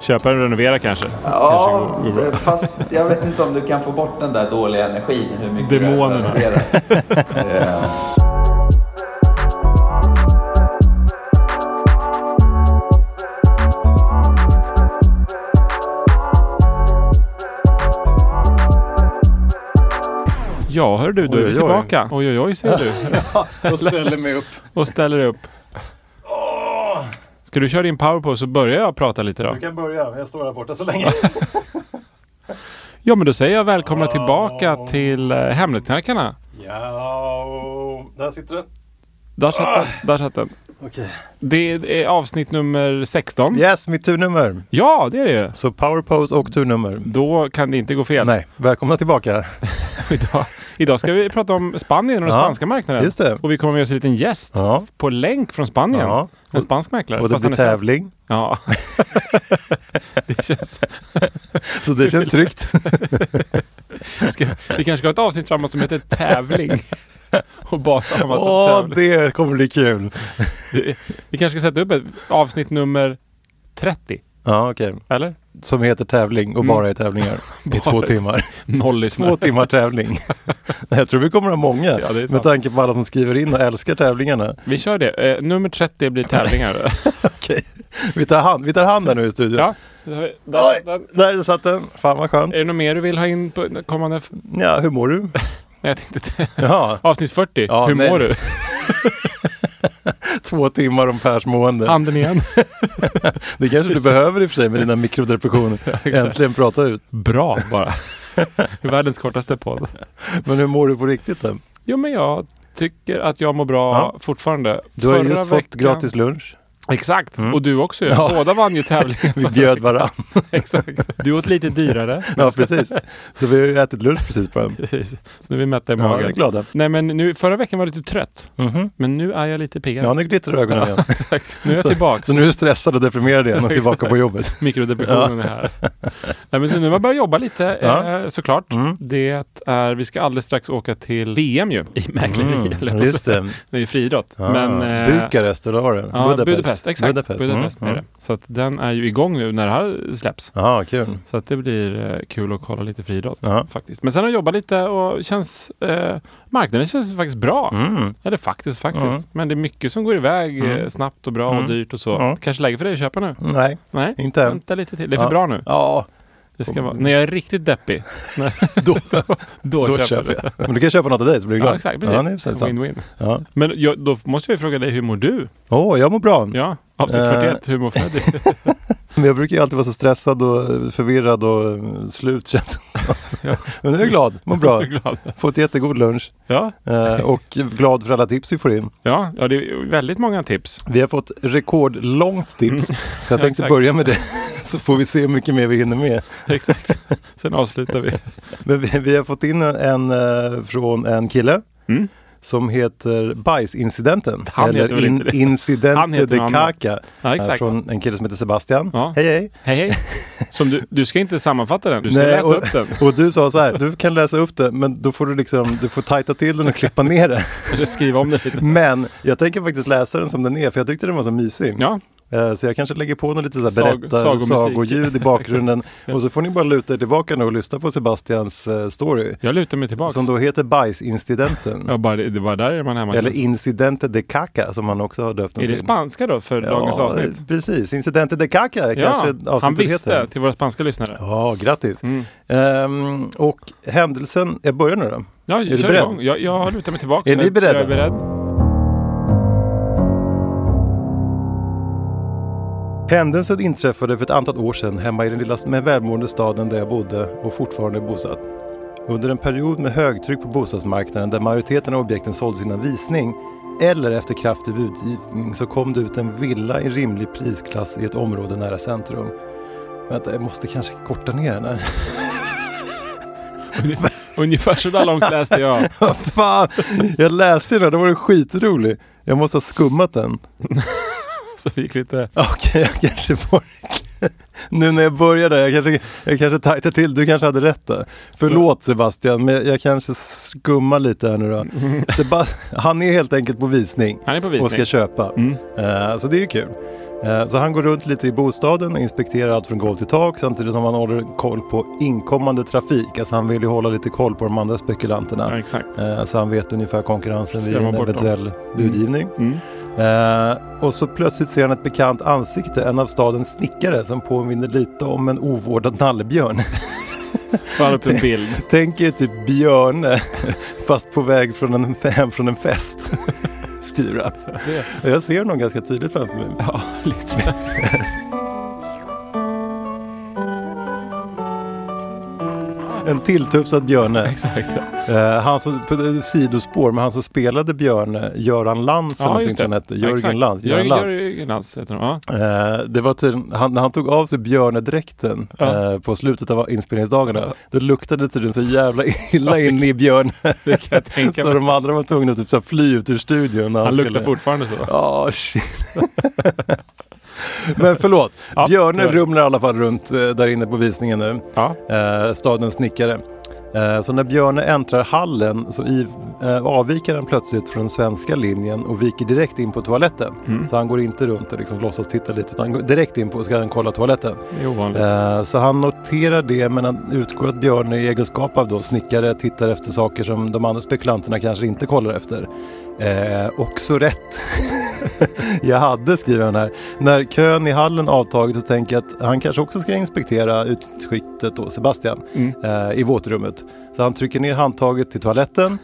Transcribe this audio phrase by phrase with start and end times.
[0.00, 1.06] Köpa och renovera kanske.
[1.24, 4.50] Ja, kanske går, går fast jag vet inte om du kan få bort den där
[4.50, 5.28] dåliga energin.
[5.40, 6.32] Hur mycket Demonerna.
[20.68, 22.08] Ja, hör du, då är vi tillbaka.
[22.10, 22.92] Oj, oj, oj, ser du.
[23.68, 24.44] Jag ställer mig upp.
[24.74, 25.36] Och ställer upp.
[27.54, 29.54] Ska du köra din powerpose så börjar jag prata lite då?
[29.54, 30.18] Du kan börja.
[30.18, 31.06] Jag står här borta så länge.
[33.02, 36.36] Ja, men då säger jag välkomna tillbaka till uh, Hemligknarkarna.
[36.66, 38.64] ja, där sitter den.
[39.34, 40.06] Där satt den.
[40.06, 40.48] Där satt den.
[40.80, 41.08] Okej.
[41.40, 43.58] Det är avsnitt nummer 16.
[43.58, 44.62] Yes, mitt turnummer.
[44.70, 45.56] Ja, det är det.
[45.56, 46.96] Så powerpose och turnummer.
[47.04, 48.26] Då kan det inte gå fel.
[48.26, 49.44] Nej, välkomna tillbaka.
[50.10, 53.04] Idag, idag ska vi prata om Spanien och den Ja, spanska marknaden.
[53.04, 53.34] Just det.
[53.34, 54.84] Och vi kommer med oss en liten gäst Ja.
[54.96, 56.00] på länk från Spanien.
[56.00, 56.28] Ja.
[56.50, 57.20] En spansk mäklare.
[57.20, 58.10] Och det blir tävling.
[58.26, 58.58] Ja.
[60.26, 60.80] det känns...
[61.82, 62.60] Så det känns tryggt.
[64.32, 66.82] Ska, vi kanske ska ha ett avsnitt framåt som heter tävling.
[67.70, 69.10] Och bara ha massa Åh, tävling.
[69.10, 70.10] det kommer bli kul.
[71.30, 73.16] Vi kanske ska sätta upp ett avsnitt nummer
[73.74, 74.20] 30.
[74.46, 74.94] Ja, okej.
[75.08, 75.34] Eller?
[75.62, 76.76] Som heter tävling och Mm.
[76.76, 77.36] bara är tävlingar.
[77.74, 78.44] I två timmar.
[78.66, 79.30] Noll lyssnare.
[79.30, 80.18] Två timmar tävling.
[80.88, 82.00] Jag tror vi kommer ha många.
[82.00, 84.54] Ja, med tanke på alla som skriver in och älskar tävlingarna.
[84.64, 85.10] Vi kör det.
[85.10, 86.76] Eh, nummer 30 blir tävlingar.
[87.24, 87.64] Okej.
[88.14, 89.58] Vi tar hand, vi tar hand där nu i studion.
[89.58, 89.74] ja.
[90.04, 91.00] Där, Oj, där.
[91.34, 91.82] där satt den.
[91.94, 92.54] Fan vad skönt.
[92.54, 94.20] Är det något mer du vill ha in på kommande...
[94.58, 95.28] Ja, hur mår du?
[95.84, 96.48] Jag tänkte...
[96.56, 97.66] Ja, Avsnitt 40.
[97.68, 98.10] Ja, Hur nej.
[98.10, 98.34] mår du?
[100.42, 101.90] två timmar om Pers mående.
[101.90, 102.40] Anden igen.
[103.58, 105.78] Det kanske du behöver i och för sig med dina mikrodepressioner.
[105.86, 106.06] exakt.
[106.06, 107.02] Äntligen prata ut.
[107.10, 107.92] Bra bara.
[108.80, 109.88] Världens kortaste podd.
[110.44, 111.56] Men hur mår du på riktigt då?
[111.84, 112.46] Jo, men jag
[112.76, 114.16] tycker att jag mår bra Ja.
[114.20, 114.80] fortfarande.
[114.94, 116.56] Du har Förra just fått veckan- gratis lunch.
[116.92, 117.38] Exakt.
[117.38, 117.54] Mm.
[117.54, 118.10] Och du också ju.
[118.10, 118.30] Ja.
[118.34, 119.32] Båda vann ju tävlingen.
[119.36, 120.08] Vi bjöd varann.
[120.50, 120.88] Exakt.
[121.24, 122.22] Du åt lite dyrare.
[122.36, 122.92] Ja, precis.
[123.34, 124.70] Så vi har ju ätit lunch precis bara.
[124.70, 125.10] Precis.
[125.10, 125.16] Så
[125.48, 126.34] nu är vi mätta i Ja, vi är magen.
[126.34, 126.64] glada.
[126.72, 128.48] Nej men nu, förra veckan var jag lite trött.
[128.56, 128.90] Mhm.
[128.96, 130.06] Men nu är jag lite piggare.
[130.06, 130.98] Ja, nu glittrar ögonen igen.
[131.08, 131.58] Exakt.
[131.64, 132.22] Nu är jag Så- tillbaka.
[132.22, 134.62] Så nu är du stressad och deprimerad igen och tillbaka på jobbet.
[134.62, 135.70] Mikrodepressionen är här.
[136.50, 138.20] Nej, men så nu har jag börjat jobba lite Ja.
[138.22, 138.72] eh, såklart.
[138.72, 138.96] Mm.
[139.00, 141.84] Det är, vi ska alldeles strax åka till VM ju.
[141.94, 142.46] I mäkleri.
[142.56, 143.48] Mm, på just det.
[143.70, 144.34] Det är ju friidrott.
[144.38, 146.10] Ah, Men, eh, Bukarest, eller vad var det?
[146.12, 146.46] Ja, Budapest.
[146.86, 147.00] Exakt.
[147.14, 148.04] Budapest, Budapest, Mm, är det.
[148.18, 150.52] Så att den är ju igång nu när det här släpps.
[150.54, 151.06] Ja, kul.
[151.26, 153.66] Så att det blir eh, kul att kolla lite friidrott Ja.
[153.70, 154.02] faktiskt.
[154.02, 156.16] Men sen har jag jobbat lite och känns, eh,
[156.50, 157.70] marknaden känns faktiskt bra.
[157.72, 158.14] Mm.
[158.22, 159.04] Eller faktiskt, faktiskt.
[159.06, 159.20] Mm.
[159.32, 160.90] Men det är mycket som går iväg eh, Mm.
[160.90, 161.62] snabbt och bra Mm.
[161.62, 162.36] och dyrt och så.
[162.40, 163.34] Kanske läge för dig att köpa nu?
[163.38, 164.48] Nej, Nej, inte än.
[164.48, 165.10] vänta lite till.
[165.10, 165.30] Det är för Ja.
[165.30, 165.62] bra nu.
[165.66, 166.06] Ja,
[166.56, 166.94] Det ska vara.
[166.94, 168.02] När jag är riktigt deppig,
[168.74, 169.22] då, då,
[169.62, 170.52] då köper köper jag.
[170.56, 171.72] Men du kan köpa något av dig så blir du glad.
[171.72, 172.00] Ja, exakt.
[172.00, 172.62] Precis.
[172.62, 172.98] Win-win.
[173.18, 173.40] Ja.
[173.52, 175.48] Men jag, då måste jag ju fråga dig, hur mår du?
[175.68, 176.50] Åh, jag mår bra.
[176.54, 177.30] Ja, avsnitt Eh.
[177.30, 178.20] 41, hur mår Freddy?
[179.20, 182.78] Men jag brukar ju alltid vara så stressad och förvirrad och eh, slut känns
[183.42, 183.56] Ja.
[183.82, 184.80] Men nu är jag glad, mår bra.
[184.82, 185.18] Glad.
[185.36, 188.90] Fått jättegod lunch Ja, eh, och glad för alla tips vi får in.
[189.02, 190.84] ja, ja, det är väldigt många tips.
[190.88, 192.86] Vi har fått rekordlångt tips.
[192.86, 193.00] Så jag Mm.
[193.30, 193.68] Ja, tänkte exakt.
[193.68, 194.18] börja med det.
[194.64, 196.22] Så får vi se hur mycket mer vi hinner med.
[196.46, 196.98] Exakt.
[197.36, 198.10] Sen avslutar vi.
[198.58, 202.08] Men vi, vi har fått in en, en eh, från en kille Mm.
[202.44, 204.44] Som heter Bajsincidenten.
[204.52, 205.30] Han eller heter väl inte det?
[205.30, 206.52] Han Incidente heter de.
[206.52, 206.98] Caca.
[207.22, 207.58] Ja, Eh, exakt.
[207.58, 208.90] Från en kille som heter Sebastian.
[208.92, 209.12] Ja.
[209.16, 209.50] Hej hej!
[209.62, 209.98] Hej, hej.
[210.50, 212.86] Som du, du ska inte sammanfatta den, du ska Nej, läsa och- upp den.
[213.00, 215.78] Och du sa så här, du kan läsa upp det men då får du liksom,
[215.80, 217.44] du får tajta till den och klippa ner det.
[217.74, 218.64] Eller skriva om det lite.
[218.64, 221.30] Men jag tänker faktiskt läsa den som den är för jag tyckte den var så
[221.30, 221.76] mysig.
[221.78, 222.00] Ja,
[222.56, 224.48] Så jag kanske lägger på något lite så här Sag- berättar, sagomusik.
[224.48, 225.82] sagoljud i bakgrunden.
[226.12, 229.34] och så får ni bara luta er tillbaka nu och lyssna på Sebastians eh, story.
[229.40, 230.12] Jag lutar mig tillbaka.
[230.12, 231.84] Som då heter Bajsincidenten.
[231.88, 233.14] Ja, bara, det var där är man hemma.
[233.14, 236.60] Eller Incidente de Caca som han också har döpt den är det spanska då för
[236.60, 237.48] dagens avsnitt?
[237.48, 240.26] Precis, Incidente de Caca Ja, kanske han avsnittet visste heter.
[240.26, 241.16] till våra spanska lyssnare.
[241.20, 242.02] Ja, grattis.
[242.02, 242.24] Mm.
[242.48, 245.24] Ehm, och händelsen, jag börjar nu då.
[245.46, 246.22] Ja, du kör igång.
[246.22, 247.32] Jag, jag lutar mig tillbaka.
[247.32, 247.72] Är ni beredda?
[247.72, 248.43] Jag är beredd.
[253.08, 256.78] Händelsen inträffade för ett antal år sedan hemma i den lilla men välmående staden där
[256.78, 258.38] jag bodde och fortfarande är bosatt.
[259.08, 263.34] Under en period med högtryck på bostadsmarknaden där majoriteten av objekten såldes innan visning
[263.82, 268.14] eller efter kraftig budgivning så kom det ut en villa i rimlig prisklass i ett
[268.14, 269.28] område nära centrum.
[270.10, 271.82] Vänta, jag måste kanske korta ner den här.
[273.82, 275.88] Ungefär, ungefär så där långt läste jag.
[275.98, 276.68] Vad fan,
[277.18, 278.96] jag läste den, då var den skitrolig.
[279.24, 280.38] Jag måste ha skummat den.
[281.62, 282.28] Så det gick lite...
[282.34, 283.60] Okej, jag kanske får...
[284.70, 287.14] Nu när jag började, jag kanske, jag kanske tajtar till.
[287.14, 288.04] Du kanske hade rätt där.
[288.38, 291.64] Förlåt Sebastian, men jag kanske skummar lite här nu då.
[292.76, 294.70] Han är helt enkelt på visning Han är på och visning.
[294.70, 295.32] ska köpa.
[295.36, 295.52] Mm.
[295.78, 296.68] Eh, så det är ju kul.
[297.24, 300.38] Eh, så han går runt lite i bostaden och inspekterar allt från golv till tak
[300.38, 303.18] samtidigt som han håller koll på inkommande trafik.
[303.18, 305.48] Alltså han vill ju hålla lite koll på de andra spekulanterna.
[305.50, 305.98] Ja, exakt.
[305.98, 308.02] Eh, Så han vet ungefär konkurrensen vid en bort dem.
[308.02, 309.28] eventuell budgivning.
[309.38, 309.56] Mm.
[309.98, 314.68] Eh, och så plötsligt ser han ett bekant ansikte, en av stadens snickare som påminner
[314.68, 316.62] lite om en ovårdad nallebjörn.
[317.78, 318.48] Han upp en bild.
[318.70, 320.20] Tänk er typ Björne
[320.88, 322.98] fast på väg från en, hem från en fest.
[323.82, 324.32] Skriver han.
[325.12, 326.46] Jag ser honom ganska tydligt framför mig.
[326.58, 327.54] Ja, lite.
[333.06, 334.24] En tilltufsad Björne.
[334.24, 334.66] Exakt.
[335.08, 335.80] Eh, han som,
[336.22, 339.94] sidospår, men han som spelade Björne, Göran Lantz eller Ja, någonting som han hette.
[339.94, 340.36] Ja, Jörgen exakt.
[340.36, 340.64] Lantz.
[340.64, 341.04] Jörgen, Lantz.
[341.06, 341.94] Jörgen Lantz heter.
[341.94, 342.20] Ja.
[342.34, 345.92] Eh, det var tydligen, han, när han tog av sig björnedräkten Ja.
[345.92, 350.32] eh, på slutet av inspelningsdagarna, då luktade det tydligen så jävla illa in i björn.
[350.64, 351.54] Det kan jag tänka så mig.
[351.54, 353.74] de andra var tvungna att typ så fly ut ur studion.
[353.74, 354.74] Han, Han luktar fortfarande så.
[354.88, 355.62] Ja, shit.
[357.76, 361.40] Men förlåt, Ja, Björne rumlar i alla fall runt eh, där inne på visningen nu.
[361.54, 361.74] Ja.
[361.88, 363.18] Eh, stadens snickare.
[363.74, 366.06] Eh, så när Björne äntrar hallen så i,
[366.42, 370.34] eh, avviker han plötsligt från den svenska linjen och viker direkt in på toaletten.
[370.46, 370.66] Mm.
[370.66, 373.28] Så han går inte runt och liksom låtsas titta lite utan han går direkt in
[373.28, 374.36] på och ska han kolla toaletten.
[374.96, 379.34] Eh, så han noterar det men han utgår att Björne i egenskap av då snickare
[379.34, 382.48] tittar efter saker som de andra spekulanterna kanske inte kollar efter.
[382.98, 384.42] Eh, också rätt.
[385.62, 386.70] jag hade, skriver han här.
[386.98, 391.56] När kön i hallen avtagit så tänker jag att han kanske också ska inspektera utskiktet
[391.56, 392.54] då, Sebastian, Mm.
[392.64, 393.64] eh, i våtrummet.
[393.96, 395.78] Så han trycker ner handtaget till toaletten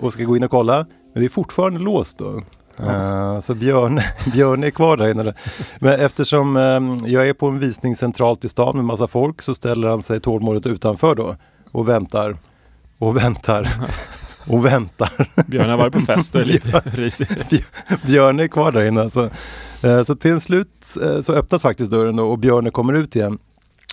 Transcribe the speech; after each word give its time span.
och 0.00 0.12
ska 0.12 0.24
gå 0.24 0.36
in 0.36 0.44
och 0.44 0.50
kolla. 0.50 0.76
Men 1.12 1.22
det 1.22 1.24
är 1.26 1.28
fortfarande 1.30 1.80
låst 1.80 2.18
då. 2.18 2.42
Eh, 2.86 3.38
så 3.40 3.54
Björn, 3.54 4.00
Björn 4.32 4.64
är 4.64 4.70
kvar 4.70 4.96
där 4.96 5.10
inne. 5.10 5.34
Men 5.78 6.00
eftersom 6.00 6.56
eh, 6.56 7.10
jag 7.12 7.28
är 7.28 7.32
på 7.32 7.46
en 7.46 7.58
visning 7.58 7.96
centralt 7.96 8.44
i 8.44 8.48
stan 8.48 8.76
med 8.76 8.84
massa 8.84 9.06
folk 9.08 9.42
så 9.42 9.54
ställer 9.54 9.88
han 9.88 10.02
sig 10.02 10.20
tålmodigt 10.20 10.66
utanför 10.66 11.14
då 11.14 11.36
och 11.72 11.88
väntar 11.88 12.36
och 12.98 13.16
väntar 13.16 13.68
och 14.46 14.64
väntar. 14.64 15.10
Björn 15.46 15.70
har 15.70 15.76
varit 15.76 15.92
på 15.92 16.00
fest 16.00 16.34
och 16.34 16.40
är 16.40 16.44
lite 16.44 16.82
risig. 16.84 17.28
Björn 18.06 18.40
är 18.40 18.48
kvar 18.48 18.72
där 18.72 18.84
inne. 18.84 19.00
Alltså. 19.00 19.30
Eh, 19.82 20.02
Så 20.02 20.16
till 20.16 20.40
slut 20.40 20.96
eh, 21.02 21.20
så 21.20 21.32
öppnas 21.32 21.62
faktiskt 21.62 21.90
dörren 21.90 22.18
och 22.18 22.38
Björn 22.38 22.70
kommer 22.70 22.92
ut 22.94 23.16
igen. 23.16 23.38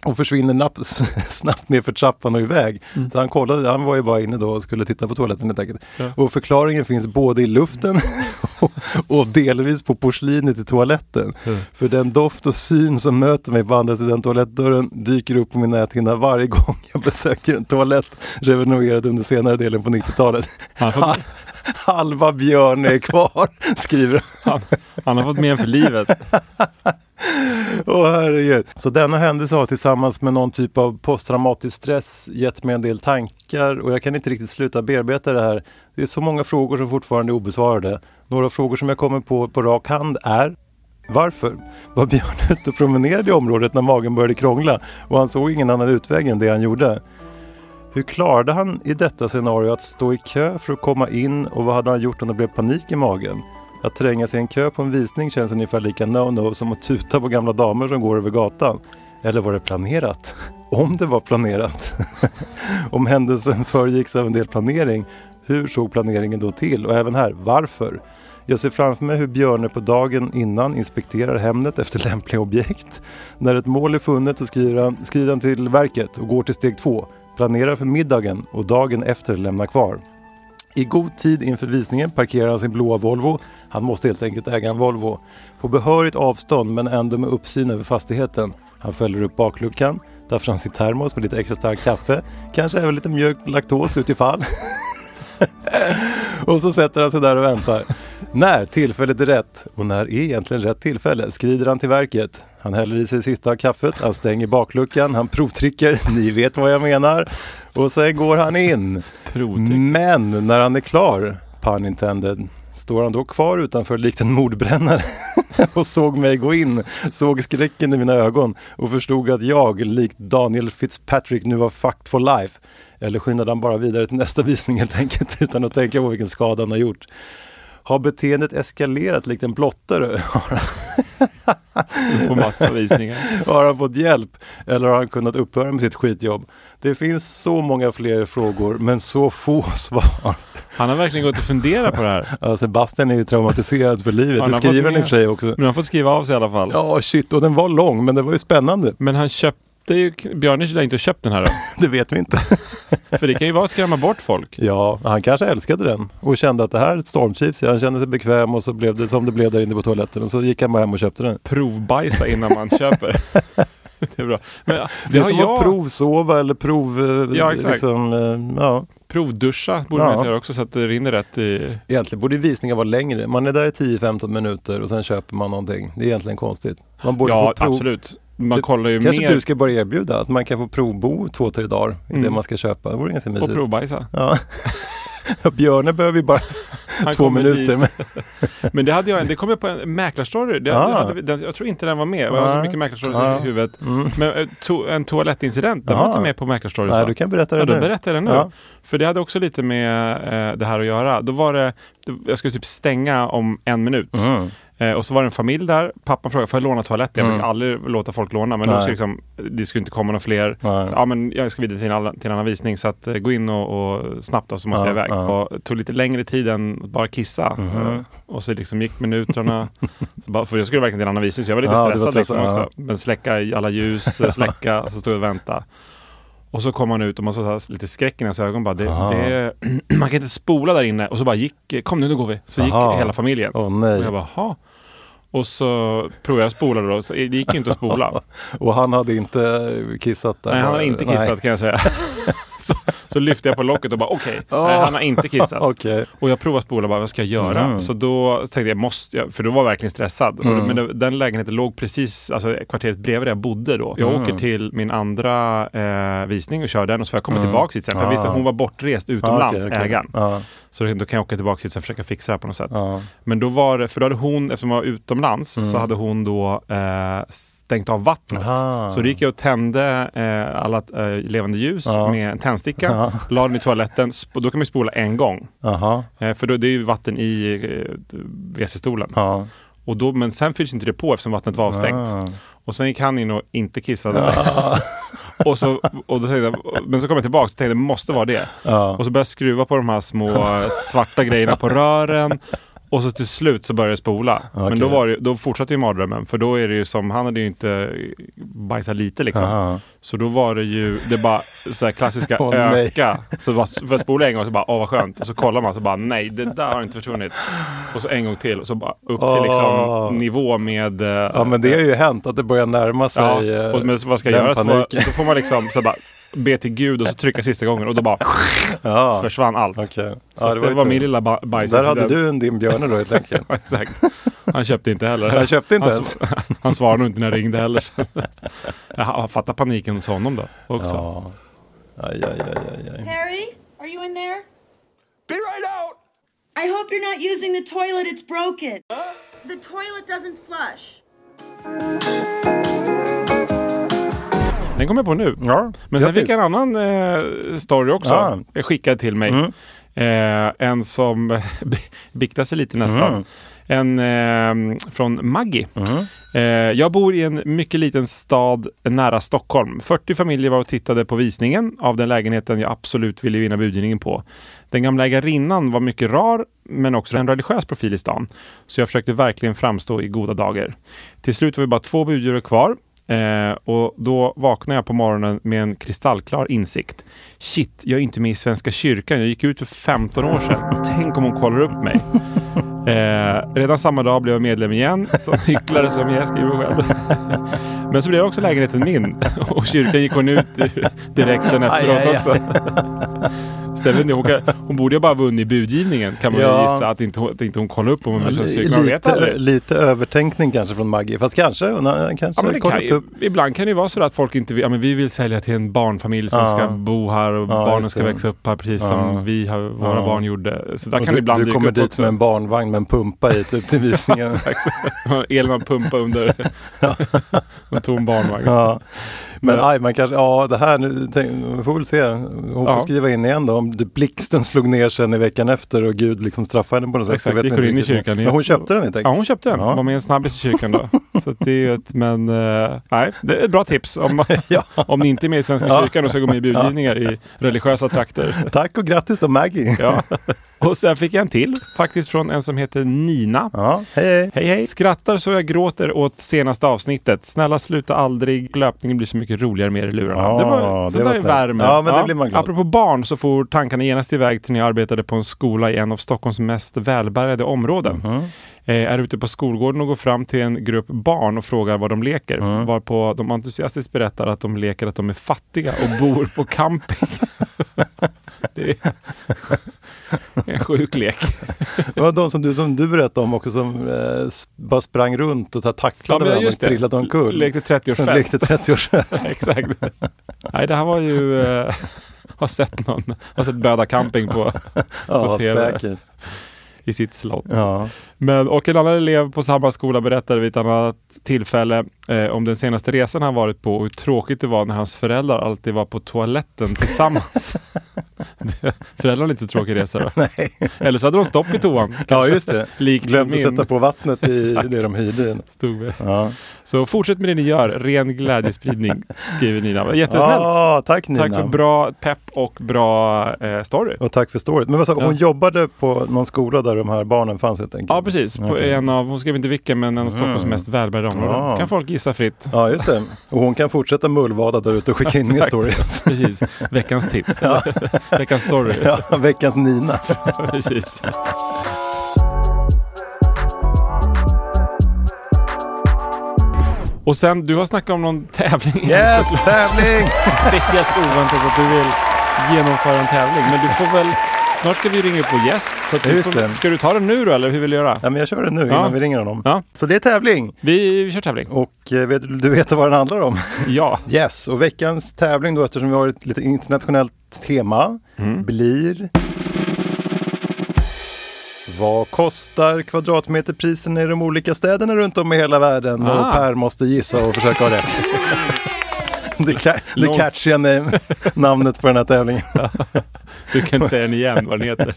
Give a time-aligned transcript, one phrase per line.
[0.06, 0.78] Och försvinner napp,
[1.30, 2.82] snabbt ner för trappan och iväg.
[3.12, 5.60] Så han kollade, han var ju bara inne då och skulle titta på toaletten helt
[5.60, 5.82] enkelt.
[5.98, 6.12] Ja.
[6.16, 8.02] Och förklaringen finns både i luften
[8.60, 8.72] och,
[9.08, 11.34] och delvis på porslinet i toaletten.
[11.44, 11.60] Mm.
[11.74, 15.60] För den doft och syn som möter mig på andra sidan toalettdörren dyker upp på
[15.60, 18.06] min näthinna varje gång jag besöker en toalett
[18.42, 20.48] renoverad under senare delen på 90-talet.
[20.74, 21.26] Han har, fått,
[21.76, 24.62] Halva Björn är kvar, skriver han.
[25.06, 26.08] han, har fått med en för livet.
[27.86, 28.66] Åh herregud.
[28.76, 33.00] Så denna händelse har tillsammans med någon typ av posttraumatisk stress gett mig en del
[33.00, 35.64] tankar och jag kan inte riktigt sluta bearbeta det här.
[35.96, 38.02] Det är så många frågor som fortfarande är obesvarade.
[38.28, 40.56] Några frågor som jag kommer på på rak hand är
[41.08, 41.56] varför?
[41.94, 45.70] Var Björn ute och promenerade i området när magen började krångla och han såg ingen
[45.70, 47.02] annan utväg än det han gjorde?
[47.96, 51.66] Hur klarade han i detta scenario att stå i kö för att komma in och
[51.66, 53.42] vad hade han gjort om det blev panik i magen?
[53.84, 56.82] Att tränga sig i en kö på en visning känns ungefär lika no-no som att
[56.82, 58.80] tuta på gamla damer som går över gatan.
[59.22, 60.36] Eller var det planerat?
[60.70, 61.94] Om det var planerat?
[62.92, 65.06] Om händelsen föregicks av en del planering,
[65.46, 66.86] hur såg planeringen då till?
[66.86, 68.02] Och även här, varför?
[68.46, 73.02] Jag ser framför mig hur Björne på dagen innan inspekterar Hemnet efter lämpliga objekt.
[73.38, 76.54] När ett mål är funnet så skriver han, skrider han till verket och går till
[76.54, 77.08] steg två.
[77.36, 80.00] Planerar för middagen och dagen efter lämnar kvar.
[80.76, 83.40] I god tid inför visningen parkerar han sin blåa Volvo.
[83.70, 85.20] Han måste helt enkelt äga en Volvo.
[85.62, 88.54] På behörigt avstånd men ändå med uppsyn över fastigheten.
[88.80, 90.00] Han fäller upp bakluckan,
[90.30, 92.22] tar fram sin termos med lite extra starkt kaffe.
[92.54, 94.44] Kanske även lite mjölk, laktos utifall.
[96.46, 97.84] och så sätter han sig där och väntar.
[98.32, 102.44] När tillfället är rätt, och när är egentligen rätt tillfälle, skrider han till verket.
[102.60, 106.74] Han häller i sig sista av kaffet, han stänger bakluckan, han provtrycker, ni vet vad
[106.74, 107.30] jag menar.
[107.74, 109.04] Och sen går han in.
[109.92, 115.04] Men när han är klar, pun intended, står han då kvar utanför likt en mordbrännare
[115.74, 120.18] och såg mig gå in, såg skräcken i mina ögon och förstod att jag, likt
[120.18, 122.60] Daniel Fitzpatrick, nu var fucked for life.
[123.04, 126.30] Eller skyndade han bara vidare till nästa visning helt enkelt utan att tänka på vilken
[126.30, 127.06] skada han har gjort.
[127.86, 130.22] Har beteendet eskalerat likt en blottare?
[132.28, 133.46] På massa visningar.
[133.52, 134.30] Har han fått hjälp
[134.68, 136.46] eller har han kunnat upphöra med sitt skitjobb?
[136.82, 140.36] Det finns så många fler frågor men så få svar.
[140.70, 142.28] Han har verkligen gått och funderat på det här.
[142.42, 144.42] Ja, Sebastian är ju traumatiserad för livet.
[144.42, 145.46] Han Det skriver han i och för sig också.
[145.46, 146.70] Men han har fått skriva av sig i alla fall.
[146.74, 147.34] Ja, shit.
[147.34, 148.94] Och den var lång men det var ju spännande.
[148.98, 150.14] Men han köpte ju...
[150.36, 151.50] Björne lär inte ha köpt den här då.
[151.82, 152.38] Det vet vi inte.
[153.20, 154.56] För det kan ju vara att skrämma bort folk.
[154.60, 157.62] Ja, han kanske älskade den och kände att det här är ett stormchips.
[157.62, 160.24] Han kände sig bekväm och så blev det som det blev där inne på toaletten.
[160.24, 161.40] Och så gick han bara hem och köpte den.
[161.44, 163.16] Provbajsa innan man köper.
[164.00, 164.40] Det är bra.
[164.66, 165.50] Men det, Det är som jag...
[165.50, 167.00] att provsova eller prov...
[167.32, 167.72] eh, Ja, exakt.
[167.72, 168.86] Liksom, eh, ja.
[169.08, 170.16] Provduscha borde Ja.
[170.16, 171.78] man göra också så att det rinner rätt i...
[171.88, 173.28] Egentligen borde visningar vara längre.
[173.28, 175.92] Man är där i 10-15 minuter och sen köper man någonting.
[175.96, 176.78] Det är egentligen konstigt.
[177.04, 177.74] Man borde Ja, få prov...
[177.74, 178.14] absolut.
[178.36, 181.28] Man Det- kollar ju Kanske mer du ska börja erbjuda att man kan få provbo
[181.30, 182.34] två, tre dagar i det Mm.
[182.34, 182.90] man ska köpa.
[182.90, 183.54] Det vore ganska och mysigt.
[183.54, 184.06] provbajsa.
[184.14, 184.38] Ja.
[185.54, 186.40] Björne behöver ju bara
[187.04, 187.78] Han två minuter.
[187.78, 187.88] Men,
[188.74, 190.60] Men det hade jag, det kom jag på en mäklarstory.
[190.60, 190.88] Det, Ah.
[190.88, 192.20] det hade, den, jag tror inte den var med.
[192.28, 192.62] Jag har så Nej.
[192.62, 193.38] mycket mäklarstories Ah.
[193.40, 193.82] i huvudet.
[193.82, 194.10] mm.
[194.18, 196.00] Men eh, to, en toalettincident, den Ah.
[196.00, 197.08] var inte med på mäklarstories Nej, va?
[197.08, 197.80] du kan berätta det Ja, då nu.
[197.80, 198.36] berättar jag det nu.
[198.36, 198.52] Ja.
[198.84, 200.12] För det hade också lite med
[200.52, 201.22] eh, det här att göra.
[201.22, 201.74] Då var det,
[202.06, 204.14] då- jag skulle typ stänga om en minut.
[204.24, 204.52] Mm.
[204.78, 205.92] Eh, och så var det en familj där.
[206.04, 207.26] Pappan frågade, får jag låna toaletten?
[207.26, 207.38] Jag Mm.
[207.38, 208.58] brukar aldrig låta folk låna.
[208.58, 208.82] Men då Nej.
[208.82, 210.58] skulle liksom, det skulle inte komma några fler.
[210.92, 212.78] Ja, men jag ska vidare till en, annan- till en annan visning.
[212.78, 215.08] Så att, eh, gå in och, och snabbt då, så måste Ja, jag iväg.
[215.10, 215.42] ja.
[215.42, 217.46] Och tog lite längre tid än att bara kissa.
[217.60, 219.68] Eh, och så liksom gick minuterna.
[220.26, 221.46] så bara, för jag skulle verkligen till en annan visning.
[221.46, 222.82] Så jag var lite Ja, du var stressad, liksom stressad, också.
[222.82, 224.84] Men släcka alla ljus, eh, släcka.
[224.90, 225.64] så stod jag och väntade.
[226.54, 228.64] Och så kom han ut och man såg så lite skräck i hans ögon.
[228.64, 229.54] Bara, det, det,
[229.96, 231.08] man kan inte spola där inne.
[231.08, 232.40] Och så bara gick, kom nu, nu går vi.
[232.46, 232.98] Så gick Aha.
[232.98, 233.52] hela familjen.
[233.52, 234.02] Och nej.
[234.02, 234.56] jag bara, ha.
[235.32, 235.66] Och så
[236.24, 237.04] provade jag att spola då.
[237.04, 238.22] Så det gick ju inte att spola.
[238.60, 240.52] Och han hade inte kissat där?
[240.52, 241.38] Nej, han har inte kissat Nej.
[241.42, 241.78] kan jag säga.
[242.60, 242.74] så,
[243.14, 244.64] så lyfte jag på locket och bara okej, Åh.
[244.68, 245.62] nej, han har inte kissat.
[245.62, 246.06] Okej.
[246.20, 247.60] Och jag provade att spola, bara, vad ska jag göra?
[247.64, 247.82] Mm.
[247.82, 250.40] Så då tänkte jag, måste jag, för då var jag verkligen stressad.
[250.40, 250.66] Och, Mm.
[250.68, 253.96] men det, den lägenheten låg precis, alltså kvarteret bredvid där jag bodde då.
[253.98, 254.24] Jag Mm.
[254.24, 257.50] åker till min andra eh, visning och kör den och så får jag komma Mm.
[257.50, 257.96] tillbaka hit sen.
[257.96, 258.30] För jag visste Ah.
[258.30, 259.88] att hon var bortrest Ja, utomlands, okej, okej.
[259.88, 260.10] ägaren.
[260.14, 260.42] Ja,
[260.72, 262.72] Så då kan jag åka tillbaka hit och försöka fixa det här på något sätt.
[262.74, 263.02] ja.
[263.24, 265.70] Men då var det, för då hade hon, eftersom hon var utomlands, Mm.
[265.72, 267.24] så hade hon då eh,
[267.66, 268.42] stängt av vattnet.
[268.46, 268.90] Aha.
[268.90, 272.12] Så då gick jag och tände eh, alla eh, levande ljus Ja.
[272.12, 273.12] med en tändsticka, Ja.
[273.30, 275.48] la den i toaletten, då kan man spola en gång.
[276.20, 278.18] Eh, för då, det är ju vatten i eh,
[278.58, 279.10] WC-stolen.
[279.16, 279.48] Ja.
[279.86, 282.10] Och då, men sen fylls inte det på eftersom vattnet var avstängt.
[282.10, 282.28] Ah.
[282.66, 284.34] Och sen gick han in och inte kissade.
[285.46, 286.56] och, så, och då tänkte jag,
[286.88, 288.50] men så kom jag tillbaka och tänkte det måste vara det.
[288.66, 288.90] Ja.
[288.90, 292.40] Och så började jag skruva på de här små svarta grejerna på rören.
[292.94, 294.42] Och så till slut så började jag spola.
[294.54, 294.80] Men Okej.
[294.80, 296.26] då, var det, då fortsatte ju mardrömmen.
[296.26, 297.90] För då är det ju som, han hade ju inte
[298.46, 299.44] bajsat lite liksom.
[299.44, 299.80] Aha.
[300.02, 302.86] Så då var det ju, det bara så här klassiska nej.
[302.86, 303.18] öka.
[303.40, 305.20] Så bara, för att spola en gång så bara, åh vad skönt.
[305.20, 307.34] Och så kollar man så bara, nej det där har inte försvunnit.
[307.96, 311.02] Och så en gång till och så bara upp till liksom nivå med...
[311.02, 313.86] eh, ja, men det har ju hänt att det börjar närma sig Ja, eh, och
[313.86, 314.56] men vad ska jag göra?
[314.56, 315.96] Så då får man liksom så bara
[316.36, 318.18] be till gud och så trycka sista gången och då bara
[318.82, 319.76] Ja, försvann allt.
[319.94, 320.12] Så Ja,
[320.50, 320.86] att det, var tur.
[320.90, 321.96] min lilla ba- bajsincident.
[321.96, 323.44] Där hade du en din björne då helt enkelt.
[323.50, 324.02] Ja, Exakt.
[324.54, 325.30] Han köpte inte heller.
[325.30, 326.18] Han köpte inte han, ens.
[326.62, 327.84] han svarade nog inte när jag ringde heller.
[328.98, 330.94] Jag fattar paniken hos honom då också.
[330.96, 331.32] Ja.
[331.98, 333.06] Aj, aj, aj, aj, aj.
[333.06, 333.46] Harry,
[333.80, 334.42] are you in there?
[335.28, 335.98] Be right out!
[336.66, 338.82] I hope you're not using the toilet, it's broken.
[339.48, 340.84] The toilet doesn't flush.
[344.78, 345.36] Den kom jag på nu.
[345.44, 348.10] Ja, Men sen fick jag en annan eh, story också.
[348.10, 348.40] Ja.
[348.56, 349.30] eh, Skickad till mig.
[349.30, 349.52] Mm.
[349.96, 351.40] Eh, en som
[352.14, 353.14] biktar sig lite nästan.
[353.14, 353.24] Mm.
[353.68, 354.00] En
[354.72, 355.68] eh, från Maggie.
[355.76, 355.90] Mm.
[356.36, 359.80] Eh, jag bor i en mycket liten stad nära Stockholm.
[359.84, 364.00] 40 familjer var och tittade på visningen av den lägenheten jag absolut ville vinna budgivningen
[364.00, 364.24] på.
[364.70, 368.28] Den gamla ägarinnan var mycket rar, men också en religiös profil i stan.
[368.68, 370.74] Så jag försökte verkligen framstå i goda dagar.
[371.22, 372.76] Till slut var vi bara två budgivare kvar.
[373.08, 377.06] Eh, och då vaknade jag på morgonen med en kristallklar insikt.
[377.40, 379.20] Shit, jag är inte med i Svenska kyrkan.
[379.20, 380.84] Jag gick ut för 15 år sedan.
[380.86, 382.00] Tänk om hon kollar upp mig.
[382.88, 385.08] Eh, redan samma dag blev jag medlem igen.
[385.20, 386.84] Som hycklare som jag skriver själv.
[387.92, 389.16] Men så blev också lägenheten min.
[389.50, 390.46] Och kyrkan gick hon ut
[391.16, 392.36] direkt sen efteråt också.
[393.76, 396.64] Sen vet inte, hon, kan, hon borde ju bara vunnit budgivningen kan man Ja.
[396.74, 396.88] gissa.
[396.88, 398.22] Att inte, att inte hon kollade upp om hon.
[398.24, 398.48] Man vet
[398.86, 399.40] Lite, aldrig.
[399.40, 401.20] lite övertänkning kanske från Maggie.
[401.20, 403.04] Fast kanske, hon har kanske Ja, kollat kan upp.
[403.22, 405.42] ibland kan det ju vara så att folk inte vill, ja, men vi vill sälja
[405.42, 406.58] till en barnfamilj som Ja.
[406.58, 408.88] ska bo här och Ja, barnen ska växa upp här precis Ja.
[408.90, 410.06] som vi har, våra Ja.
[410.06, 410.66] barn gjorde.
[410.78, 412.02] Så där Och kan du, ibland du kommer upp dit också.
[412.02, 414.32] med en barnvagn med en pumpa i typ till visningen.
[415.30, 416.34] Elin har pumpa under
[417.70, 418.80] en tom barnvagn.
[419.44, 422.02] Men aj, man kanske, ja det här nu, tänk, vi får väl se.
[422.04, 422.80] Hon får Ja.
[422.80, 426.46] skriva in igen då om blixten slog ner sen i veckan efter och Gud liksom
[426.46, 427.16] straffade henne på något sätt.
[427.16, 429.50] Exakt, gick hon inte in i kyrkan Men hon köpte den helt Ja, hon köpte
[429.50, 429.60] den.
[429.60, 429.76] Ja.
[429.76, 430.90] Var med en snabbis i kyrkan då.
[431.20, 434.64] Så det är ju ett, men eh, nej, det är ett bra tips om, Ja.
[434.76, 437.20] om ni inte är med i Svenska kyrkan och ska gå med i budgivningar i
[437.38, 438.36] religiösa trakter.
[438.52, 439.78] Tack och grattis då Maggie.
[439.80, 440.04] Ja.
[440.66, 443.50] Och sen fick jag en till faktiskt från en som heter Nina.
[443.54, 444.32] Ja, hej hej.
[444.34, 444.68] Hej hej!
[444.68, 447.26] Skrattar så jag gråter åt senaste avsnittet.
[447.26, 448.56] Snälla sluta aldrig.
[448.56, 450.22] Löpningen blir så mycket roligare med er i lurarna.
[450.22, 451.64] Ja, det var, så det var är värme.
[451.64, 452.40] Ja, men det blir man glad.
[452.40, 455.78] Apropå barn så får tankarna genast iväg till när jag arbetade på en skola i
[455.78, 458.02] en av Stockholms mest välbärgade områden.
[458.66, 461.90] Eh, är ute på skolgården och går fram till en grupp barn och frågar vad
[461.90, 462.38] de leker.
[462.38, 462.66] Mm.
[462.66, 467.08] Varpå de entusiastiskt berättar att de leker att de är fattiga och bor på camping.
[468.54, 468.94] det är
[470.46, 471.18] en sjuk lek.
[471.96, 475.56] Det var de som du, som du berättade om också som eh, bara sprang runt
[475.56, 477.38] och ta- tacklade men varandra och trillade omkull.
[477.38, 477.94] Lekte 30-årsfest.
[477.96, 479.26] Sen lekte 30-årsfest.
[479.32, 479.70] Exakt.
[480.54, 481.42] Nej, det här var ju...
[481.42, 481.76] Eh,
[482.38, 483.04] har sett någon,
[483.36, 484.52] har sett Böda camping på,
[485.08, 485.72] ja, TV.
[485.72, 486.00] säkert.
[486.84, 487.46] i sitt slott.
[487.50, 487.90] Ja.
[488.24, 492.46] Men, och en annan elev på samma skola berättade vid ett annat tillfälle eh, om
[492.46, 495.74] den senaste resan han varit på och hur tråkigt det var när hans föräldrar alltid
[495.74, 497.56] var på toaletten tillsammans.
[499.00, 500.10] Föräldrarna har inte så tråkig resa då.
[500.16, 500.50] Nej.
[500.80, 501.96] Eller så hade de stopp i toan.
[502.08, 502.66] ja, just det.
[502.78, 503.40] Likt Glömde min.
[503.44, 505.38] sätta på vattnet i det de hyrde.
[505.50, 505.94] Stod.
[506.00, 506.32] Ja.
[506.64, 507.70] Så fortsätt med det ni gör.
[507.70, 509.96] Ren glädjespridning, skriver Nina.
[509.96, 510.26] Jättesnällt.
[510.44, 511.22] Ja, tack Nina.
[511.24, 513.96] Tack för bra pepp och bra eh, story.
[514.00, 514.68] Och tack för storyn.
[514.70, 515.06] Men vad sa, Ja.
[515.06, 517.90] hon jobbade på någon skola där de här barnen fanns helt enkelt?
[517.90, 518.74] Ja precis, på Okej.
[518.74, 520.50] en av, hon skrev inte vilken men en av Stockholms Mm.
[520.50, 521.40] mest välbärgade områden.
[521.40, 521.58] Ja.
[521.58, 522.48] Kan folk gissa fritt.
[522.52, 523.02] Ja, just det.
[523.30, 526.04] Och hon kan fortsätta mullvada där ute och skicka in mer stories.
[526.06, 527.30] Precis, veckans tips.
[528.20, 528.76] veckans story.
[528.84, 530.00] Ja, veckans Nina.
[530.52, 531.02] precis.
[537.06, 538.90] Och sen, du har snackat om någon tävling.
[538.90, 540.08] Yes, tävling!
[540.52, 541.90] Det är helt oväntat att du vill
[542.56, 543.44] genomföra en tävling.
[543.52, 544.08] Men du får väl,
[544.64, 545.74] snart ska vi ringa upp vår gäst.
[545.90, 546.48] Så att Just får.
[546.48, 547.98] Ska du ta den nu då eller hur vill du göra?
[548.02, 548.66] Ja, men jag kör det nu Ja.
[548.68, 549.42] innan vi ringer honom.
[549.46, 549.64] Ja.
[549.74, 550.54] Så det är tävling.
[550.62, 551.48] Vi, vi kör tävling.
[551.48, 553.40] Och eh, vet, du vet vad den handlar om?
[553.68, 554.00] Ja.
[554.10, 557.14] Yes, och veckans tävling då eftersom vi har ett lite internationellt
[557.48, 558.44] tema Mm.
[558.44, 559.10] blir
[561.80, 566.08] vad kostar kvadratmeterprisen i de olika städerna runt om i hela världen?
[566.08, 566.28] Ah.
[566.28, 567.96] Och Per måste gissa och försöka ha rätt.
[569.46, 570.18] det, ca- det Långt.
[570.18, 571.00] catchiga nam-
[571.34, 572.42] namnet på den här tävlingen.
[573.54, 574.96] Du kan inte säga den igen vad den heter.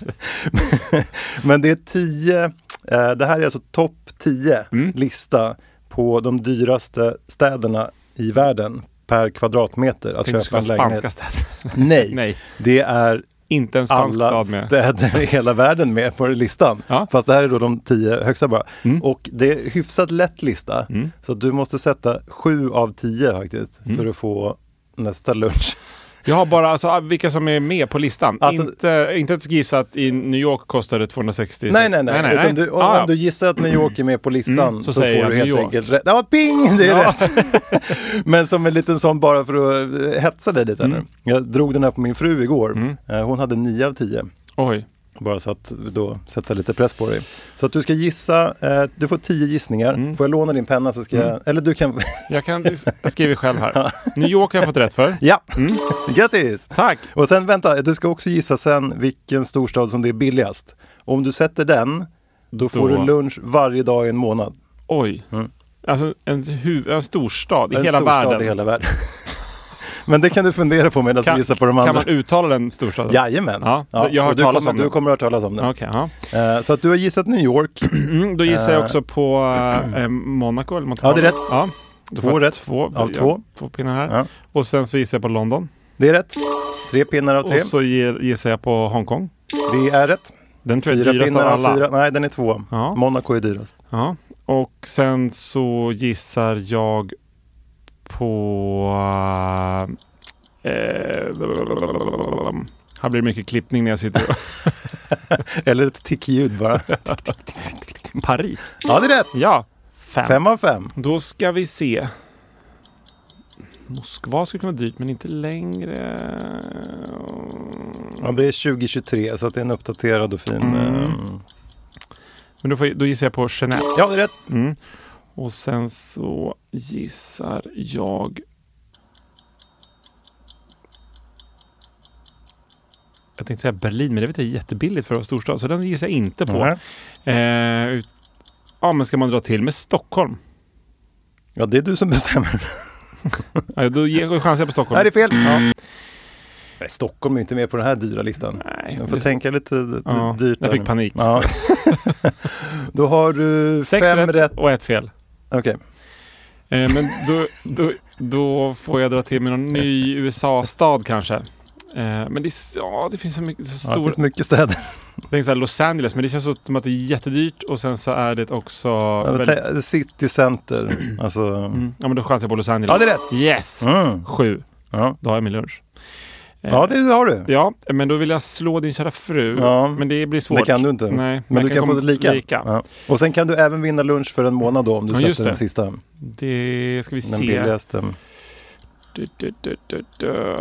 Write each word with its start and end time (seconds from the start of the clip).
Men 1.43 1.63
det 1.63 1.71
är 1.71 1.79
tio, 1.85 2.45
eh, 2.89 3.11
det 3.11 3.27
här 3.27 3.41
är 3.41 3.45
alltså 3.45 3.61
topp 3.71 3.97
10 4.19 4.67
Mm. 4.73 4.93
lista 4.95 5.57
på 5.89 6.21
de 6.21 6.43
dyraste 6.43 7.17
städerna 7.29 7.91
i 8.15 8.33
världen 8.33 8.83
per 9.07 9.31
kvadratmeter 9.31 10.15
att 10.15 10.27
Tänkte 10.27 10.45
köpa 10.45 10.59
en 10.59 10.65
lägenhet. 10.65 10.99
spanska 10.99 11.11
städer. 11.11 11.73
Nej, 11.89 12.11
Nej, 12.15 12.37
det 12.59 12.81
är 12.81 13.23
inte 13.49 13.79
en 13.79 13.87
spansk 13.87 14.15
alla 14.21 14.29
stad 14.29 14.51
med. 14.51 14.67
städer 14.67 15.21
i 15.23 15.27
hela 15.27 15.53
världen 15.53 15.95
med 15.95 16.17
på 16.17 16.27
listan. 16.27 16.83
Ja. 16.87 17.07
Fast 17.11 17.27
det 17.27 17.35
här 17.35 17.43
är 17.43 17.49
då 17.49 17.59
de 17.59 17.81
tio 17.81 18.25
högsta 18.25 18.49
bara. 18.49 18.63
Mm. 18.83 19.03
Och 19.03 19.31
det 19.33 19.53
är 19.53 19.71
hyfsat 19.71 20.11
lätt 20.11 20.43
lista. 20.43 20.87
Mm. 20.91 21.13
Så 21.23 21.35
du 21.35 21.53
måste 21.53 21.79
sätta 21.79 22.21
sju 22.29 22.71
av 22.71 22.93
tio 22.93 23.33
faktiskt 23.33 23.81
Mm. 23.85 23.97
för 23.97 24.07
att 24.07 24.17
få 24.17 24.57
nästa 24.97 25.35
lunch. 25.35 25.77
Jag 26.29 26.37
har 26.37 26.47
bara 26.47 26.69
alltså, 26.69 27.01
vilka 27.01 27.31
som 27.31 27.49
är 27.49 27.61
med 27.61 27.91
på 27.91 27.99
listan. 27.99 28.39
Alltså- 28.41 28.63
inte, 28.63 29.13
inte 29.17 29.33
ens 29.33 29.49
gissa 29.51 29.79
att 29.79 29.97
i 29.97 30.13
New 30.13 30.41
York 30.41 30.61
kostar 30.67 30.99
det 30.99 31.07
260. 31.07 31.69
Nej, 31.73 31.89
nej, 31.89 32.03
nej. 32.05 32.35
Utan 32.35 32.55
du, 32.55 32.69
om, 32.71 32.81
Ah, 32.81 32.95
ja. 32.95 33.01
om 33.01 33.07
du 33.07 33.15
gissar 33.15 33.47
att 33.49 33.59
New 33.59 33.75
York 33.75 33.99
är 33.99 34.05
med 34.05 34.23
på 34.23 34.31
listan 34.31 34.59
Mm, 34.69 34.83
så 34.83 34.93
så, 34.93 35.01
får 35.01 35.07
du 35.07 35.37
helt 35.37 35.49
York. 35.49 35.61
enkelt 35.61 35.91
rätt. 35.91 36.03
Ja, 36.05 36.23
ping! 36.31 36.77
Det 36.79 36.87
är 36.89 36.97
Ja. 36.99 37.15
rätt. 37.21 37.31
Men 38.25 38.47
som 38.47 38.67
en 38.67 38.75
liten 38.75 38.99
sån 38.99 39.21
bara 39.21 39.45
för 39.45 39.55
att 39.55 40.15
eh, 40.17 40.23
hetsa 40.23 40.53
dig 40.53 40.65
lite. 40.65 40.85
Mm. 40.85 40.99
nu. 40.99 41.33
Jag 41.33 41.43
drog 41.45 41.73
den 41.73 41.85
här 41.85 41.91
på 41.91 42.01
min 42.01 42.15
fru 42.15 42.43
igår. 42.43 42.73
Mm. 42.77 42.97
Eh, 43.09 43.23
Hon 43.27 43.39
hade 43.39 43.57
nio 43.57 43.87
av 43.87 43.93
tio. 43.95 44.23
Oj. 44.57 44.87
Bara 45.21 45.41
så 45.41 45.51
att 45.51 45.73
då 45.93 46.19
sätta 46.27 46.55
lite 46.55 46.75
press 46.75 46.93
på 46.93 47.07
dig. 47.11 47.21
Så 47.55 47.67
att 47.67 47.73
du 47.73 47.83
ska 47.83 47.93
gissa, 47.93 48.55
eh, 48.61 48.91
du 48.97 49.09
får 49.09 49.17
tio 49.19 49.47
gissningar. 49.47 49.95
Mm. 49.95 50.17
Får 50.17 50.25
jag 50.25 50.31
låna 50.31 50.53
din 50.53 50.67
penna 50.67 50.93
så 50.93 51.05
ska 51.05 51.17
jag, 51.17 51.41
eller 51.49 51.61
du 51.61 51.75
kan, 51.75 52.01
Jag, 52.31 52.45
kan, 52.45 52.65
jag 53.03 53.13
skriver 53.13 53.35
själv 53.35 53.59
här. 53.59 53.93
New 54.17 54.31
York 54.31 54.53
har 54.53 54.59
jag 54.61 54.67
fått 54.67 54.77
rätt 54.77 54.95
för. 54.95 55.17
ja, 55.21 55.43
Mm. 55.57 55.73
grattis! 56.15 56.69
Tack! 56.75 56.99
Och 57.15 57.29
sen 57.29 57.47
vänta, 57.47 57.83
du 57.83 57.95
ska 57.95 58.09
också 58.09 58.31
gissa 58.31 58.57
sen 58.57 58.95
vilken 58.97 59.45
storstad 59.45 59.91
som 59.91 60.03
det 60.03 60.09
är 60.09 60.13
billigast. 60.13 60.77
Om 61.05 61.23
du 61.23 61.33
sätter 61.33 61.65
den, 61.65 62.07
då 62.51 62.69
får 62.69 62.89
Då- 62.89 62.97
du 62.97 63.05
lunch 63.07 63.39
varje 63.43 63.83
dag 63.83 64.07
i 64.07 64.09
en 64.09 64.17
månad. 64.17 64.55
Oj. 64.87 65.25
Mm. 65.33 65.51
Alltså 65.89 66.15
en, 66.25 66.45
en 66.89 67.03
storstad 67.03 67.73
i 67.73 67.77
en 67.77 67.85
hela 67.85 67.99
storstad 67.99 68.25
världen. 68.25 68.43
i 68.43 68.45
hela 68.45 68.65
världen. 68.65 68.87
Men 70.07 70.21
det 70.21 70.31
kan 70.31 70.45
du 70.45 70.53
fundera 70.53 70.91
på 70.91 71.03
medan 71.03 71.23
du 71.23 71.27
Kan, 71.31 71.37
gissar 71.39 71.55
på 71.55 71.67
de 71.67 71.77
kan 71.77 71.89
andra. 71.89 71.93
man 71.93 72.09
uttala 72.09 72.49
den 72.49 72.71
storstaden? 72.71 73.13
Jajamän. 73.13 73.61
Ja, 73.65 73.87
jag 73.91 74.23
har 74.23 74.29
hört 74.29 74.37
du 74.37 74.43
talas 74.43 74.65
kommer, 74.65 74.71
om 74.81 74.85
Du 74.85 74.91
kommer 74.91 75.11
att 75.11 75.21
höra 75.23 75.31
talas 75.31 75.45
om 75.45 75.57
den. 75.57 75.69
Okej, 75.71 75.89
ja. 75.93 76.09
Eh, 76.57 76.61
så 76.61 76.73
att 76.73 76.83
du 76.83 76.89
har 76.89 76.97
gissat 76.97 77.27
New 77.27 77.41
York. 77.41 77.83
Mm, 77.93 78.37
då 78.37 78.45
gissar 78.45 78.73
jag 78.73 78.79
Eh. 78.81 78.85
också 78.85 79.03
på 79.03 79.55
eh, 79.97 80.09
Monaco 80.09 80.77
eller 80.77 80.87
Monte 80.87 81.07
Ja, 81.07 81.13
det 81.13 81.21
är 81.21 81.23
rätt. 81.25 81.35
Ja. 81.51 81.69
Två 82.21 82.39
rätt 82.41 82.55
Två, 82.55 82.85
av 82.85 82.93
ja, 82.95 83.09
två. 83.19 83.41
Två 83.59 83.69
pinnar 83.69 83.95
här. 83.95 84.19
Ja. 84.19 84.27
Och 84.53 84.67
sen 84.67 84.87
så 84.87 84.99
gissar 84.99 85.17
jag 85.19 85.23
på 85.23 85.29
London. 85.29 85.69
Det 85.97 86.09
är 86.09 86.13
rätt. 86.13 86.35
Tre 86.91 87.05
pinnar 87.05 87.35
av 87.35 87.43
tre. 87.43 87.61
Och 87.61 87.67
så 87.67 87.83
gissar 87.83 88.51
jag 88.51 88.63
på 88.63 88.89
Hongkong. 88.89 89.31
Det 89.73 89.97
är 89.97 90.09
rätt. 90.09 90.33
Den 90.63 90.81
tror 90.81 90.97
jag 90.97 91.07
är 91.07 91.13
dyrast 91.13 91.37
av 91.37 91.47
alla. 91.47 91.75
fyra. 91.75 91.89
Nej, 91.93 92.11
den 92.13 92.25
är 92.25 92.29
två. 92.29 92.63
Ja. 92.71 92.95
Monaco 92.95 93.35
är 93.35 93.41
dyrast. 93.41 93.77
Ja. 93.91 94.17
Och 94.47 94.73
sen 94.85 95.31
så 95.31 95.93
gissar 95.95 96.63
jag 96.67 97.13
på... 98.09 98.27
Eh, 100.63 100.73
här 103.01 103.09
blir 103.09 103.21
det 103.21 103.27
mycket 103.27 103.47
klippning 103.47 103.85
när 103.85 103.91
jag 103.91 103.99
sitter 103.99 104.23
och... 104.29 104.37
Eller 105.69 105.87
ett 105.87 106.05
tickljud 106.05 106.59
bara. 106.59 106.81
Paris. 108.23 108.75
Ja, 108.85 109.01
det 109.01 109.07
är 109.15 109.19
rätt. 109.19 109.35
Ja. 109.35 109.65
Fem. 109.97 110.27
Fem 110.27 110.47
av 110.47 110.57
fem. 110.57 110.89
Då 110.95 111.21
ska 111.21 111.53
vi 111.53 111.67
se. 111.67 112.09
Moskva 113.87 114.47
skulle 114.47 114.61
kunna 114.61 114.73
vara 114.73 114.81
dyrt 114.81 114.99
men 114.99 115.11
inte 115.11 115.29
längre. 115.29 116.21
Ja, 118.23 118.33
det 118.33 118.47
är 118.47 118.65
2023 118.65 119.39
så 119.39 119.47
att 119.47 119.55
det 119.55 119.61
är 119.61 119.65
en 119.65 119.71
uppdaterad 119.71 120.35
och 120.35 120.41
fin... 120.41 120.63
Mm. 120.63 121.03
eh, 121.03 121.11
Men 122.63 122.71
då, 122.71 122.77
får, 122.77 122.95
då 122.95 123.07
gissar 123.07 123.27
jag 123.27 123.33
på 123.33 123.49
Genève. 123.49 123.81
Ja, 123.99 124.07
det 124.07 124.15
är 124.15 124.17
rätt. 124.17 124.51
Mm. 124.51 124.77
Och 125.37 125.53
sen 125.53 125.91
så 125.91 126.55
gissar 126.71 127.63
jag... 127.75 128.41
Jag 133.37 133.47
tänkte 133.47 133.61
säga 133.63 133.73
Berlin, 133.73 134.15
men 134.15 134.21
det 134.21 134.27
vet 134.27 134.39
jag 134.39 134.47
är 134.47 134.51
jättebilligt 134.51 135.07
för 135.07 135.15
att 135.15 135.19
vara 135.19 135.25
storstad. 135.25 135.61
Så 135.61 135.69
den 135.69 135.83
gissar 135.83 136.07
jag 136.07 136.13
inte 136.17 136.47
på. 136.47 136.77
Nej. 137.25 137.37
Eh, 137.37 137.89
ut- 137.89 138.09
ja, 138.81 138.93
men 138.93 139.07
ska 139.07 139.17
man 139.17 139.31
dra 139.31 139.41
till 139.41 139.63
med 139.63 139.75
Stockholm? 139.75 140.37
Ja, 141.55 141.67
det 141.67 141.79
är 141.79 141.83
du 141.83 141.97
som 141.97 142.09
bestämmer. 142.11 142.63
Ja, 143.77 143.89
då 143.89 144.07
ger 144.07 144.33
jag 144.33 144.43
chansen 144.43 144.67
på 144.67 144.73
Stockholm. 144.73 144.95
Nej, 145.03 145.11
det 145.13 145.21
är 145.21 145.29
fel. 145.29 145.45
Ja. 145.45 145.59
Nej, 146.81 146.89
Stockholm 146.91 147.37
är 147.37 147.41
inte 147.41 147.55
med 147.55 147.71
på 147.71 147.77
den 147.77 147.87
här 147.87 147.97
dyra 147.97 148.23
listan. 148.23 148.63
Nej, 148.65 148.97
Jag 149.01 149.09
får 149.09 149.17
det- 149.17 149.23
tänka 149.23 149.51
lite 149.51 150.01
Ja, 150.05 150.37
dyrt. 150.39 150.59
jag 150.61 150.71
fick 150.73 150.85
panik. 150.85 151.13
Ja. 151.17 151.43
Då 152.93 153.07
har 153.07 153.33
du 153.33 153.85
Sex 153.85 154.07
fem 154.07 154.19
rätt, 154.19 154.35
rätt. 154.37 154.59
och 154.59 154.71
ett 154.71 154.83
fel. 154.83 155.11
Okej. 155.49 155.77
Eh, 156.69 156.93
men 156.95 157.05
då, 157.29 157.47
då, 157.63 157.93
då 158.19 158.75
får 158.75 159.01
jag 159.01 159.11
dra 159.11 159.23
till 159.23 159.43
med 159.43 159.53
någon 159.53 159.73
ny 159.73 160.15
USA-stad 160.17 161.07
kanske. 161.07 161.35
Eh, 161.95 162.29
men 162.29 162.43
det, 162.43 162.55
ja, 162.77 163.09
det 163.11 163.19
finns 163.19 163.35
så 163.35 163.43
mycket 163.43 163.69
så 163.69 163.91
Ja, 163.91 163.95
det 163.95 164.01
stor... 164.01 164.05
finns 164.05 164.17
mycket 164.17 164.47
städer. 164.47 164.77
Jag 165.15 165.31
tänkte 165.31 165.43
så 165.43 165.51
här 165.51 165.57
Los 165.57 165.81
Angeles, 165.81 166.15
men 166.15 166.23
det 166.23 166.29
känns 166.29 166.45
som 166.65 166.77
att 166.77 166.85
det 166.85 166.91
är 166.91 166.93
jättedyrt 166.93 167.63
och 167.63 167.81
sen 167.81 167.99
så 167.99 168.11
är 168.11 168.35
det 168.35 168.51
också... 168.51 168.89
Ja, 168.89 169.33
väldigt, 169.33 169.85
City 169.85 170.29
Center. 170.29 170.97
Alltså... 171.21 171.41
mm, 171.41 171.95
ja, 171.99 172.09
men 172.09 172.17
då 172.17 172.23
chansar 172.23 172.45
jag 172.45 172.51
på 172.51 172.57
Los 172.57 172.69
Angeles. 172.69 172.91
Ja, 173.01 173.07
det 173.07 173.13
är 173.13 173.15
rätt. 173.15 173.33
Yes! 173.43 173.83
Mm. 173.83 174.25
Sju. 174.25 174.63
Ja. 174.91 175.17
Då 175.21 175.31
har 175.31 175.37
jag 175.37 175.45
min 175.45 175.53
lunch. 175.53 175.83
Eh, 176.63 176.71
ja, 176.73 176.87
det 176.87 176.99
har 176.99 177.27
du. 177.27 177.45
Ja, 177.53 177.73
men 177.93 178.09
då 178.09 178.17
vill 178.17 178.31
jag 178.31 178.43
slå 178.43 178.81
din 178.81 178.95
kära 178.95 179.11
fru. 179.11 179.59
Ja. 179.61 179.89
Men 179.89 180.09
det 180.09 180.27
blir 180.27 180.41
svårt. 180.41 180.59
Det 180.59 180.65
kan 180.67 180.83
du 180.83 180.91
inte. 180.91 181.11
Nej, 181.11 181.43
Men 181.49 181.63
du 181.67 181.75
kan 181.75 181.87
få 181.87 181.93
det 181.93 182.03
lika. 182.07 182.33
lika. 182.33 182.63
Ja. 182.65 182.83
Och 183.09 183.19
sen 183.19 183.33
kan 183.33 183.47
du 183.47 183.55
även 183.55 183.83
vinna 183.83 184.03
lunch 184.03 184.35
för 184.35 184.45
en 184.45 184.55
månad 184.55 184.85
då 184.85 184.97
om 184.99 185.07
du 185.07 185.13
Ja, 185.21 185.35
sätter 185.35 185.45
den 185.45 185.57
sista. 185.57 185.93
Det 186.19 187.03
ska 187.05 187.15
vi 187.15 187.21
Den 187.21 187.31
se. 187.31 187.47
billigaste. 187.47 188.05
Du, 189.13 189.27
du, 189.37 189.53
du, 189.61 189.77
du, 189.87 190.05
du. 190.19 190.57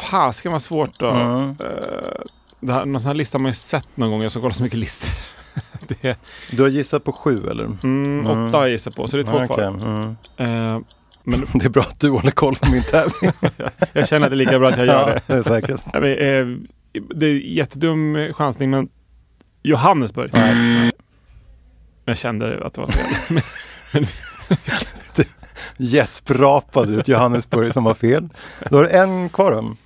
Fasiken 0.00 0.52
vad 0.52 0.62
svårt 0.62 0.98
då. 0.98 1.10
Mm. 1.10 1.54
Det 2.60 2.72
här, 2.72 2.84
någon 2.84 3.00
sån 3.00 3.06
här 3.08 3.14
lista 3.14 3.38
har 3.38 3.42
man 3.42 3.48
ju 3.50 3.54
sett 3.54 3.88
någon 3.94 4.10
gång. 4.10 4.22
Jag 4.22 4.30
ska 4.30 4.40
kolla 4.40 4.54
så 4.54 4.62
mycket 4.62 4.78
listor. 4.78 5.10
det 6.02 6.16
Du 6.50 6.62
har 6.62 6.68
gissat 6.70 7.04
på 7.04 7.12
sju 7.12 7.46
eller? 7.50 7.64
mm, 7.64 7.78
Mm. 7.82 8.26
Åtta 8.48 8.58
har 8.58 8.64
jag 8.64 8.70
gissat 8.70 8.96
på, 8.96 9.08
så 9.08 9.16
det 9.16 9.22
är 9.22 9.24
två 9.24 9.38
Ja, 9.38 9.46
kvar. 9.46 9.62
Mm. 9.62 10.16
Eh, 10.36 10.80
men 11.24 11.40
Det 11.52 11.64
är 11.64 11.68
bra 11.68 11.82
att 11.82 12.00
du 12.00 12.10
håller 12.10 12.30
koll 12.30 12.54
på 12.54 12.70
min 12.70 12.82
tävling. 12.82 13.32
jag 13.92 14.08
känner 14.08 14.26
att 14.26 14.30
det 14.30 14.34
är 14.34 14.36
lika 14.36 14.58
bra 14.58 14.68
att 14.68 14.76
jag 14.76 14.86
gör 14.86 15.06
det. 15.06 15.22
det 15.26 15.34
är 15.34 15.42
men, 16.00 16.02
eh, 16.02 16.58
det 17.14 17.26
är 17.26 17.34
jättedum 17.34 18.32
chansning, 18.32 18.70
men 18.70 18.88
Johannesburg. 19.62 20.30
Nej. 20.32 20.92
Jag 22.04 22.18
kände 22.18 22.66
att 22.66 22.74
det 22.74 22.80
var 22.80 22.88
fel. 22.88 24.06
Gäsprapade 25.76 26.92
ut 26.92 27.08
Johannesburg 27.08 27.72
som 27.72 27.84
var 27.84 27.94
fel. 27.94 28.28
Då 28.70 28.76
har 28.76 28.82
du 28.82 28.90
en 28.90 29.28
kvar 29.28 29.52
då. 29.52 29.76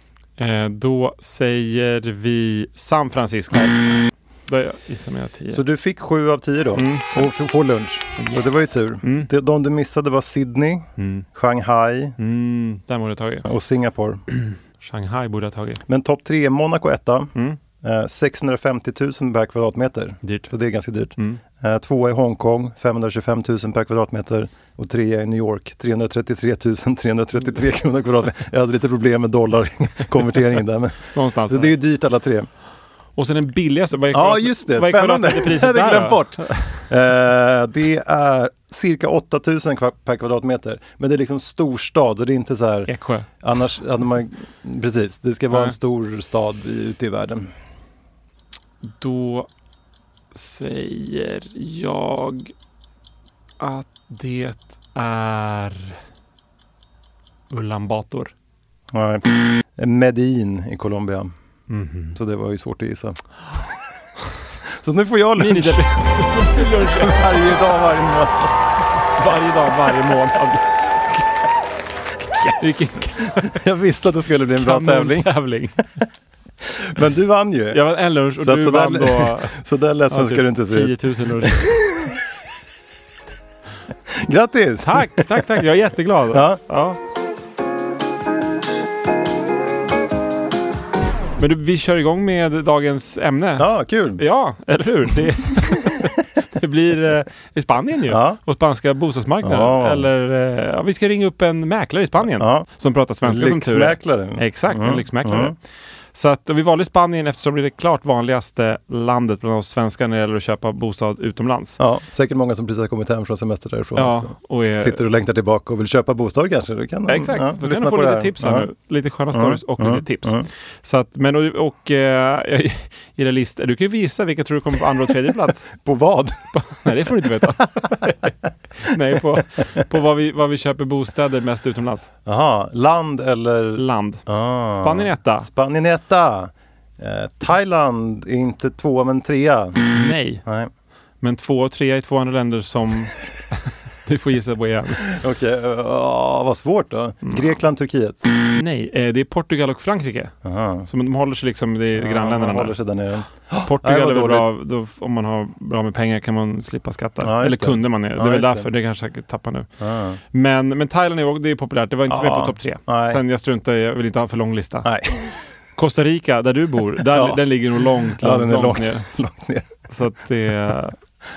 Eh, 0.45 0.69
då 0.69 1.15
säger 1.19 2.01
vi 2.01 2.67
San 2.75 3.11
Francisco. 3.11 3.57
Då 4.51 4.63
gissar 4.87 5.13
jag 5.19 5.33
tio. 5.33 5.51
Så 5.51 5.63
du 5.63 5.77
fick 5.77 6.01
sju 6.01 6.31
av 6.31 6.39
tio 6.39 6.65
då. 6.65 6.75
Mm. 6.77 6.97
Och 7.17 7.35
får 7.35 7.65
lunch. 7.65 8.01
Så 8.17 8.35
Yes. 8.35 8.45
det 8.45 8.51
var 8.51 8.61
ju 8.61 8.67
tur. 8.67 8.99
Mm. 9.03 9.27
Det- 9.31 9.41
De 9.41 9.63
du 9.63 9.71
missade 9.71 10.11
var 10.11 10.21
Sydney, 10.21 10.79
Mm. 10.97 11.25
Shanghai 11.35 12.13
Mm, 12.19 12.81
den 12.87 13.01
borde 13.01 13.11
jag 13.11 13.19
tagit. 13.19 13.45
och 13.45 13.63
Singapore. 13.63 14.19
Shanghai 14.81 15.29
borde 15.29 15.47
jag 15.47 15.53
tagit. 15.53 15.89
Men 15.89 16.03
topp 16.03 16.25
tre, 16.25 16.51
Monaco 16.51 16.89
etta. 16.89 17.27
Mm. 17.35 17.57
Eh, 17.85 18.07
650 18.07 18.93
000 19.01 19.33
per 19.35 19.47
kvadratmeter. 19.47 20.15
Dyrt. 20.21 20.47
Så 20.47 20.57
det 20.57 20.67
är 20.67 20.71
ganska 20.71 20.93
dyrt. 20.93 21.17
Mm. 21.17 21.39
Eh, 21.65 21.79
tvåa 21.79 22.11
i 22.11 22.13
Hongkong, 22.13 22.71
525 22.79 23.43
000 23.49 23.59
per 23.73 23.85
kvadratmeter. 23.85 24.49
Och 24.77 24.91
trea 24.91 25.23
i 25.23 25.27
New 25.27 25.39
York, 25.39 25.75
333 25.79 26.55
333 26.55 27.71
kronor 27.71 28.03
kvadratmeter. 28.03 28.49
Jag 28.53 28.61
hade 28.61 28.73
lite 28.73 28.89
problem 28.89 29.21
med 29.21 29.31
dollarkonverteringen 29.31 30.67
där. 30.67 30.79
Men, 30.79 30.91
Någonstans. 31.17 31.51
så 31.53 31.57
det 31.59 31.69
är 31.69 31.71
ju 31.71 31.77
dyrt 31.77 32.05
alla 32.05 32.21
tre. 32.21 32.43
Och 33.19 33.27
sen 33.27 33.35
den 33.37 33.51
billigaste. 33.51 33.97
Vad 33.97 34.11
är 34.11 34.15
Ja, 34.15 34.19
kvadrat- 34.35 34.39
just 34.41 34.69
det. 34.69 34.75
vad 34.79 34.85
är 34.89 34.89
Spännande. 34.93 35.29
kvadratmeterpriset 35.29 35.63
Jag 35.77 35.83
hade 35.85 35.97
där 35.97 35.99
glömt 35.99 36.11
bort. 36.11 36.39
Eh, 36.39 36.47
det 37.83 38.03
är 38.07 38.51
cirka 38.71 39.09
8000 39.09 39.77
kva- 39.77 39.93
per 40.05 40.17
kvadratmeter. 40.17 40.81
Men 40.97 41.11
det 41.11 41.17
är 41.17 41.19
liksom 41.19 41.41
storstad 41.41 42.21
och 42.21 42.27
det 42.27 42.33
är 42.33 42.35
inte 42.35 42.57
så 42.57 42.67
här. 42.67 42.91
Eksjö. 42.91 43.23
Annars 43.43 43.81
hade 43.89 44.05
man, 44.05 44.35
precis, 44.83 45.21
det 45.21 45.35
ska 45.35 45.49
vara 45.49 45.65
en 45.65 45.73
stor 45.73 46.21
stad 46.21 46.57
ute 46.67 47.07
i 47.07 47.09
världen. 47.09 47.49
Då 48.99 49.49
säger 50.35 51.43
jag 51.55 52.51
att 53.59 53.87
det 54.09 54.53
är 54.95 55.95
Ulan 57.51 57.89
Bator. 57.89 58.35
Nej. 58.93 59.21
Medellin 59.87 60.65
i 60.73 60.77
Colombia. 60.77 61.31
Mhm. 61.69 62.15
Så 62.19 62.25
det 62.25 62.37
var 62.37 62.51
ju 62.51 62.59
svårt 62.59 62.83
att 62.83 62.89
gissa. 62.89 63.15
Så 64.81 64.93
nu 64.93 65.07
får 65.07 65.19
jag 65.19 65.39
lunch. 65.39 65.67
Lunch 66.73 66.97
varje 67.23 67.51
dag, 67.61 67.79
varje 67.81 68.01
månad. 68.03 68.29
varje 69.27 69.49
dag, 69.55 69.73
varje 69.79 70.03
månad. 70.03 70.49
Vilken 72.63 72.89
Jag 73.65 73.77
visste 73.77 74.09
att 74.09 74.15
det 74.15 74.23
skulle 74.23 74.47
bli 74.47 74.57
en 74.57 74.65
bra 74.65 74.81
tävling. 74.81 75.23
tävling. 75.23 75.71
Men 76.97 77.13
du 77.15 77.25
vann 77.27 77.53
ju. 77.53 77.65
Jag 77.77 77.85
vann 77.85 77.95
en 77.95 78.15
lunch 78.15 78.39
och 78.39 78.45
Så 78.45 78.57
du 78.57 78.63
så 78.65 78.71
där- 78.71 78.79
vann 78.81 78.93
då 78.93 79.39
Så 79.65 79.77
där 79.77 79.95
ledsen 79.95 80.19
ja, 80.21 80.27
ska 80.27 80.35
typ 80.37 80.45
du 80.45 80.49
inte 80.49 80.67
se 80.67 80.79
ut. 80.79 81.01
10 81.01 81.15
000 81.27 81.29
lunch. 81.29 81.53
Grattis! 84.29 84.85
Tack, 84.85 85.11
tack, 85.29 85.47
tack. 85.47 85.59
Jag 85.63 85.67
är 85.67 85.75
jätteglad. 85.75 86.31
Ja. 86.35 86.59
Ja. 86.69 86.97
Men 91.41 91.49
du, 91.51 91.55
vi 91.55 91.79
kör 91.79 91.97
igång 91.97 92.25
med 92.25 92.53
dagens 92.53 93.19
ämne. 93.19 93.57
ja, 93.59 93.85
kul. 93.89 94.19
Ja, 94.23 94.57
eller 94.67 94.85
hur? 94.85 95.09
Det, 95.17 95.35
det 96.61 96.67
blir 96.67 97.17
eh, 97.19 97.23
i 97.55 97.63
Spanien 97.63 98.03
ju. 98.03 98.11
Ja. 98.11 98.37
Och 98.45 98.55
spanska 98.55 98.95
bostadsmarknaden. 98.95 99.61
Ja. 99.61 99.89
Eller, 99.89 100.31
eh, 100.59 100.65
ja, 100.65 100.83
vi 100.83 100.95
ska 100.95 101.09
ringa 101.09 101.27
upp 101.27 101.43
en 101.43 101.69
mäklare 101.69 102.05
i 102.05 102.07
Spanien. 102.07 102.41
Ja. 102.41 102.67
Som 102.77 102.95
pratar 102.95 103.15
svenska 103.15 103.49
som 103.49 103.61
tur 103.61 103.83
är. 103.83 104.43
Exakt, 104.43 104.77
en 104.79 104.83
Mm, 104.85 104.97
lyxmäklare. 104.97 105.41
mm. 105.41 105.57
Så 106.19 106.29
att 106.29 106.51
vi 106.51 106.63
valde 106.63 106.85
Spanien 106.85 107.27
eftersom 107.27 107.55
det 107.55 107.61
är 107.61 107.63
det 107.63 107.71
klart 107.71 108.05
vanligaste 108.05 108.79
landet 108.89 109.41
bland 109.41 109.57
oss 109.57 109.69
svenskar 109.69 110.09
när 110.09 110.17
det 110.17 110.21
gäller 110.21 110.37
att 110.37 110.43
köpa 110.43 110.73
bostad 110.73 111.21
utomlands. 111.21 111.77
Ja, 111.79 112.01
säkert 112.13 112.37
många 112.37 112.55
som 112.55 112.67
precis 112.67 112.81
har 112.81 112.89
kommit 112.89 113.09
hem 113.09 113.27
från 113.27 113.37
semester 113.37 113.71
därifrån. 113.71 113.99
Ja, 113.99 114.25
och 114.49 114.67
är, 114.67 114.81
Sitter 114.81 115.05
och 115.05 115.11
längtar 115.11 115.33
tillbaka 115.33 115.73
och 115.73 115.81
vill 115.81 115.87
köpa 115.87 116.15
bostad 116.15 116.51
kanske. 116.51 116.75
Då 116.75 116.87
kan 116.87 117.07
Ja, 117.09 117.15
Exakt, 117.15 117.41
ja, 117.41 117.53
då 117.61 117.69
kan 117.69 117.85
du 117.85 117.91
få 117.91 117.97
lite 117.97 118.21
tips 118.21 118.45
här 118.45 118.67
nu. 118.67 118.75
Lite 118.89 119.11
sköna 119.11 119.33
stories 119.33 119.63
och 119.63 119.81
lite 119.81 120.07
tips. 120.07 120.31
Så 120.83 120.97
att, 120.97 121.17
men 121.17 121.37
och, 121.37 121.67
och 121.67 121.91
eh, 121.91 122.41
jag 122.51 122.73
gillar 123.19 123.33
listor. 123.33 123.67
Du 123.67 123.77
kan 123.77 123.85
ju 123.85 123.89
visa 123.89 124.25
vilka 124.25 124.45
tror 124.45 124.55
du 124.55 124.61
kommer 124.61 124.79
på 124.79 124.87
andra 124.87 125.03
och 125.03 125.09
tredje 125.09 125.33
plats. 125.33 125.65
På 125.85 125.95
vad? 125.95 126.31
Nej, 126.85 126.97
det 126.97 127.05
får 127.05 127.15
du 127.15 127.19
inte 127.19 127.31
veta. 127.31 127.55
Nej, 128.97 129.21
på, 129.21 129.39
på 129.89 130.01
vad, 130.01 130.17
vi, 130.17 130.33
vad 130.33 130.51
vi 130.51 130.59
köper 130.59 130.85
bostäder 130.85 131.41
mest 131.41 131.67
utomlands. 131.67 132.11
Jaha, 132.25 132.71
land 132.73 133.21
eller? 133.21 133.63
Land. 133.63 134.17
Ah. 134.25 134.83
Spanien 134.83 135.09
etta. 135.09 135.43
Spanien 135.43 135.87
etta. 135.87 136.51
Eh, 136.99 137.31
Thailand 137.39 138.25
är 138.29 138.35
inte 138.35 138.71
tvåa 138.71 139.05
men 139.05 139.21
trea. 139.21 139.67
Nej, 140.11 140.43
Nej. 140.47 140.67
men 141.21 141.37
två 141.37 141.61
och 141.61 141.73
tre 141.73 141.91
är 141.91 142.01
två 142.01 142.19
andra 142.19 142.33
länder 142.33 142.61
som 142.61 143.05
du 144.09 144.19
får 144.19 144.33
gissa 144.33 144.57
på 144.57 144.67
igen. 144.67 144.85
Okej, 145.25 145.31
okay. 145.59 145.75
vad 146.45 146.57
svårt 146.57 146.91
då. 146.91 147.01
Mm. 147.01 147.35
Grekland, 147.35 147.77
Turkiet. 147.79 148.21
Nej, 148.63 148.91
eh, 148.93 149.13
det 149.13 149.21
är 149.21 149.25
Portugal 149.25 149.71
och 149.71 149.81
Frankrike. 149.81 150.29
Aha. 150.45 150.87
Så 150.87 150.97
de 150.97 151.15
håller 151.15 151.35
sig 151.35 151.47
liksom, 151.47 151.79
det 151.79 151.87
är 151.87 152.01
grannländerna 152.01 152.47
man 152.47 152.57
håller 152.57 152.75
sig 152.75 152.85
där 152.87 152.95
nere. 152.95 153.23
Portugal 153.69 154.13
Nej, 154.15 154.23
är 154.23 154.27
bra, 154.27 154.59
då, 154.65 154.87
om 154.99 155.13
man 155.13 155.25
har 155.25 155.49
bra 155.61 155.83
med 155.83 155.95
pengar 155.95 156.21
kan 156.21 156.35
man 156.35 156.63
slippa 156.63 156.93
skatta. 156.93 157.23
Ja, 157.27 157.41
Eller 157.41 157.51
det. 157.51 157.65
kunde 157.65 157.89
man 157.89 158.01
det. 158.01 158.09
Det 158.09 158.15
Ja, 158.15 158.21
är 158.21 158.25
väl 158.25 158.33
just 158.33 158.43
det. 158.43 158.49
därför, 158.49 158.71
det 158.71 158.83
kanske 158.83 159.07
säkert 159.07 159.29
tappar 159.29 159.51
nu. 159.51 159.67
Ah. 159.81 160.13
Men, 160.31 160.69
men 160.69 160.89
Thailand 160.89 161.21
är, 161.21 161.39
det 161.39 161.51
är 161.51 161.57
populärt, 161.57 161.91
det 161.91 161.97
var 161.97 162.05
inte 162.05 162.17
med 162.17 162.27
Ja. 162.27 162.41
på 162.41 162.47
topp 162.47 162.61
tre. 162.61 162.77
Nej. 162.85 163.13
Sen 163.13 163.29
jag 163.29 163.41
struntar 163.41 163.73
jag 163.73 163.95
vill 163.95 164.07
inte 164.07 164.19
ha 164.19 164.29
för 164.29 164.37
lång 164.37 164.55
lista. 164.55 164.83
Nej, 164.85 165.01
Costa 165.77 166.05
Rica, 166.05 166.43
där 166.43 166.53
du 166.53 166.67
bor, 166.67 166.93
där, 166.93 167.17
Ja. 167.17 167.33
den 167.37 167.49
ligger 167.49 167.71
nog 167.71 167.81
långt, 167.81 168.07
långt, 168.07 168.23
ja, 168.23 168.37
den 168.39 168.49
är 168.51 168.53
långt, 168.53 168.65
långt, 168.65 168.79
ner. 168.81 168.97
långt 169.23 169.49
ner. 169.49 169.63
Så 169.91 170.05
att 170.07 170.15
det. 170.29 170.91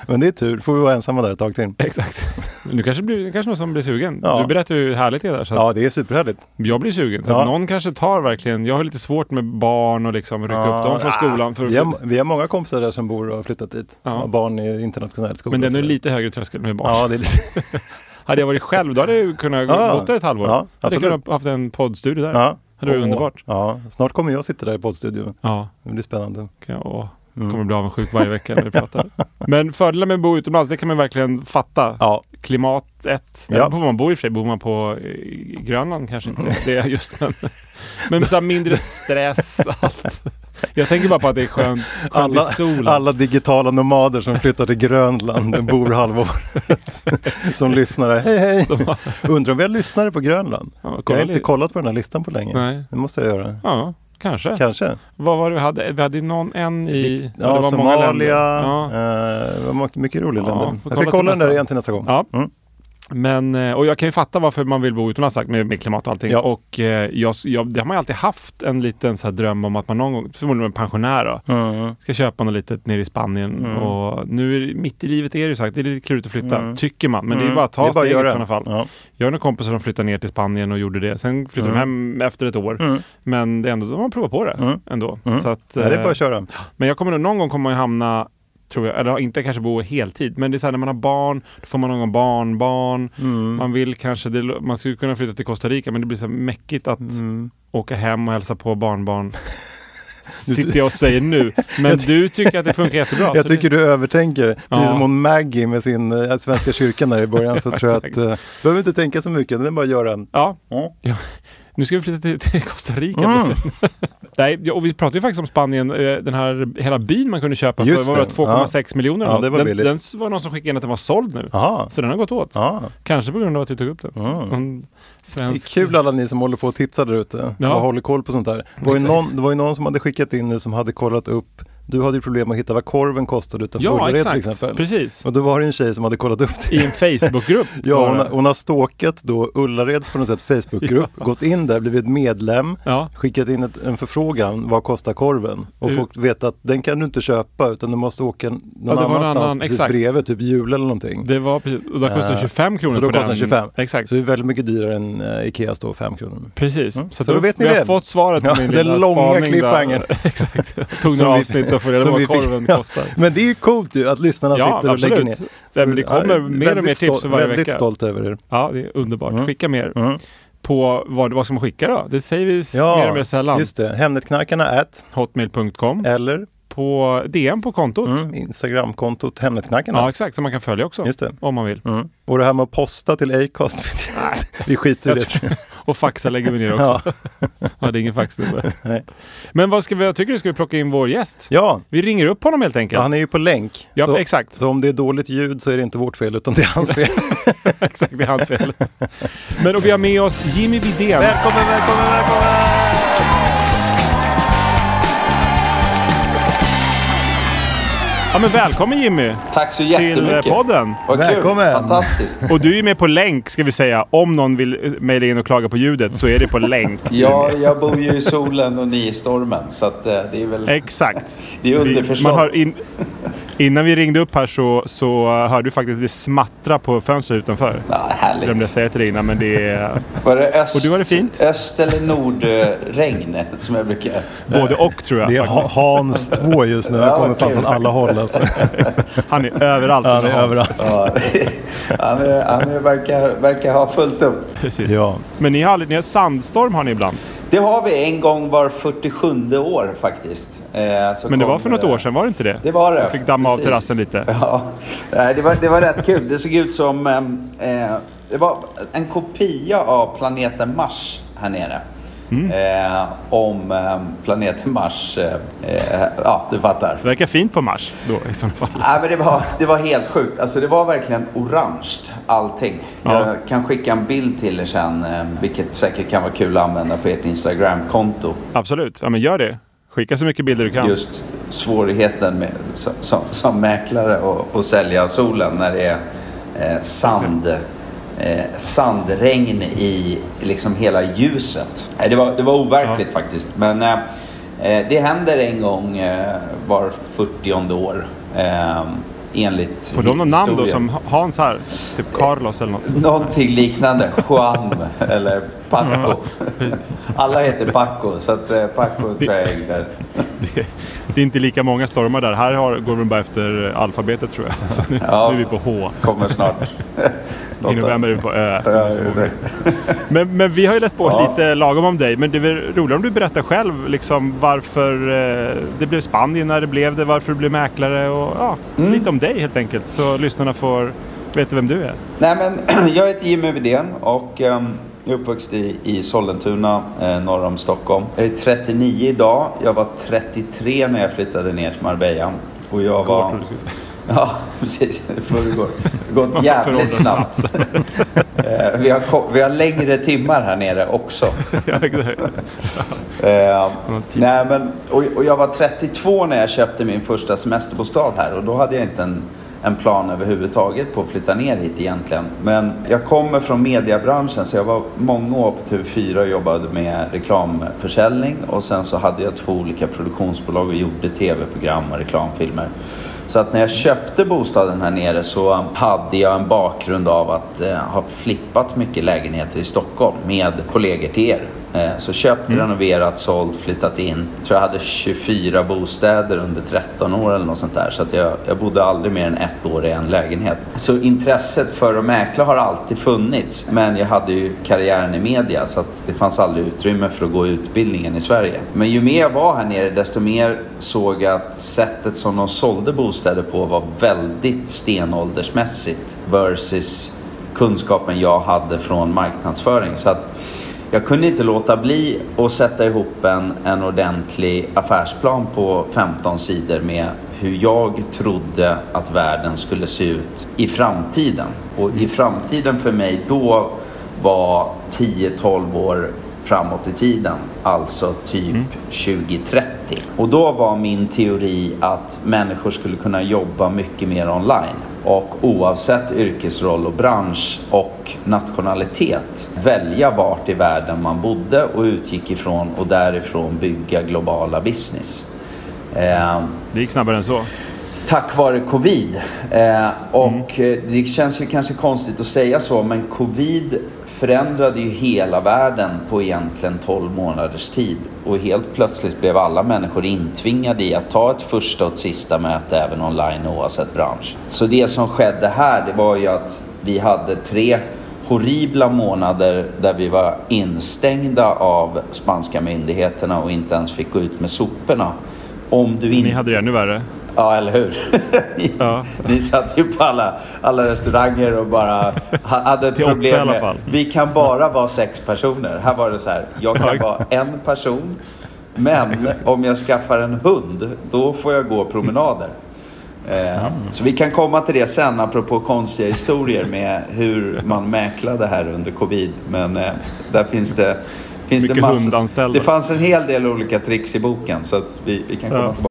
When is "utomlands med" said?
65.10-65.66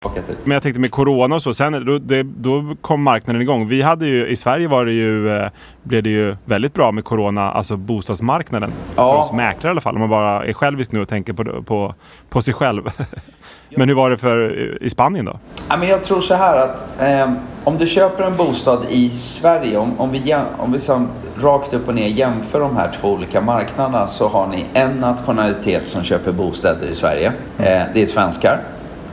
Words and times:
Till. 0.00 0.36
Men 0.44 0.52
jag 0.52 0.62
tänkte 0.62 0.80
med 0.80 0.90
corona 0.90 1.34
och 1.34 1.42
så, 1.42 1.54
sen 1.54 1.84
då, 1.86 1.98
det, 1.98 2.22
då 2.22 2.76
kom 2.80 3.02
marknaden 3.02 3.42
igång. 3.42 3.68
Vi 3.68 3.82
hade 3.82 4.06
ju, 4.06 4.26
i 4.26 4.36
Sverige 4.36 4.68
var 4.68 4.84
det 4.84 4.92
ju, 4.92 5.36
eh, 5.36 5.48
blev 5.82 6.02
det 6.02 6.10
ju 6.10 6.36
väldigt 6.44 6.74
bra 6.74 6.92
med 6.92 7.04
corona, 7.04 7.50
alltså 7.50 7.76
bostadsmarknaden. 7.76 8.72
Ja. 8.96 9.12
För 9.12 9.18
oss 9.18 9.32
mäklare 9.32 9.70
i 9.70 9.72
alla 9.72 9.80
fall, 9.80 9.94
om 9.94 10.00
man 10.00 10.10
bara 10.10 10.44
är 10.44 10.52
självisk 10.52 10.92
nu 10.92 11.00
och 11.00 11.08
tänker 11.08 11.32
på, 11.32 11.62
på, 11.62 11.94
på 12.28 12.42
sig 12.42 12.54
själv. 12.54 12.82
Men 13.76 13.88
hur 13.88 13.96
var 13.96 14.10
det 14.10 14.18
för 14.18 14.82
i 14.82 14.90
Spanien 14.90 15.24
då? 15.24 15.38
Ja, 15.68 15.76
men 15.76 15.88
jag 15.88 16.04
tror 16.04 16.20
så 16.20 16.34
här 16.34 16.56
att 16.56 17.00
eh, 17.00 17.32
om 17.64 17.78
du 17.78 17.86
köper 17.86 18.24
en 18.24 18.36
bostad 18.36 18.78
i 18.88 19.08
Sverige, 19.10 19.78
om, 19.78 20.00
om 20.00 20.10
vi, 20.12 20.36
om 20.58 20.72
vi 20.72 20.80
som 20.80 21.08
rakt 21.40 21.74
upp 21.74 21.88
och 21.88 21.94
ner 21.94 22.08
jämför 22.08 22.60
de 22.60 22.76
här 22.76 22.92
två 23.00 23.12
olika 23.12 23.40
marknaderna 23.40 24.06
så 24.06 24.28
har 24.28 24.46
ni 24.46 24.64
en 24.72 24.90
nationalitet 24.90 25.88
som 25.88 26.02
köper 26.02 26.32
bostäder 26.32 26.86
i 26.86 26.94
Sverige. 26.94 27.32
Eh, 27.58 27.82
det 27.94 28.02
är 28.02 28.06
svenskar. 28.06 28.60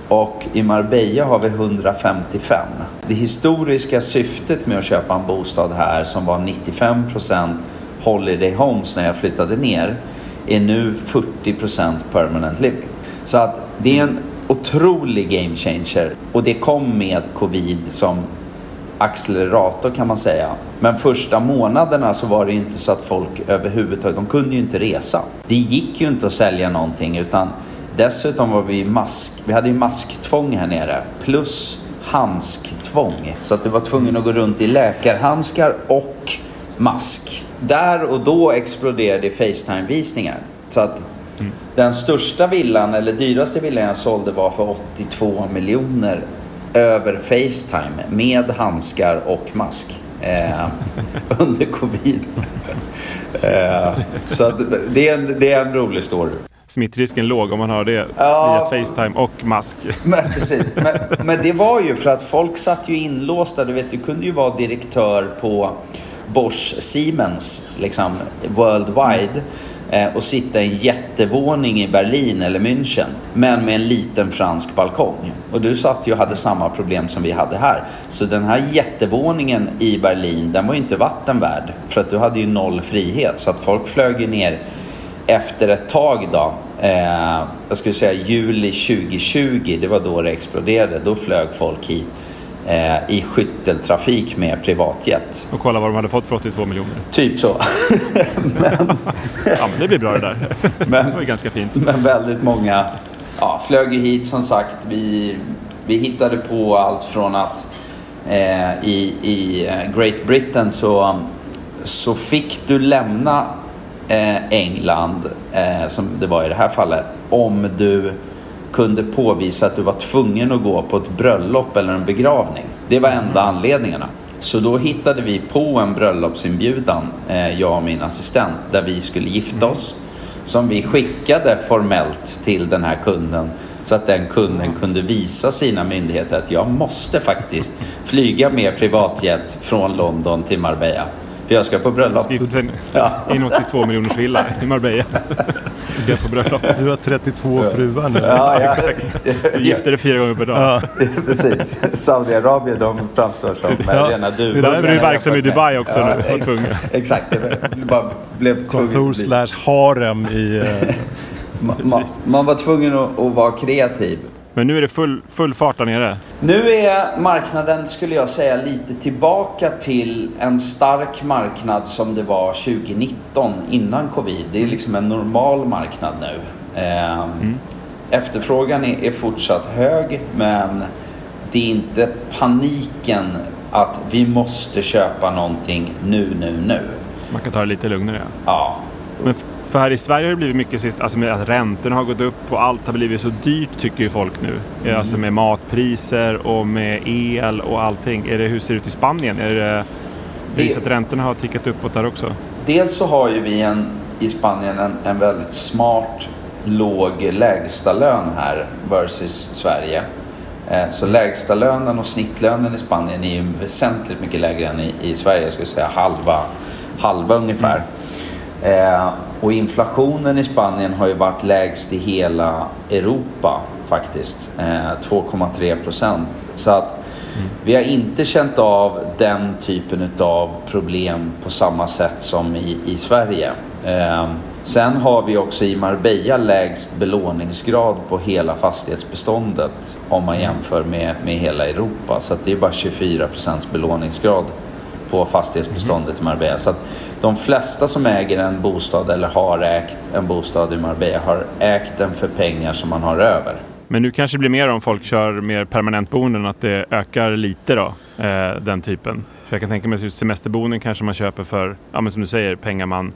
Och 0.08 0.46
i 0.54 0.64
Marbella 0.64 1.26
har 1.26 1.40
vi 1.40 1.48
155. 1.48 2.68
Det 3.08 3.14
historiska 3.14 4.02
syftet 4.02 4.66
med 4.68 4.80
att 4.80 4.86
köpa 4.86 5.16
en 5.16 5.28
bostad 5.28 5.72
här 5.72 6.04
som 6.04 6.26
var 6.26 6.40
95% 6.40 7.56
Holiday 8.04 8.54
Homes 8.54 8.96
när 8.96 9.06
jag 9.06 9.16
flyttade 9.16 9.56
ner 9.56 9.96
är 10.48 10.60
nu 10.60 10.94
40% 10.94 11.94
permanent 12.12 12.60
living. 12.60 12.90
Så 13.24 13.38
att 13.38 13.62
det 13.78 14.00
är 14.00 14.04
en 14.04 14.20
otrolig 14.48 15.30
game 15.30 15.56
changer 15.56 16.14
och 16.32 16.44
det 16.44 16.54
kom 16.54 16.98
med 16.98 17.24
covid 17.34 17.80
som 17.88 18.18
accelerator 18.98 19.92
kan 19.92 20.08
man 20.08 20.18
säga. 20.18 20.50
Men 20.80 20.98
första 20.98 21.40
månaderna 21.40 22.14
så 22.14 22.28
var 22.28 22.46
det 22.46 22.52
inte 22.52 22.78
så 22.78 22.92
att 22.92 23.02
folk 23.02 23.42
överhuvudtaget, 23.48 24.16
de 24.16 24.26
kunde 24.26 24.56
ju 24.56 24.62
inte 24.62 24.80
resa. 24.80 25.22
Det 25.48 25.56
gick 25.56 26.02
ju 26.02 26.08
inte 26.08 26.26
att 26.26 26.34
sälja 26.34 26.70
någonting 26.70 27.18
utan 27.18 27.50
dessutom 27.98 28.52
var 28.52 28.62
vi 28.62 28.86
mask, 28.86 29.32
vi 29.46 29.54
hade 29.54 29.68
ju 29.68 29.74
masktvång 29.74 30.58
här 30.58 30.68
nere 30.68 31.04
plus 31.24 31.80
handsktvång. 32.04 33.36
Så 33.42 33.56
att 33.56 33.64
du 33.64 33.70
var 33.70 33.80
tvungen 33.80 34.18
att 34.18 34.24
gå 34.24 34.32
runt 34.32 34.62
i 34.62 34.68
läkarhandskar 34.68 35.76
och 35.88 36.32
mask. 36.78 37.46
Där 37.60 38.04
och 38.04 38.20
då 38.20 38.52
exploderade 38.52 39.30
Facetime-visningar. 39.30 40.38
Så 40.68 40.80
att 40.80 41.02
mm. 41.40 41.52
den 41.76 41.94
största 41.94 42.48
villan, 42.48 42.94
eller 42.94 43.14
dyraste 43.14 43.60
villan 43.60 43.84
jag 43.84 43.98
sålde 43.98 44.32
var 44.32 44.52
för 44.52 44.70
82 44.70 45.46
miljoner 45.54 46.22
över 46.74 47.18
Facetime 47.18 48.04
med 48.10 48.52
handskar 48.52 49.22
och 49.26 49.50
mask. 49.54 50.00
Eh, 50.22 50.68
under 51.40 51.66
covid. 51.66 52.26
eh, 53.42 54.00
så 54.32 54.44
att 54.44 54.60
det, 54.94 55.10
är 55.10 55.14
en, 55.14 55.36
det 55.40 55.54
är 55.54 55.66
en 55.66 55.74
rolig 55.74 56.04
story. 56.04 56.32
Smittrisken 56.68 57.28
låg 57.28 57.52
om 57.52 57.60
man 57.60 57.70
har 57.70 57.86
det 57.86 58.08
ja, 58.18 58.68
via 58.72 58.86
Facetime 58.86 59.16
och 59.16 59.46
mask. 59.46 59.78
Men, 60.04 60.32
precis. 60.34 60.66
Men, 60.76 61.26
men, 61.26 61.40
det 61.44 61.52
var 61.52 61.82
ju 61.82 61.96
för 61.96 62.10
att 62.10 62.22
folk 62.22 62.58
satt 62.58 62.90
ju 62.90 62.98
inlåsta. 62.98 63.66
Du 63.66 63.74
vet, 63.74 63.92
du 63.92 63.98
kunde 63.98 64.26
ju 64.26 64.32
vara 64.32 64.56
direktör 64.56 65.36
på 65.42 65.72
Bosch 66.34 66.76
Siemens, 66.78 67.70
liksom 67.80 68.12
worldwide. 68.48 69.42
Eh, 69.92 70.16
och 70.16 70.24
sitta 70.24 70.62
i 70.62 70.68
en 70.68 70.76
jättevåning 70.76 71.84
i 71.84 71.88
Berlin 71.88 72.42
eller 72.42 72.60
München. 72.60 73.08
Men 73.34 73.66
med 73.66 73.76
en 73.76 73.88
liten 73.88 74.32
fransk 74.32 74.76
balkong. 74.76 75.32
Och 75.52 75.62
du 75.62 75.76
satt 75.76 76.08
ju 76.08 76.12
och 76.12 76.18
hade 76.18 76.36
samma 76.36 76.70
problem 76.70 77.08
som 77.08 77.24
vi 77.24 77.32
hade 77.32 77.58
här. 77.58 77.84
Så 78.10 78.26
den 78.26 78.44
här 78.44 78.64
jättevåningen 78.72 79.70
i 79.80 79.98
Berlin, 79.98 80.52
den 80.52 80.68
var 80.68 80.74
ju 80.74 80.80
inte 80.80 80.96
vattenvärd. 80.96 81.74
För 81.90 82.02
att 82.02 82.10
du 82.10 82.18
hade 82.18 82.40
ju 82.40 82.48
noll 82.48 82.82
frihet. 82.82 83.40
Så 83.40 83.50
att 83.50 83.60
folk 83.60 83.88
flög 83.88 84.22
ju 84.22 84.28
ner 84.28 84.60
efter 85.36 85.68
ett 85.68 85.90
tag 85.90 86.28
då. 86.32 86.54
Eh, 86.82 87.44
jag 87.70 87.78
skulle 87.78 87.94
säga 87.94 88.14
juli 88.14 88.72
2020, 88.72 89.78
det 89.82 89.88
var 89.88 90.00
då 90.00 90.22
det 90.22 90.32
exploderade. 90.32 91.00
Då 91.00 91.16
flög 91.16 91.48
folk 91.58 91.86
hit 91.86 92.06
eh, 92.68 93.10
i 93.10 93.22
skytteltrafik 93.22 94.38
med 94.38 94.64
privatjet. 94.64 95.48
Och 95.52 95.60
kolla 95.60 95.80
vad 95.80 95.90
de 95.90 95.96
hade 95.96 96.10
fått 96.10 96.28
för 96.28 96.36
82 96.36 96.66
miljoner. 96.66 96.94
Typ 97.12 97.40
så. 97.40 97.58
men, 98.44 98.64
ja, 99.46 99.68
men 99.72 99.80
det 99.80 99.88
blir 99.88 100.00
bra 100.00 100.12
det 100.12 100.20
där. 100.20 100.36
Men, 100.88 101.06
det 101.06 101.12
var 101.12 101.22
ju 101.22 101.28
ganska 101.28 101.50
fint. 101.50 101.76
Men 101.76 102.04
väldigt 102.04 102.44
många 102.44 102.86
ja, 103.40 103.62
flög 103.68 103.94
ju 103.94 104.00
hit 104.00 104.28
som 104.28 104.42
sagt. 104.42 104.76
Vi, 104.90 105.38
vi 105.86 105.98
hittade 105.98 106.38
på 106.38 106.78
allt 106.78 107.04
från 107.04 107.36
att 107.36 107.68
eh, 108.30 108.84
i, 108.84 109.16
i 109.22 109.68
eh, 109.68 109.98
Great 109.98 110.26
Britain 110.28 110.72
så, 110.72 111.20
så 111.84 112.16
fick 112.16 112.62
du 112.68 112.80
lämna 112.80 113.46
England, 114.50 115.22
eh, 115.54 115.88
som 115.88 116.08
det 116.20 116.28
var 116.28 116.46
i 116.46 116.50
det 116.50 116.56
här 116.56 116.70
fallet, 116.70 117.06
om 117.30 117.70
du 117.78 118.14
kunde 118.72 119.04
påvisa 119.04 119.66
att 119.66 119.76
du 119.76 119.82
var 119.82 119.94
tvungen 119.94 120.52
att 120.52 120.64
gå 120.64 120.82
på 120.82 120.98
ett 120.98 121.18
bröllop 121.18 121.78
eller 121.78 121.94
en 121.94 122.06
begravning. 122.06 122.64
Det 122.88 123.00
var 123.00 123.10
enda 123.10 123.42
anledningarna. 123.42 124.08
Så 124.40 124.60
då 124.60 124.78
hittade 124.78 125.22
vi 125.22 125.40
på 125.40 125.80
en 125.80 125.94
bröllopsinbjudan, 125.94 127.08
eh, 127.28 127.60
jag 127.60 127.78
och 127.78 127.84
min 127.84 128.02
assistent, 128.02 128.58
där 128.72 128.82
vi 128.82 129.02
skulle 129.02 129.30
gifta 129.30 129.68
oss. 129.68 129.96
Som 130.46 130.68
vi 130.68 130.84
skickade 130.84 131.58
formellt 131.68 132.40
till 132.44 132.70
den 132.70 132.84
här 132.84 132.98
kunden 133.04 133.50
så 133.84 133.96
att 133.96 134.08
den 134.08 134.28
kunden 134.30 134.74
kunde 134.80 135.02
visa 135.02 135.52
sina 135.52 135.84
myndigheter 135.84 136.38
att 136.38 136.52
jag 136.52 136.70
måste 136.70 137.20
faktiskt 137.20 137.74
flyga 138.06 138.50
med 138.50 138.78
privatjet 138.78 139.58
från 139.62 139.98
London 139.98 140.44
till 140.44 140.60
Marbella. 140.60 141.06
För 141.48 141.56
jag 141.56 141.66
ska 141.66 141.80
på 141.80 141.92
bröllop. 141.92 142.32
Gifta 142.32 142.48
sig 142.48 142.70
ja. 142.92 143.12
i 143.34 143.38
en 143.38 143.44
82 143.44 143.86
miljoners 143.86 144.18
villa 144.18 144.46
i 144.62 144.66
Marbella. 144.66 145.04
Ska 145.86 146.16
på 146.16 146.30
bröllop. 146.30 146.62
Du 146.78 146.90
har 146.90 146.96
32 146.96 147.64
fruar 147.76 148.10
nu. 148.10 148.20
Ja, 148.24 148.62
ja. 148.62 148.76
Du 149.54 149.64
gifter 149.64 149.92
dig 149.92 149.98
fyra 149.98 150.20
gånger 150.20 150.34
per 150.34 150.46
dag. 150.46 150.82
Ja. 151.00 151.06
Precis. 151.26 151.84
Saudiarabien 151.94 152.80
de 152.80 153.00
framstår 153.14 153.54
som 153.54 153.70
ja. 153.88 154.10
rena 154.10 154.30
du. 154.30 154.54
Det 154.54 154.60
är 154.60 154.62
därför 154.62 154.88
du 154.88 154.94
är 154.94 155.02
verksam 155.02 155.36
i 155.36 155.42
Dubai 155.42 155.78
också 155.78 156.00
ja, 156.00 156.16
nu. 156.16 156.36
Exakt. 156.92 156.92
exakt. 156.92 157.26
Det 157.76 157.86
bara 157.86 158.12
blev 158.38 158.68
Kontor 158.68 159.14
slash 159.14 159.48
harem 159.66 160.26
i... 160.26 160.64
Uh... 161.64 161.70
man, 161.84 162.06
man 162.24 162.46
var 162.46 162.56
tvungen 162.56 162.98
att, 162.98 163.20
att 163.20 163.34
vara 163.34 163.52
kreativ. 163.52 164.20
Men 164.54 164.68
nu 164.68 164.78
är 164.78 164.82
det 164.82 164.88
full, 164.88 165.22
full 165.30 165.54
fart 165.54 165.78
där 165.78 165.86
nere? 165.86 166.18
Nu 166.40 166.70
är 166.70 167.18
marknaden, 167.18 167.88
skulle 167.88 168.16
jag 168.16 168.30
säga, 168.30 168.56
lite 168.56 168.94
tillbaka 168.94 169.70
till 169.70 170.30
en 170.40 170.60
stark 170.60 171.24
marknad 171.24 171.86
som 171.86 172.16
det 172.16 172.24
var 172.24 172.54
2019 172.54 173.54
innan 173.70 174.10
covid. 174.10 174.46
Det 174.52 174.64
är 174.64 174.68
liksom 174.68 174.96
en 174.96 175.08
normal 175.08 175.66
marknad 175.66 176.14
nu. 176.22 176.40
Eh, 176.82 177.24
mm. 177.24 177.60
Efterfrågan 178.12 178.86
är, 178.86 179.04
är 179.04 179.12
fortsatt 179.12 179.66
hög 179.66 180.22
men 180.36 180.84
det 181.52 181.60
är 181.60 181.70
inte 181.70 182.10
paniken 182.40 183.26
att 183.72 184.00
vi 184.12 184.28
måste 184.28 184.82
köpa 184.82 185.32
någonting 185.32 185.94
nu, 186.06 186.36
nu, 186.40 186.58
nu. 186.68 186.82
Man 187.32 187.42
kan 187.42 187.54
ta 187.54 187.60
det 187.60 187.66
lite 187.66 187.90
lugnare. 187.90 188.22
Ja. 188.46 188.76
Men 189.24 189.34
för 189.74 189.80
här 189.80 189.92
i 189.92 189.98
Sverige 189.98 190.26
har 190.26 190.30
det 190.30 190.36
blivit 190.36 190.56
mycket 190.56 190.82
sist, 190.82 191.02
alltså 191.02 191.20
med 191.20 191.34
att 191.34 191.50
räntorna 191.50 191.96
har 191.96 192.04
gått 192.04 192.22
upp 192.22 192.52
och 192.52 192.64
allt 192.64 192.86
har 192.86 192.94
blivit 192.94 193.22
så 193.22 193.32
dyrt 193.44 193.78
tycker 193.78 194.04
ju 194.04 194.10
folk 194.10 194.42
nu. 194.42 194.54
Mm. 194.84 195.00
Alltså 195.00 195.18
med 195.18 195.34
matpriser 195.34 196.48
och 196.48 196.68
med 196.68 197.02
el 197.06 197.62
och 197.62 197.82
allting. 197.82 198.28
Är 198.30 198.38
det, 198.38 198.48
hur 198.48 198.60
ser 198.60 198.74
det 198.74 198.78
ut 198.78 198.88
i 198.88 198.90
Spanien? 198.90 199.40
Är 199.40 199.50
det, 199.50 199.84
det 200.56 200.70
så 200.70 200.80
att 200.80 200.88
räntorna 200.88 201.24
har 201.24 201.34
tickat 201.34 201.68
uppåt 201.68 201.94
där 201.94 202.06
också? 202.06 202.32
Dels 202.66 202.96
så 202.96 203.06
har 203.06 203.30
ju 203.30 203.42
vi 203.42 203.62
en, 203.62 203.86
i 204.20 204.30
Spanien 204.30 204.80
en, 204.80 204.92
en 205.04 205.20
väldigt 205.20 205.54
smart 205.54 206.30
låg 206.66 207.12
lägstalön 207.22 208.26
här 208.38 208.66
versus 208.90 209.50
Sverige. 209.54 210.04
Eh, 210.70 210.90
så 210.92 211.06
lägstalönen 211.06 212.00
och 212.00 212.06
snittlönen 212.06 212.76
i 212.76 212.78
Spanien 212.78 213.24
är 213.24 213.36
ju 213.36 213.46
väsentligt 213.62 214.22
mycket 214.22 214.40
lägre 214.40 214.68
än 214.68 214.80
i, 214.80 214.94
i 215.02 215.16
Sverige. 215.16 215.44
Jag 215.44 215.54
skulle 215.54 215.68
säga 215.68 215.90
halva, 215.96 216.40
halva 217.00 217.36
ungefär. 217.36 217.84
Mm. 218.64 218.94
Eh, 218.94 219.14
och 219.44 219.54
inflationen 219.54 220.38
i 220.38 220.44
Spanien 220.44 220.94
har 220.94 221.08
ju 221.08 221.14
varit 221.14 221.44
lägst 221.44 221.94
i 221.94 221.98
hela 221.98 222.68
Europa 222.90 223.62
faktiskt. 223.88 224.50
Eh, 224.58 224.64
2,3 224.64 225.84
procent. 225.84 226.48
Så 226.56 226.72
att 226.72 226.90
mm. 227.38 227.50
vi 227.64 227.76
har 227.76 227.82
inte 227.82 228.26
känt 228.26 228.60
av 228.60 229.00
den 229.18 229.56
typen 229.60 230.10
av 230.20 230.50
problem 230.68 231.32
på 231.44 231.50
samma 231.50 231.88
sätt 231.88 232.16
som 232.18 232.56
i, 232.56 232.78
i 232.86 232.98
Sverige. 232.98 233.52
Eh, 233.86 234.28
sen 234.64 234.96
har 234.96 235.22
vi 235.22 235.38
också 235.38 235.66
i 235.66 235.76
Marbella 235.76 236.38
lägst 236.38 236.98
belåningsgrad 236.98 237.96
på 238.10 238.18
hela 238.18 238.56
fastighetsbeståndet 238.56 240.00
om 240.10 240.26
man 240.26 240.40
jämför 240.40 240.84
med, 240.84 241.16
med 241.26 241.36
hela 241.36 241.68
Europa. 241.68 242.20
Så 242.20 242.34
att 242.34 242.46
det 242.46 242.52
är 242.52 242.58
bara 242.58 242.72
24 242.72 243.28
procents 243.28 243.72
belåningsgrad 243.72 244.46
på 245.14 245.26
fastighetsbeståndet 245.26 246.20
i 246.20 246.24
Marbella. 246.24 246.58
Så 246.58 246.70
att 246.70 247.10
de 247.22 247.36
flesta 247.36 247.88
som 247.88 248.06
äger 248.06 248.38
en 248.38 248.62
bostad 248.62 249.10
eller 249.10 249.28
har 249.28 249.60
ägt 249.60 250.12
en 250.14 250.28
bostad 250.28 250.74
i 250.74 250.78
Marbella 250.78 251.20
har 251.20 251.46
ägt 251.60 251.98
den 251.98 252.12
för 252.14 252.28
pengar 252.28 252.74
som 252.74 252.90
man 252.90 253.04
har 253.04 253.18
över. 253.18 253.56
Men 253.88 254.02
nu 254.02 254.12
kanske 254.12 254.38
det 254.38 254.40
blir 254.40 254.50
mer 254.50 254.70
om 254.70 254.82
folk 254.82 255.04
kör 255.04 255.42
mer 255.42 255.66
permanentboenden, 255.66 256.46
att 256.46 256.62
det 256.62 256.86
ökar 256.92 257.32
lite 257.32 257.76
då, 257.76 257.94
eh, 258.18 258.52
den 258.62 258.82
typen. 258.82 259.26
För 259.46 259.56
jag 259.56 259.62
kan 259.62 259.70
tänka 259.70 259.88
mig 259.88 260.06
att 260.06 260.14
semesterboenden 260.14 260.80
kanske 260.80 261.04
man 261.04 261.14
köper 261.14 261.44
för, 261.44 261.76
ja 261.92 262.02
men 262.02 262.12
som 262.12 262.22
du 262.22 262.28
säger, 262.28 262.56
pengar 262.56 262.86
man 262.86 263.14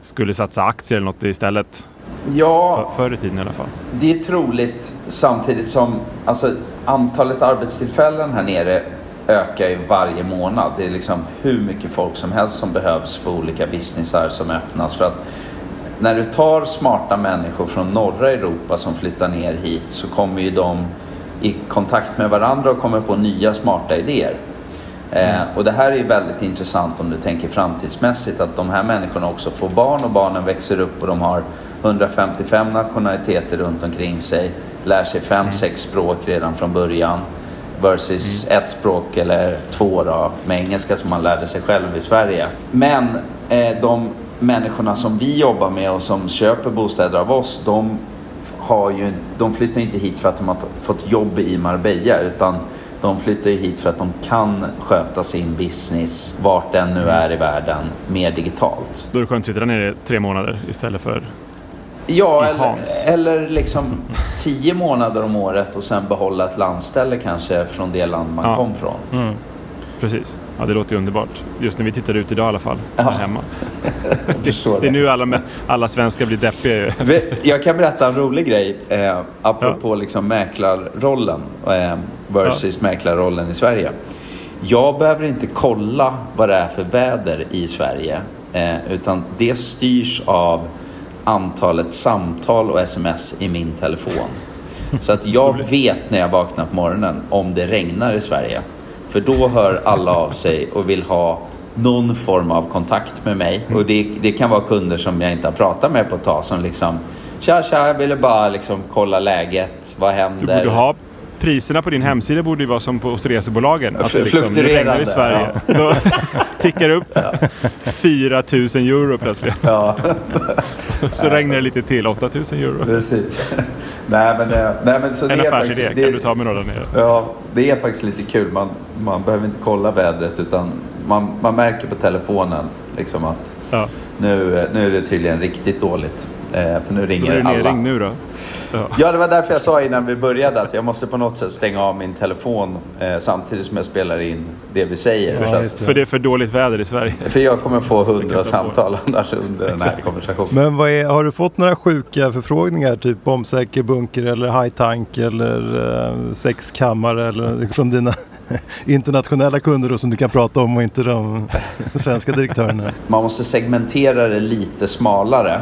skulle 0.00 0.34
satsa 0.34 0.62
aktier 0.62 0.96
eller 0.96 1.04
något 1.04 1.22
istället. 1.22 1.88
Ja, 2.34 2.92
för, 2.96 3.02
förr 3.02 3.14
i 3.14 3.16
tiden 3.16 3.38
i 3.38 3.40
alla 3.40 3.52
fall. 3.52 3.68
Det 3.92 4.12
är 4.12 4.18
troligt 4.18 4.96
samtidigt 5.08 5.66
som 5.66 5.94
alltså, 6.24 6.52
antalet 6.84 7.42
arbetstillfällen 7.42 8.32
här 8.32 8.42
nere 8.42 8.82
ökar 9.28 9.68
ju 9.68 9.78
varje 9.88 10.22
månad. 10.22 10.72
Det 10.76 10.84
är 10.86 10.90
liksom 10.90 11.24
hur 11.42 11.60
mycket 11.60 11.90
folk 11.90 12.16
som 12.16 12.32
helst 12.32 12.58
som 12.58 12.72
behövs 12.72 13.16
för 13.16 13.30
olika 13.30 13.66
businessar 13.66 14.28
som 14.28 14.50
öppnas. 14.50 14.94
För 14.94 15.04
att 15.04 15.26
när 15.98 16.14
du 16.14 16.24
tar 16.24 16.64
smarta 16.64 17.16
människor 17.16 17.66
från 17.66 17.90
norra 17.90 18.30
Europa 18.30 18.76
som 18.76 18.94
flyttar 18.94 19.28
ner 19.28 19.52
hit 19.52 19.82
så 19.88 20.08
kommer 20.08 20.42
ju 20.42 20.50
de 20.50 20.86
i 21.42 21.54
kontakt 21.68 22.18
med 22.18 22.30
varandra 22.30 22.70
och 22.70 22.78
kommer 22.78 23.00
på 23.00 23.16
nya 23.16 23.54
smarta 23.54 23.96
idéer. 23.96 24.36
Eh, 25.10 25.42
och 25.54 25.64
det 25.64 25.70
här 25.70 25.92
är 25.92 25.96
ju 25.96 26.06
väldigt 26.06 26.42
intressant 26.42 27.00
om 27.00 27.10
du 27.10 27.16
tänker 27.16 27.48
framtidsmässigt 27.48 28.40
att 28.40 28.56
de 28.56 28.70
här 28.70 28.82
människorna 28.82 29.28
också 29.28 29.50
får 29.50 29.68
barn 29.68 30.04
och 30.04 30.10
barnen 30.10 30.44
växer 30.44 30.80
upp 30.80 31.00
och 31.00 31.06
de 31.06 31.20
har 31.20 31.42
155 31.82 32.72
nationaliteter 32.72 33.56
runt 33.56 33.82
omkring 33.82 34.20
sig 34.20 34.50
lär 34.84 35.04
sig 35.04 35.20
fem, 35.20 35.52
sex 35.52 35.80
språk 35.80 36.18
redan 36.24 36.54
från 36.54 36.72
början. 36.72 37.18
Versus 37.84 38.48
ett 38.50 38.70
språk 38.70 39.16
eller 39.16 39.56
två 39.70 40.04
då, 40.04 40.32
med 40.46 40.60
engelska 40.60 40.96
som 40.96 41.10
man 41.10 41.22
lärde 41.22 41.46
sig 41.46 41.60
själv 41.60 41.96
i 41.96 42.00
Sverige. 42.00 42.46
Men 42.70 43.08
eh, 43.48 43.80
de 43.80 44.10
människorna 44.38 44.96
som 44.96 45.18
vi 45.18 45.38
jobbar 45.38 45.70
med 45.70 45.90
och 45.90 46.02
som 46.02 46.28
köper 46.28 46.70
bostäder 46.70 47.18
av 47.18 47.32
oss, 47.32 47.62
de, 47.64 47.98
har 48.58 48.90
ju, 48.90 49.12
de 49.38 49.54
flyttar 49.54 49.80
inte 49.80 49.98
hit 49.98 50.18
för 50.18 50.28
att 50.28 50.36
de 50.36 50.48
har 50.48 50.56
fått 50.80 51.10
jobb 51.10 51.38
i 51.38 51.58
Marbella 51.58 52.20
utan 52.20 52.54
de 53.00 53.20
flyttar 53.20 53.50
ju 53.50 53.56
hit 53.56 53.80
för 53.80 53.90
att 53.90 53.98
de 53.98 54.12
kan 54.22 54.66
sköta 54.80 55.22
sin 55.22 55.54
business 55.56 56.38
vart 56.42 56.72
den 56.72 56.94
nu 56.94 57.08
är 57.08 57.32
i 57.32 57.36
världen 57.36 57.84
mer 58.08 58.30
digitalt. 58.30 59.08
Då 59.12 59.18
är 59.18 59.20
det 59.20 59.26
skönt 59.26 59.42
att 59.42 59.46
sitta 59.46 59.60
där 59.60 59.66
nere 59.66 59.90
i 59.90 59.94
tre 60.06 60.20
månader 60.20 60.58
istället 60.68 61.00
för... 61.00 61.22
Ja, 62.06 62.44
eller, 62.44 62.84
eller 63.06 63.48
liksom 63.48 63.84
tio 64.38 64.74
månader 64.74 65.24
om 65.24 65.36
året 65.36 65.76
och 65.76 65.84
sen 65.84 66.02
behålla 66.08 66.44
ett 66.44 66.58
landställe 66.58 67.16
kanske 67.18 67.66
från 67.66 67.92
det 67.92 68.06
land 68.06 68.34
man 68.34 68.44
Ja. 68.50 68.56
kom 68.56 68.74
från. 68.74 69.34
Precis. 70.00 70.38
Ja, 70.58 70.66
det 70.66 70.74
låter 70.74 70.92
ju 70.92 70.98
underbart. 70.98 71.42
Just 71.60 71.78
när 71.78 71.84
vi 71.84 71.92
tittar 71.92 72.14
ut 72.14 72.32
idag 72.32 72.44
i 72.44 72.48
alla 72.48 72.58
fall. 72.58 72.76
Här 72.96 73.10
hemma. 73.10 73.40
Förstår 74.42 74.80
Det 74.80 74.86
är 74.86 74.90
nu 74.90 75.08
alla, 75.08 75.40
alla 75.66 75.88
svenskar 75.88 76.26
blir 76.26 76.36
deppiga 76.36 76.74
ju. 76.76 76.90
Jag 77.42 77.62
kan 77.62 77.76
berätta 77.76 78.06
en 78.06 78.14
rolig 78.14 78.46
grej 78.46 78.76
eh, 78.88 79.20
apropå 79.42 79.94
liksom 79.94 80.28
mäklarrollen 80.28 81.40
eh, 81.66 81.94
versus 82.28 82.80
mäklarrollen 82.80 83.50
i 83.50 83.54
Sverige. 83.54 83.90
Jag 84.62 84.98
behöver 84.98 85.24
inte 85.26 85.46
kolla 85.46 86.14
vad 86.36 86.48
det 86.48 86.54
är 86.54 86.68
för 86.68 86.84
väder 86.84 87.44
i 87.50 87.68
Sverige 87.68 88.20
eh, 88.52 88.74
utan 88.90 89.24
det 89.38 89.58
styrs 89.58 90.22
av 90.26 90.60
antalet 91.24 91.92
samtal 91.92 92.70
och 92.70 92.80
sms 92.80 93.34
i 93.38 93.48
min 93.48 93.72
telefon. 93.72 94.28
Så 95.00 95.12
att 95.12 95.26
jag 95.26 95.68
vet 95.70 96.10
när 96.10 96.18
jag 96.18 96.28
vaknar 96.28 96.66
på 96.66 96.74
morgonen 96.76 97.22
om 97.30 97.54
det 97.54 97.66
regnar 97.66 98.14
i 98.14 98.20
Sverige. 98.20 98.62
För 99.08 99.20
då 99.20 99.48
hör 99.48 99.80
alla 99.84 100.12
av 100.14 100.30
sig 100.30 100.68
och 100.72 100.90
vill 100.90 101.02
ha 101.02 101.38
någon 101.74 102.14
form 102.14 102.50
av 102.50 102.68
kontakt 102.68 103.24
med 103.24 103.36
mig. 103.36 103.66
Och 103.74 103.86
det, 103.86 104.06
det 104.20 104.32
kan 104.32 104.50
vara 104.50 104.60
kunder 104.60 104.96
som 104.96 105.20
jag 105.20 105.32
inte 105.32 105.46
har 105.46 105.52
pratat 105.52 105.92
med 105.92 106.10
på 106.10 106.16
ett 106.16 106.24
tag 106.24 106.44
som 106.44 106.62
liksom 106.62 106.98
Tja 107.40 107.62
tja, 107.62 107.86
jag 107.86 107.94
ville 107.94 108.16
bara 108.16 108.48
liksom 108.48 108.78
kolla 108.92 109.20
läget. 109.20 109.96
Vad 109.98 110.14
Du 110.14 110.18
händer? 110.18 110.58
borde 110.58 110.70
ha 110.70 110.94
priserna 111.40 111.82
på 111.82 111.90
din 111.90 112.02
hemsida 112.02 112.42
borde 112.42 112.62
ju 112.62 112.68
vara 112.68 112.80
som 112.80 112.98
på, 112.98 113.10
hos 113.10 113.26
resebolagen. 113.26 113.96
Att 113.96 114.12
det, 114.12 114.18
liksom, 114.18 114.54
det 114.54 114.62
regnar 114.62 115.00
i 115.00 115.06
Sverige. 115.06 115.48
Då 115.66 115.92
tickar 116.72 116.90
upp 116.90 117.18
4 117.82 118.42
000 118.52 118.60
euro 118.62 119.18
plötsligt. 119.18 119.54
Ja, 119.62 119.96
Så 121.10 121.28
regnar 121.28 121.54
det 121.54 121.60
lite 121.60 121.82
till, 121.82 122.06
8 122.06 122.30
000 122.34 122.44
euro. 122.62 122.84
precis. 122.84 123.52
nej, 124.06 124.34
men, 124.38 124.52
eh, 124.52 124.70
nej, 124.84 125.00
men 125.00 125.14
så 125.14 125.28
En 125.28 125.38
det 125.38 125.44
är 125.46 125.48
affärsidé, 125.48 125.82
faktiskt- 125.82 126.02
kan 126.02 126.04
det- 126.04 126.10
du 126.10 126.18
ta 126.18 126.34
med 126.34 126.46
några 126.46 126.60
nere? 126.62 126.82
Ja, 126.94 127.32
det 127.54 127.70
är 127.70 127.76
faktiskt 127.76 128.04
lite 128.04 128.22
kul. 128.22 128.52
Man, 128.52 128.68
man 129.04 129.22
behöver 129.22 129.44
inte 129.44 129.58
kolla 129.64 129.90
vädret 129.90 130.40
utan 130.40 130.70
man, 131.06 131.28
man 131.40 131.56
märker 131.56 131.86
på 131.86 131.94
telefonen 131.94 132.64
liksom 132.96 133.24
att 133.24 133.52
Ja. 133.70 133.88
nu, 134.18 134.68
nu 134.74 134.86
är 134.86 134.90
det 135.00 135.06
tydligen 135.06 135.40
riktigt 135.40 135.80
dåligt. 135.80 136.28
Eh, 136.54 136.82
för 136.86 136.94
nu 136.94 137.06
ringer 137.06 137.32
är 137.32 137.42
det 137.42 137.48
alla. 137.48 137.58
nerring 137.58 137.82
nu 137.82 137.98
då. 137.98 138.10
Ja. 138.72 138.88
Ja, 138.98 139.12
det 139.12 139.18
var 139.18 139.28
därför 139.28 139.52
jag 139.52 139.62
sa 139.62 139.82
innan 139.82 140.06
vi 140.06 140.16
började 140.16 140.60
att 140.60 140.74
jag 140.74 140.84
måste 140.84 141.06
på 141.06 141.16
något 141.16 141.36
sätt 141.36 141.52
stänga 141.52 141.80
av 141.82 141.96
min 141.96 142.14
telefon 142.14 142.76
eh, 143.00 143.18
samtidigt 143.18 143.66
som 143.66 143.76
jag 143.76 143.86
spelar 143.86 144.20
in 144.20 144.44
det 144.72 144.84
vi 144.84 144.96
säger. 144.96 145.42
Ja, 145.42 145.56
att. 145.56 145.72
För 145.72 145.94
det 145.94 146.00
är 146.00 146.06
för 146.06 146.18
dåligt 146.18 146.50
väder 146.50 146.80
i 146.80 146.84
Sverige. 146.84 147.14
för 147.26 147.40
jag 147.40 147.60
kommer 147.60 147.80
få 147.80 148.04
hundra 148.04 148.36
ta 148.36 148.44
samtal 148.44 148.96
annars 149.06 149.32
under 149.32 149.68
den 149.68 149.80
här 149.80 149.88
Exakt. 149.88 150.04
konversationen. 150.04 150.54
Men 150.54 150.76
vad 150.76 150.90
är, 150.90 151.04
har 151.04 151.24
du 151.24 151.32
fått 151.32 151.58
några 151.58 151.76
sjuka 151.76 152.32
förfrågningar? 152.32 152.96
Typ 152.96 153.24
bombsäker 153.24 153.82
bunker 153.82 154.22
eller 154.22 154.62
high 154.62 154.74
tank 154.74 155.18
eller 155.18 155.80
eh, 156.08 156.32
sexkammare 156.34 157.28
eller 157.28 157.66
från 157.66 157.90
dina 157.90 158.14
internationella 158.86 159.60
kunder 159.60 159.88
då, 159.88 159.98
som 159.98 160.10
du 160.10 160.16
kan 160.16 160.30
prata 160.30 160.60
om 160.60 160.76
och 160.76 160.82
inte 160.82 161.02
de 161.02 161.48
svenska 161.94 162.32
direktörerna? 162.32 162.82
Man 163.06 163.22
måste 163.22 163.44
segmentera 163.44 164.28
det 164.28 164.40
lite 164.40 164.86
smalare 164.86 165.60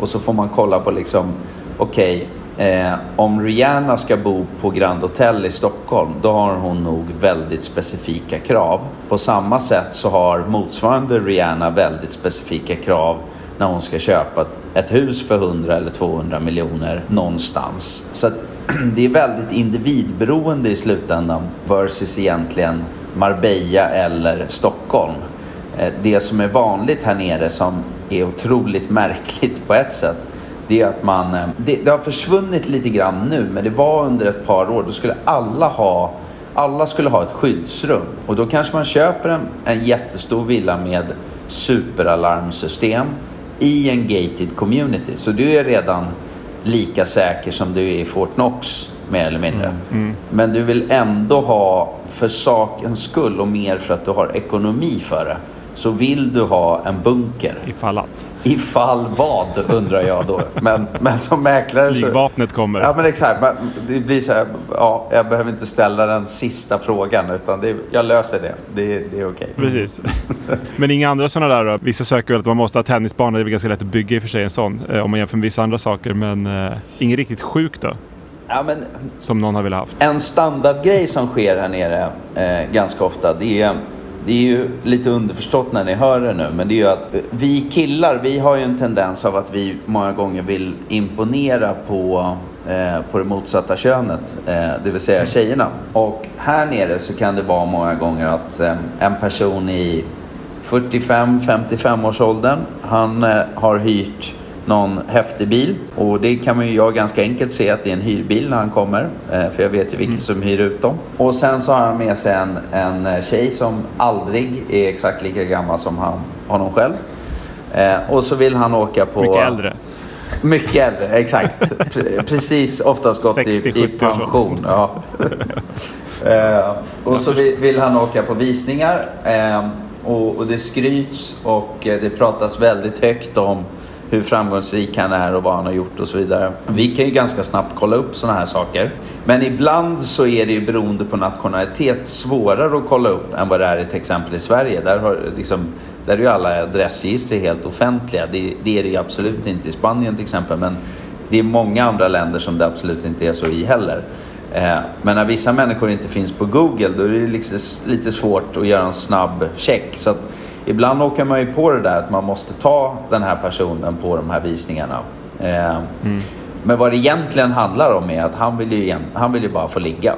och 0.00 0.08
så 0.08 0.18
får 0.18 0.32
man 0.32 0.48
kolla 0.48 0.80
på 0.80 0.90
liksom, 0.90 1.32
okej, 1.78 2.28
eh, 2.58 2.92
om 3.16 3.42
Rihanna 3.42 3.98
ska 3.98 4.16
bo 4.16 4.46
på 4.60 4.70
Grand 4.70 5.00
Hotel 5.02 5.46
i 5.46 5.50
Stockholm, 5.50 6.10
då 6.22 6.32
har 6.32 6.54
hon 6.54 6.84
nog 6.84 7.04
väldigt 7.20 7.62
specifika 7.62 8.38
krav. 8.38 8.80
På 9.08 9.18
samma 9.18 9.60
sätt 9.60 9.94
så 9.94 10.10
har 10.10 10.44
motsvarande 10.48 11.18
Rihanna 11.18 11.70
väldigt 11.70 12.10
specifika 12.10 12.76
krav 12.76 13.18
när 13.58 13.66
hon 13.66 13.82
ska 13.82 13.98
köpa 13.98 14.46
ett 14.74 14.92
hus 14.92 15.28
för 15.28 15.34
100 15.34 15.76
eller 15.76 15.90
200 15.90 16.40
miljoner 16.40 17.02
någonstans. 17.08 18.04
Så 18.12 18.26
att 18.26 18.44
det 18.94 19.04
är 19.04 19.08
väldigt 19.08 19.52
individberoende 19.52 20.68
i 20.68 20.76
slutändan 20.76 21.42
versus 21.68 22.18
egentligen 22.18 22.84
Marbella 23.14 23.88
eller 23.88 24.46
Stockholm. 24.48 25.14
Eh, 25.78 25.92
det 26.02 26.20
som 26.20 26.40
är 26.40 26.48
vanligt 26.48 27.02
här 27.02 27.14
nere 27.14 27.50
som 27.50 27.82
är 28.10 28.24
otroligt 28.24 28.90
märkligt 28.90 29.66
på 29.66 29.74
ett 29.74 29.92
sätt 29.92 30.16
det 30.68 30.80
är 30.80 30.86
att 30.86 31.02
man, 31.02 31.34
eh, 31.34 31.48
det, 31.56 31.76
det 31.84 31.90
har 31.90 31.98
försvunnit 31.98 32.68
lite 32.68 32.88
grann 32.88 33.28
nu 33.30 33.48
men 33.52 33.64
det 33.64 33.70
var 33.70 34.04
under 34.06 34.26
ett 34.26 34.46
par 34.46 34.70
år, 34.70 34.82
då 34.86 34.92
skulle 34.92 35.14
alla 35.24 35.68
ha 35.68 36.12
alla 36.54 36.86
skulle 36.86 37.08
ha 37.08 37.22
ett 37.22 37.32
skyddsrum 37.32 38.02
och 38.26 38.36
då 38.36 38.46
kanske 38.46 38.76
man 38.76 38.84
köper 38.84 39.28
en, 39.28 39.40
en 39.64 39.84
jättestor 39.84 40.44
villa 40.44 40.76
med 40.76 41.04
superalarmsystem 41.48 43.06
i 43.58 43.90
en 43.90 44.02
gated 44.02 44.56
community. 44.56 45.12
Så 45.14 45.30
du 45.30 45.50
är 45.50 45.64
redan 45.64 46.06
lika 46.62 47.04
säker 47.04 47.50
som 47.50 47.72
du 47.74 47.80
är 47.80 47.98
i 47.98 48.04
Fort 48.04 48.34
Knox 48.34 48.92
mer 49.10 49.24
eller 49.24 49.38
mindre. 49.38 49.74
Men 50.30 50.52
du 50.52 50.62
vill 50.62 50.90
ändå 50.90 51.40
ha, 51.40 51.94
för 52.08 52.28
sakens 52.28 53.02
skull 53.02 53.40
och 53.40 53.48
mer 53.48 53.78
för 53.78 53.94
att 53.94 54.04
du 54.04 54.10
har 54.10 54.36
ekonomi 54.36 55.02
för 55.04 55.24
det, 55.24 55.36
så 55.80 55.90
vill 55.90 56.32
du 56.32 56.42
ha 56.42 56.82
en 56.84 57.02
bunker. 57.02 57.54
Ifall 57.66 57.98
att. 57.98 58.26
Ifall 58.42 59.06
vad, 59.16 59.64
undrar 59.68 60.02
jag 60.02 60.26
då. 60.26 60.40
Men, 60.60 60.86
men 61.00 61.18
som 61.18 61.42
mäklare 61.42 61.94
så... 61.94 62.00
Flygvapnet 62.00 62.52
kommer. 62.52 62.80
Ja 62.80 62.94
men 62.96 63.04
exakt. 63.04 63.40
Men 63.40 63.54
Det 63.88 64.00
blir 64.00 64.20
så 64.20 64.32
här, 64.32 64.46
ja, 64.72 65.08
jag 65.10 65.28
behöver 65.28 65.50
inte 65.50 65.66
ställa 65.66 66.06
den 66.06 66.26
sista 66.26 66.78
frågan 66.78 67.30
utan 67.30 67.60
det, 67.60 67.76
jag 67.90 68.04
löser 68.04 68.40
det. 68.42 68.54
Det, 68.74 68.98
det 69.12 69.20
är 69.20 69.28
okej. 69.28 69.48
Precis. 69.56 70.00
Men 70.76 70.90
inga 70.90 71.10
andra 71.10 71.28
sådana 71.28 71.54
där 71.54 71.64
då? 71.64 71.78
Vissa 71.82 72.04
söker 72.04 72.34
väl 72.34 72.40
att 72.40 72.46
man 72.46 72.56
måste 72.56 72.78
ha 72.78 72.82
tennisbana. 72.82 73.38
Det 73.38 73.42
är 73.42 73.44
väl 73.44 73.50
ganska 73.50 73.68
lätt 73.68 73.82
att 73.82 73.88
bygga 73.88 74.16
i 74.16 74.18
och 74.18 74.22
för 74.22 74.28
sig 74.28 74.44
en 74.44 74.50
sån. 74.50 74.80
Eh, 74.92 75.04
om 75.04 75.10
man 75.10 75.18
jämför 75.18 75.36
med 75.36 75.42
vissa 75.42 75.62
andra 75.62 75.78
saker. 75.78 76.14
Men 76.14 76.46
eh, 76.66 76.72
inget 76.98 77.16
riktigt 77.16 77.40
sjukt 77.40 77.80
då? 77.80 77.92
Ja, 78.48 78.62
men 78.66 78.76
Som 79.18 79.40
någon 79.40 79.54
har 79.54 79.62
velat 79.62 79.80
haft. 79.80 79.96
En 79.98 80.20
standardgrej 80.20 81.06
som 81.06 81.26
sker 81.26 81.56
här 81.56 81.68
nere 81.68 82.08
eh, 82.34 82.72
ganska 82.72 83.04
ofta 83.04 83.34
det 83.34 83.62
är, 83.62 83.74
det 84.26 84.32
är 84.32 84.42
ju 84.42 84.68
lite 84.82 85.10
underförstått 85.10 85.72
när 85.72 85.84
ni 85.84 85.94
hör 85.94 86.20
det 86.20 86.34
nu 86.34 86.48
men 86.56 86.68
det 86.68 86.74
är 86.74 86.76
ju 86.76 86.88
att 86.88 87.14
eh, 87.14 87.20
vi 87.30 87.60
killar 87.60 88.20
vi 88.22 88.38
har 88.38 88.56
ju 88.56 88.62
en 88.62 88.78
tendens 88.78 89.24
av 89.24 89.36
att 89.36 89.54
vi 89.54 89.76
många 89.86 90.12
gånger 90.12 90.42
vill 90.42 90.74
imponera 90.88 91.74
på, 91.86 92.36
eh, 92.68 93.00
på 93.10 93.18
det 93.18 93.24
motsatta 93.24 93.76
könet, 93.76 94.38
eh, 94.46 94.70
det 94.84 94.90
vill 94.90 95.00
säga 95.00 95.26
tjejerna. 95.26 95.66
Och 95.92 96.26
här 96.36 96.66
nere 96.66 96.98
så 96.98 97.14
kan 97.14 97.36
det 97.36 97.42
vara 97.42 97.64
många 97.64 97.94
gånger 97.94 98.26
att 98.26 98.60
eh, 98.60 98.74
en 98.98 99.14
person 99.20 99.68
i 99.68 100.04
45-55 100.64 102.08
års 102.08 102.20
åldern 102.20 102.58
han 102.82 103.24
eh, 103.24 103.42
har 103.54 103.78
hyrt 103.78 104.34
någon 104.70 105.00
häftig 105.08 105.48
bil. 105.48 105.74
Och 105.96 106.20
det 106.20 106.36
kan 106.36 106.56
man 106.56 106.66
ju 106.66 106.74
jag 106.74 106.94
ganska 106.94 107.22
enkelt 107.22 107.52
se 107.52 107.70
att 107.70 107.84
det 107.84 107.90
är 107.90 107.94
en 107.94 108.00
hyrbil 108.00 108.50
när 108.50 108.56
han 108.56 108.70
kommer. 108.70 109.08
Eh, 109.32 109.50
för 109.50 109.62
jag 109.62 109.70
vet 109.70 109.94
ju 109.94 109.96
vilka 109.96 110.18
som 110.18 110.42
hyr 110.42 110.60
ut 110.60 110.82
dem. 110.82 110.98
Och 111.16 111.34
sen 111.34 111.62
så 111.62 111.72
har 111.72 111.86
han 111.86 111.98
med 111.98 112.18
sig 112.18 112.34
en, 112.34 112.58
en 112.72 113.06
eh, 113.06 113.22
tjej 113.22 113.50
som 113.50 113.82
aldrig 113.96 114.64
är 114.70 114.88
exakt 114.88 115.22
lika 115.22 115.44
gammal 115.44 115.78
som 115.78 115.98
han, 115.98 116.20
honom 116.48 116.72
själv. 116.72 116.92
Eh, 117.74 118.10
och 118.10 118.24
så 118.24 118.36
vill 118.36 118.54
han 118.54 118.74
åka 118.74 119.06
på... 119.06 119.20
Mycket 119.22 119.46
äldre. 119.46 119.76
Mycket 120.42 120.74
äldre, 120.74 121.16
exakt. 121.18 121.72
Pre- 121.72 122.22
Precis, 122.22 122.80
oftast 122.80 123.22
gått 123.22 123.38
i, 123.38 123.54
60, 123.54 123.68
i 123.68 123.72
70 123.72 124.06
års 124.06 124.18
pension. 124.18 124.66
Ja. 124.68 124.90
eh, 126.26 126.76
och 127.04 127.20
så 127.20 127.32
vill, 127.32 127.78
han 127.78 127.96
åka 127.96 128.22
på 128.22 128.34
visningar. 128.34 129.06
Eh, 129.24 129.68
och, 130.04 130.36
och 130.36 130.46
det 130.46 130.58
skryts 130.58 131.36
och 131.44 131.76
det 131.82 132.10
pratas 132.18 132.60
väldigt 132.60 133.04
högt 133.04 133.38
om 133.38 133.64
hur 134.10 134.22
framgångsrik 134.22 134.96
han 134.96 135.12
är 135.12 135.34
och 135.34 135.42
vad 135.42 135.56
han 135.56 135.66
har 135.66 135.72
gjort 135.72 136.00
och 136.00 136.08
så 136.08 136.18
vidare. 136.18 136.52
Vi 136.66 136.96
kan 136.96 137.04
ju 137.04 137.10
ganska 137.10 137.42
snabbt 137.42 137.74
kolla 137.74 137.96
upp 137.96 138.16
sådana 138.16 138.38
här 138.38 138.46
saker. 138.46 138.90
Men 139.24 139.42
ibland 139.42 140.00
så 140.00 140.26
är 140.26 140.46
det 140.46 140.52
ju 140.52 140.66
beroende 140.66 141.04
på 141.04 141.16
nationalitet 141.16 142.06
svårare 142.06 142.76
att 142.76 142.88
kolla 142.88 143.08
upp 143.08 143.34
än 143.34 143.48
vad 143.48 143.60
det 143.60 143.66
är 143.66 143.78
i 143.78 143.84
till 143.84 143.96
exempel 143.96 144.34
i 144.34 144.38
Sverige. 144.38 144.80
Där, 144.80 144.98
har, 144.98 145.18
liksom, 145.36 145.60
där 146.06 146.12
är 146.12 146.18
ju 146.18 146.28
alla 146.28 146.62
adressregister 146.62 147.38
helt 147.38 147.64
offentliga. 147.64 148.26
Det, 148.32 148.54
det 148.64 148.78
är 148.78 148.82
det 148.82 148.88
ju 148.88 148.96
absolut 148.96 149.46
inte 149.46 149.68
i 149.68 149.72
Spanien 149.72 150.14
till 150.14 150.22
exempel. 150.22 150.58
Men 150.58 150.76
det 151.28 151.38
är 151.38 151.42
många 151.42 151.84
andra 151.84 152.08
länder 152.08 152.38
som 152.38 152.58
det 152.58 152.66
absolut 152.66 153.04
inte 153.04 153.26
är 153.26 153.32
så 153.32 153.46
i 153.46 153.64
heller. 153.64 154.02
Eh, 154.52 154.78
men 155.02 155.16
när 155.16 155.24
vissa 155.24 155.52
människor 155.52 155.90
inte 155.90 156.08
finns 156.08 156.32
på 156.32 156.44
Google 156.44 156.88
då 156.96 157.02
är 157.02 157.08
det 157.08 157.26
liksom 157.26 157.58
lite 157.86 158.12
svårt 158.12 158.56
att 158.56 158.66
göra 158.66 158.82
en 158.82 158.92
snabb 158.92 159.44
check. 159.56 159.96
Så 159.96 160.10
att 160.10 160.29
ibland 160.66 161.02
åker 161.02 161.24
man 161.24 161.40
ju 161.40 161.52
på 161.52 161.70
det 161.70 161.80
där 161.80 161.98
att 161.98 162.10
man 162.10 162.24
måste 162.24 162.52
ta 162.52 162.98
den 163.10 163.22
här 163.22 163.36
personen 163.36 163.96
på 164.02 164.16
de 164.16 164.30
här 164.30 164.40
visningarna. 164.40 164.98
Eh, 165.40 165.78
Men 166.62 166.78
vad 166.78 166.90
det 166.92 166.96
egentligen 166.96 167.52
handlar 167.52 167.94
om 167.94 168.10
är 168.10 168.22
att 168.22 168.34
han 168.34 168.58
vill 168.58 168.72
ju, 168.72 168.96
han 169.14 169.32
vill 169.32 169.42
ju 169.42 169.48
bara 169.48 169.68
få 169.68 169.78
ligga. 169.78 170.14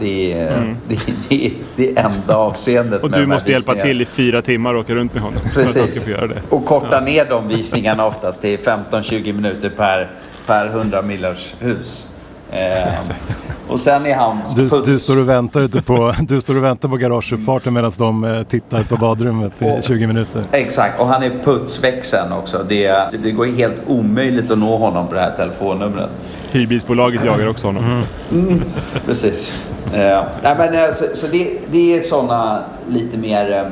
Det 0.00 0.32
är, 0.32 0.76
det, 0.88 0.98
det, 1.28 1.52
det 1.76 1.98
är 1.98 2.04
enda 2.04 2.36
avseendet 2.36 2.92
Mm. 2.92 3.04
Och 3.04 3.10
med 3.10 3.20
du 3.20 3.26
måste 3.26 3.52
hjälpa 3.52 3.74
till 3.74 4.02
i 4.02 4.04
fyra 4.04 4.42
timmar 4.42 4.74
och 4.74 4.80
åka 4.80 4.94
runt 4.94 5.14
med 5.14 5.22
honom. 5.22 5.40
Precis. 5.54 6.04
det. 6.04 6.42
Och 6.50 6.64
korta 6.64 7.00
ner 7.00 7.24
de 7.24 7.48
visningarna 7.48 8.06
oftast 8.06 8.40
till 8.40 8.58
15-20 8.58 9.32
minuter 9.32 9.70
per, 9.70 10.10
per 10.46 10.66
100 10.66 11.02
millars 11.02 11.54
hus. 11.60 12.06
Eh, 12.54 12.94
och 13.68 13.80
sen 13.80 14.06
är 14.06 14.14
han 14.14 14.38
Du, 14.56 14.68
du, 14.84 14.98
står 14.98 15.20
och 15.20 15.28
väntar 15.28 15.60
ute 15.60 15.82
på, 15.82 16.14
du 16.28 16.40
står 16.40 16.56
och 16.56 16.64
väntar 16.64 16.88
på 16.88 16.96
garageuppfarten 16.96 17.74
medan 17.74 17.90
de 17.98 18.24
eh, 18.24 18.42
tittar 18.42 18.82
på 18.82 18.96
badrummet 18.96 19.62
i 19.62 19.82
20 19.82 20.06
minuter. 20.06 20.42
Exakt, 20.52 21.00
och 21.00 21.06
han 21.06 21.22
är 21.22 21.30
putsväxeln 21.44 22.32
också. 22.32 22.64
Det, 22.68 23.08
det 23.22 23.30
går 23.30 23.46
helt 23.46 23.82
omöjligt 23.86 24.50
att 24.50 24.58
nå 24.58 24.76
honom 24.76 25.08
på 25.08 25.14
det 25.14 25.20
här 25.20 25.36
telefonnumret. 25.36 26.10
Hyrbilsbolaget 26.50 27.24
jagar 27.24 27.48
också 27.48 27.66
honom. 27.66 28.02
Precis. 29.06 29.52
Eh, 29.94 30.24
nej, 30.42 30.54
men, 30.58 30.74
eh, 30.74 30.90
så 30.92 31.04
så 31.14 31.26
det, 31.26 31.58
det 31.70 31.96
är 31.96 32.00
sådana 32.00 32.62
lite 32.88 33.16
mer 33.16 33.70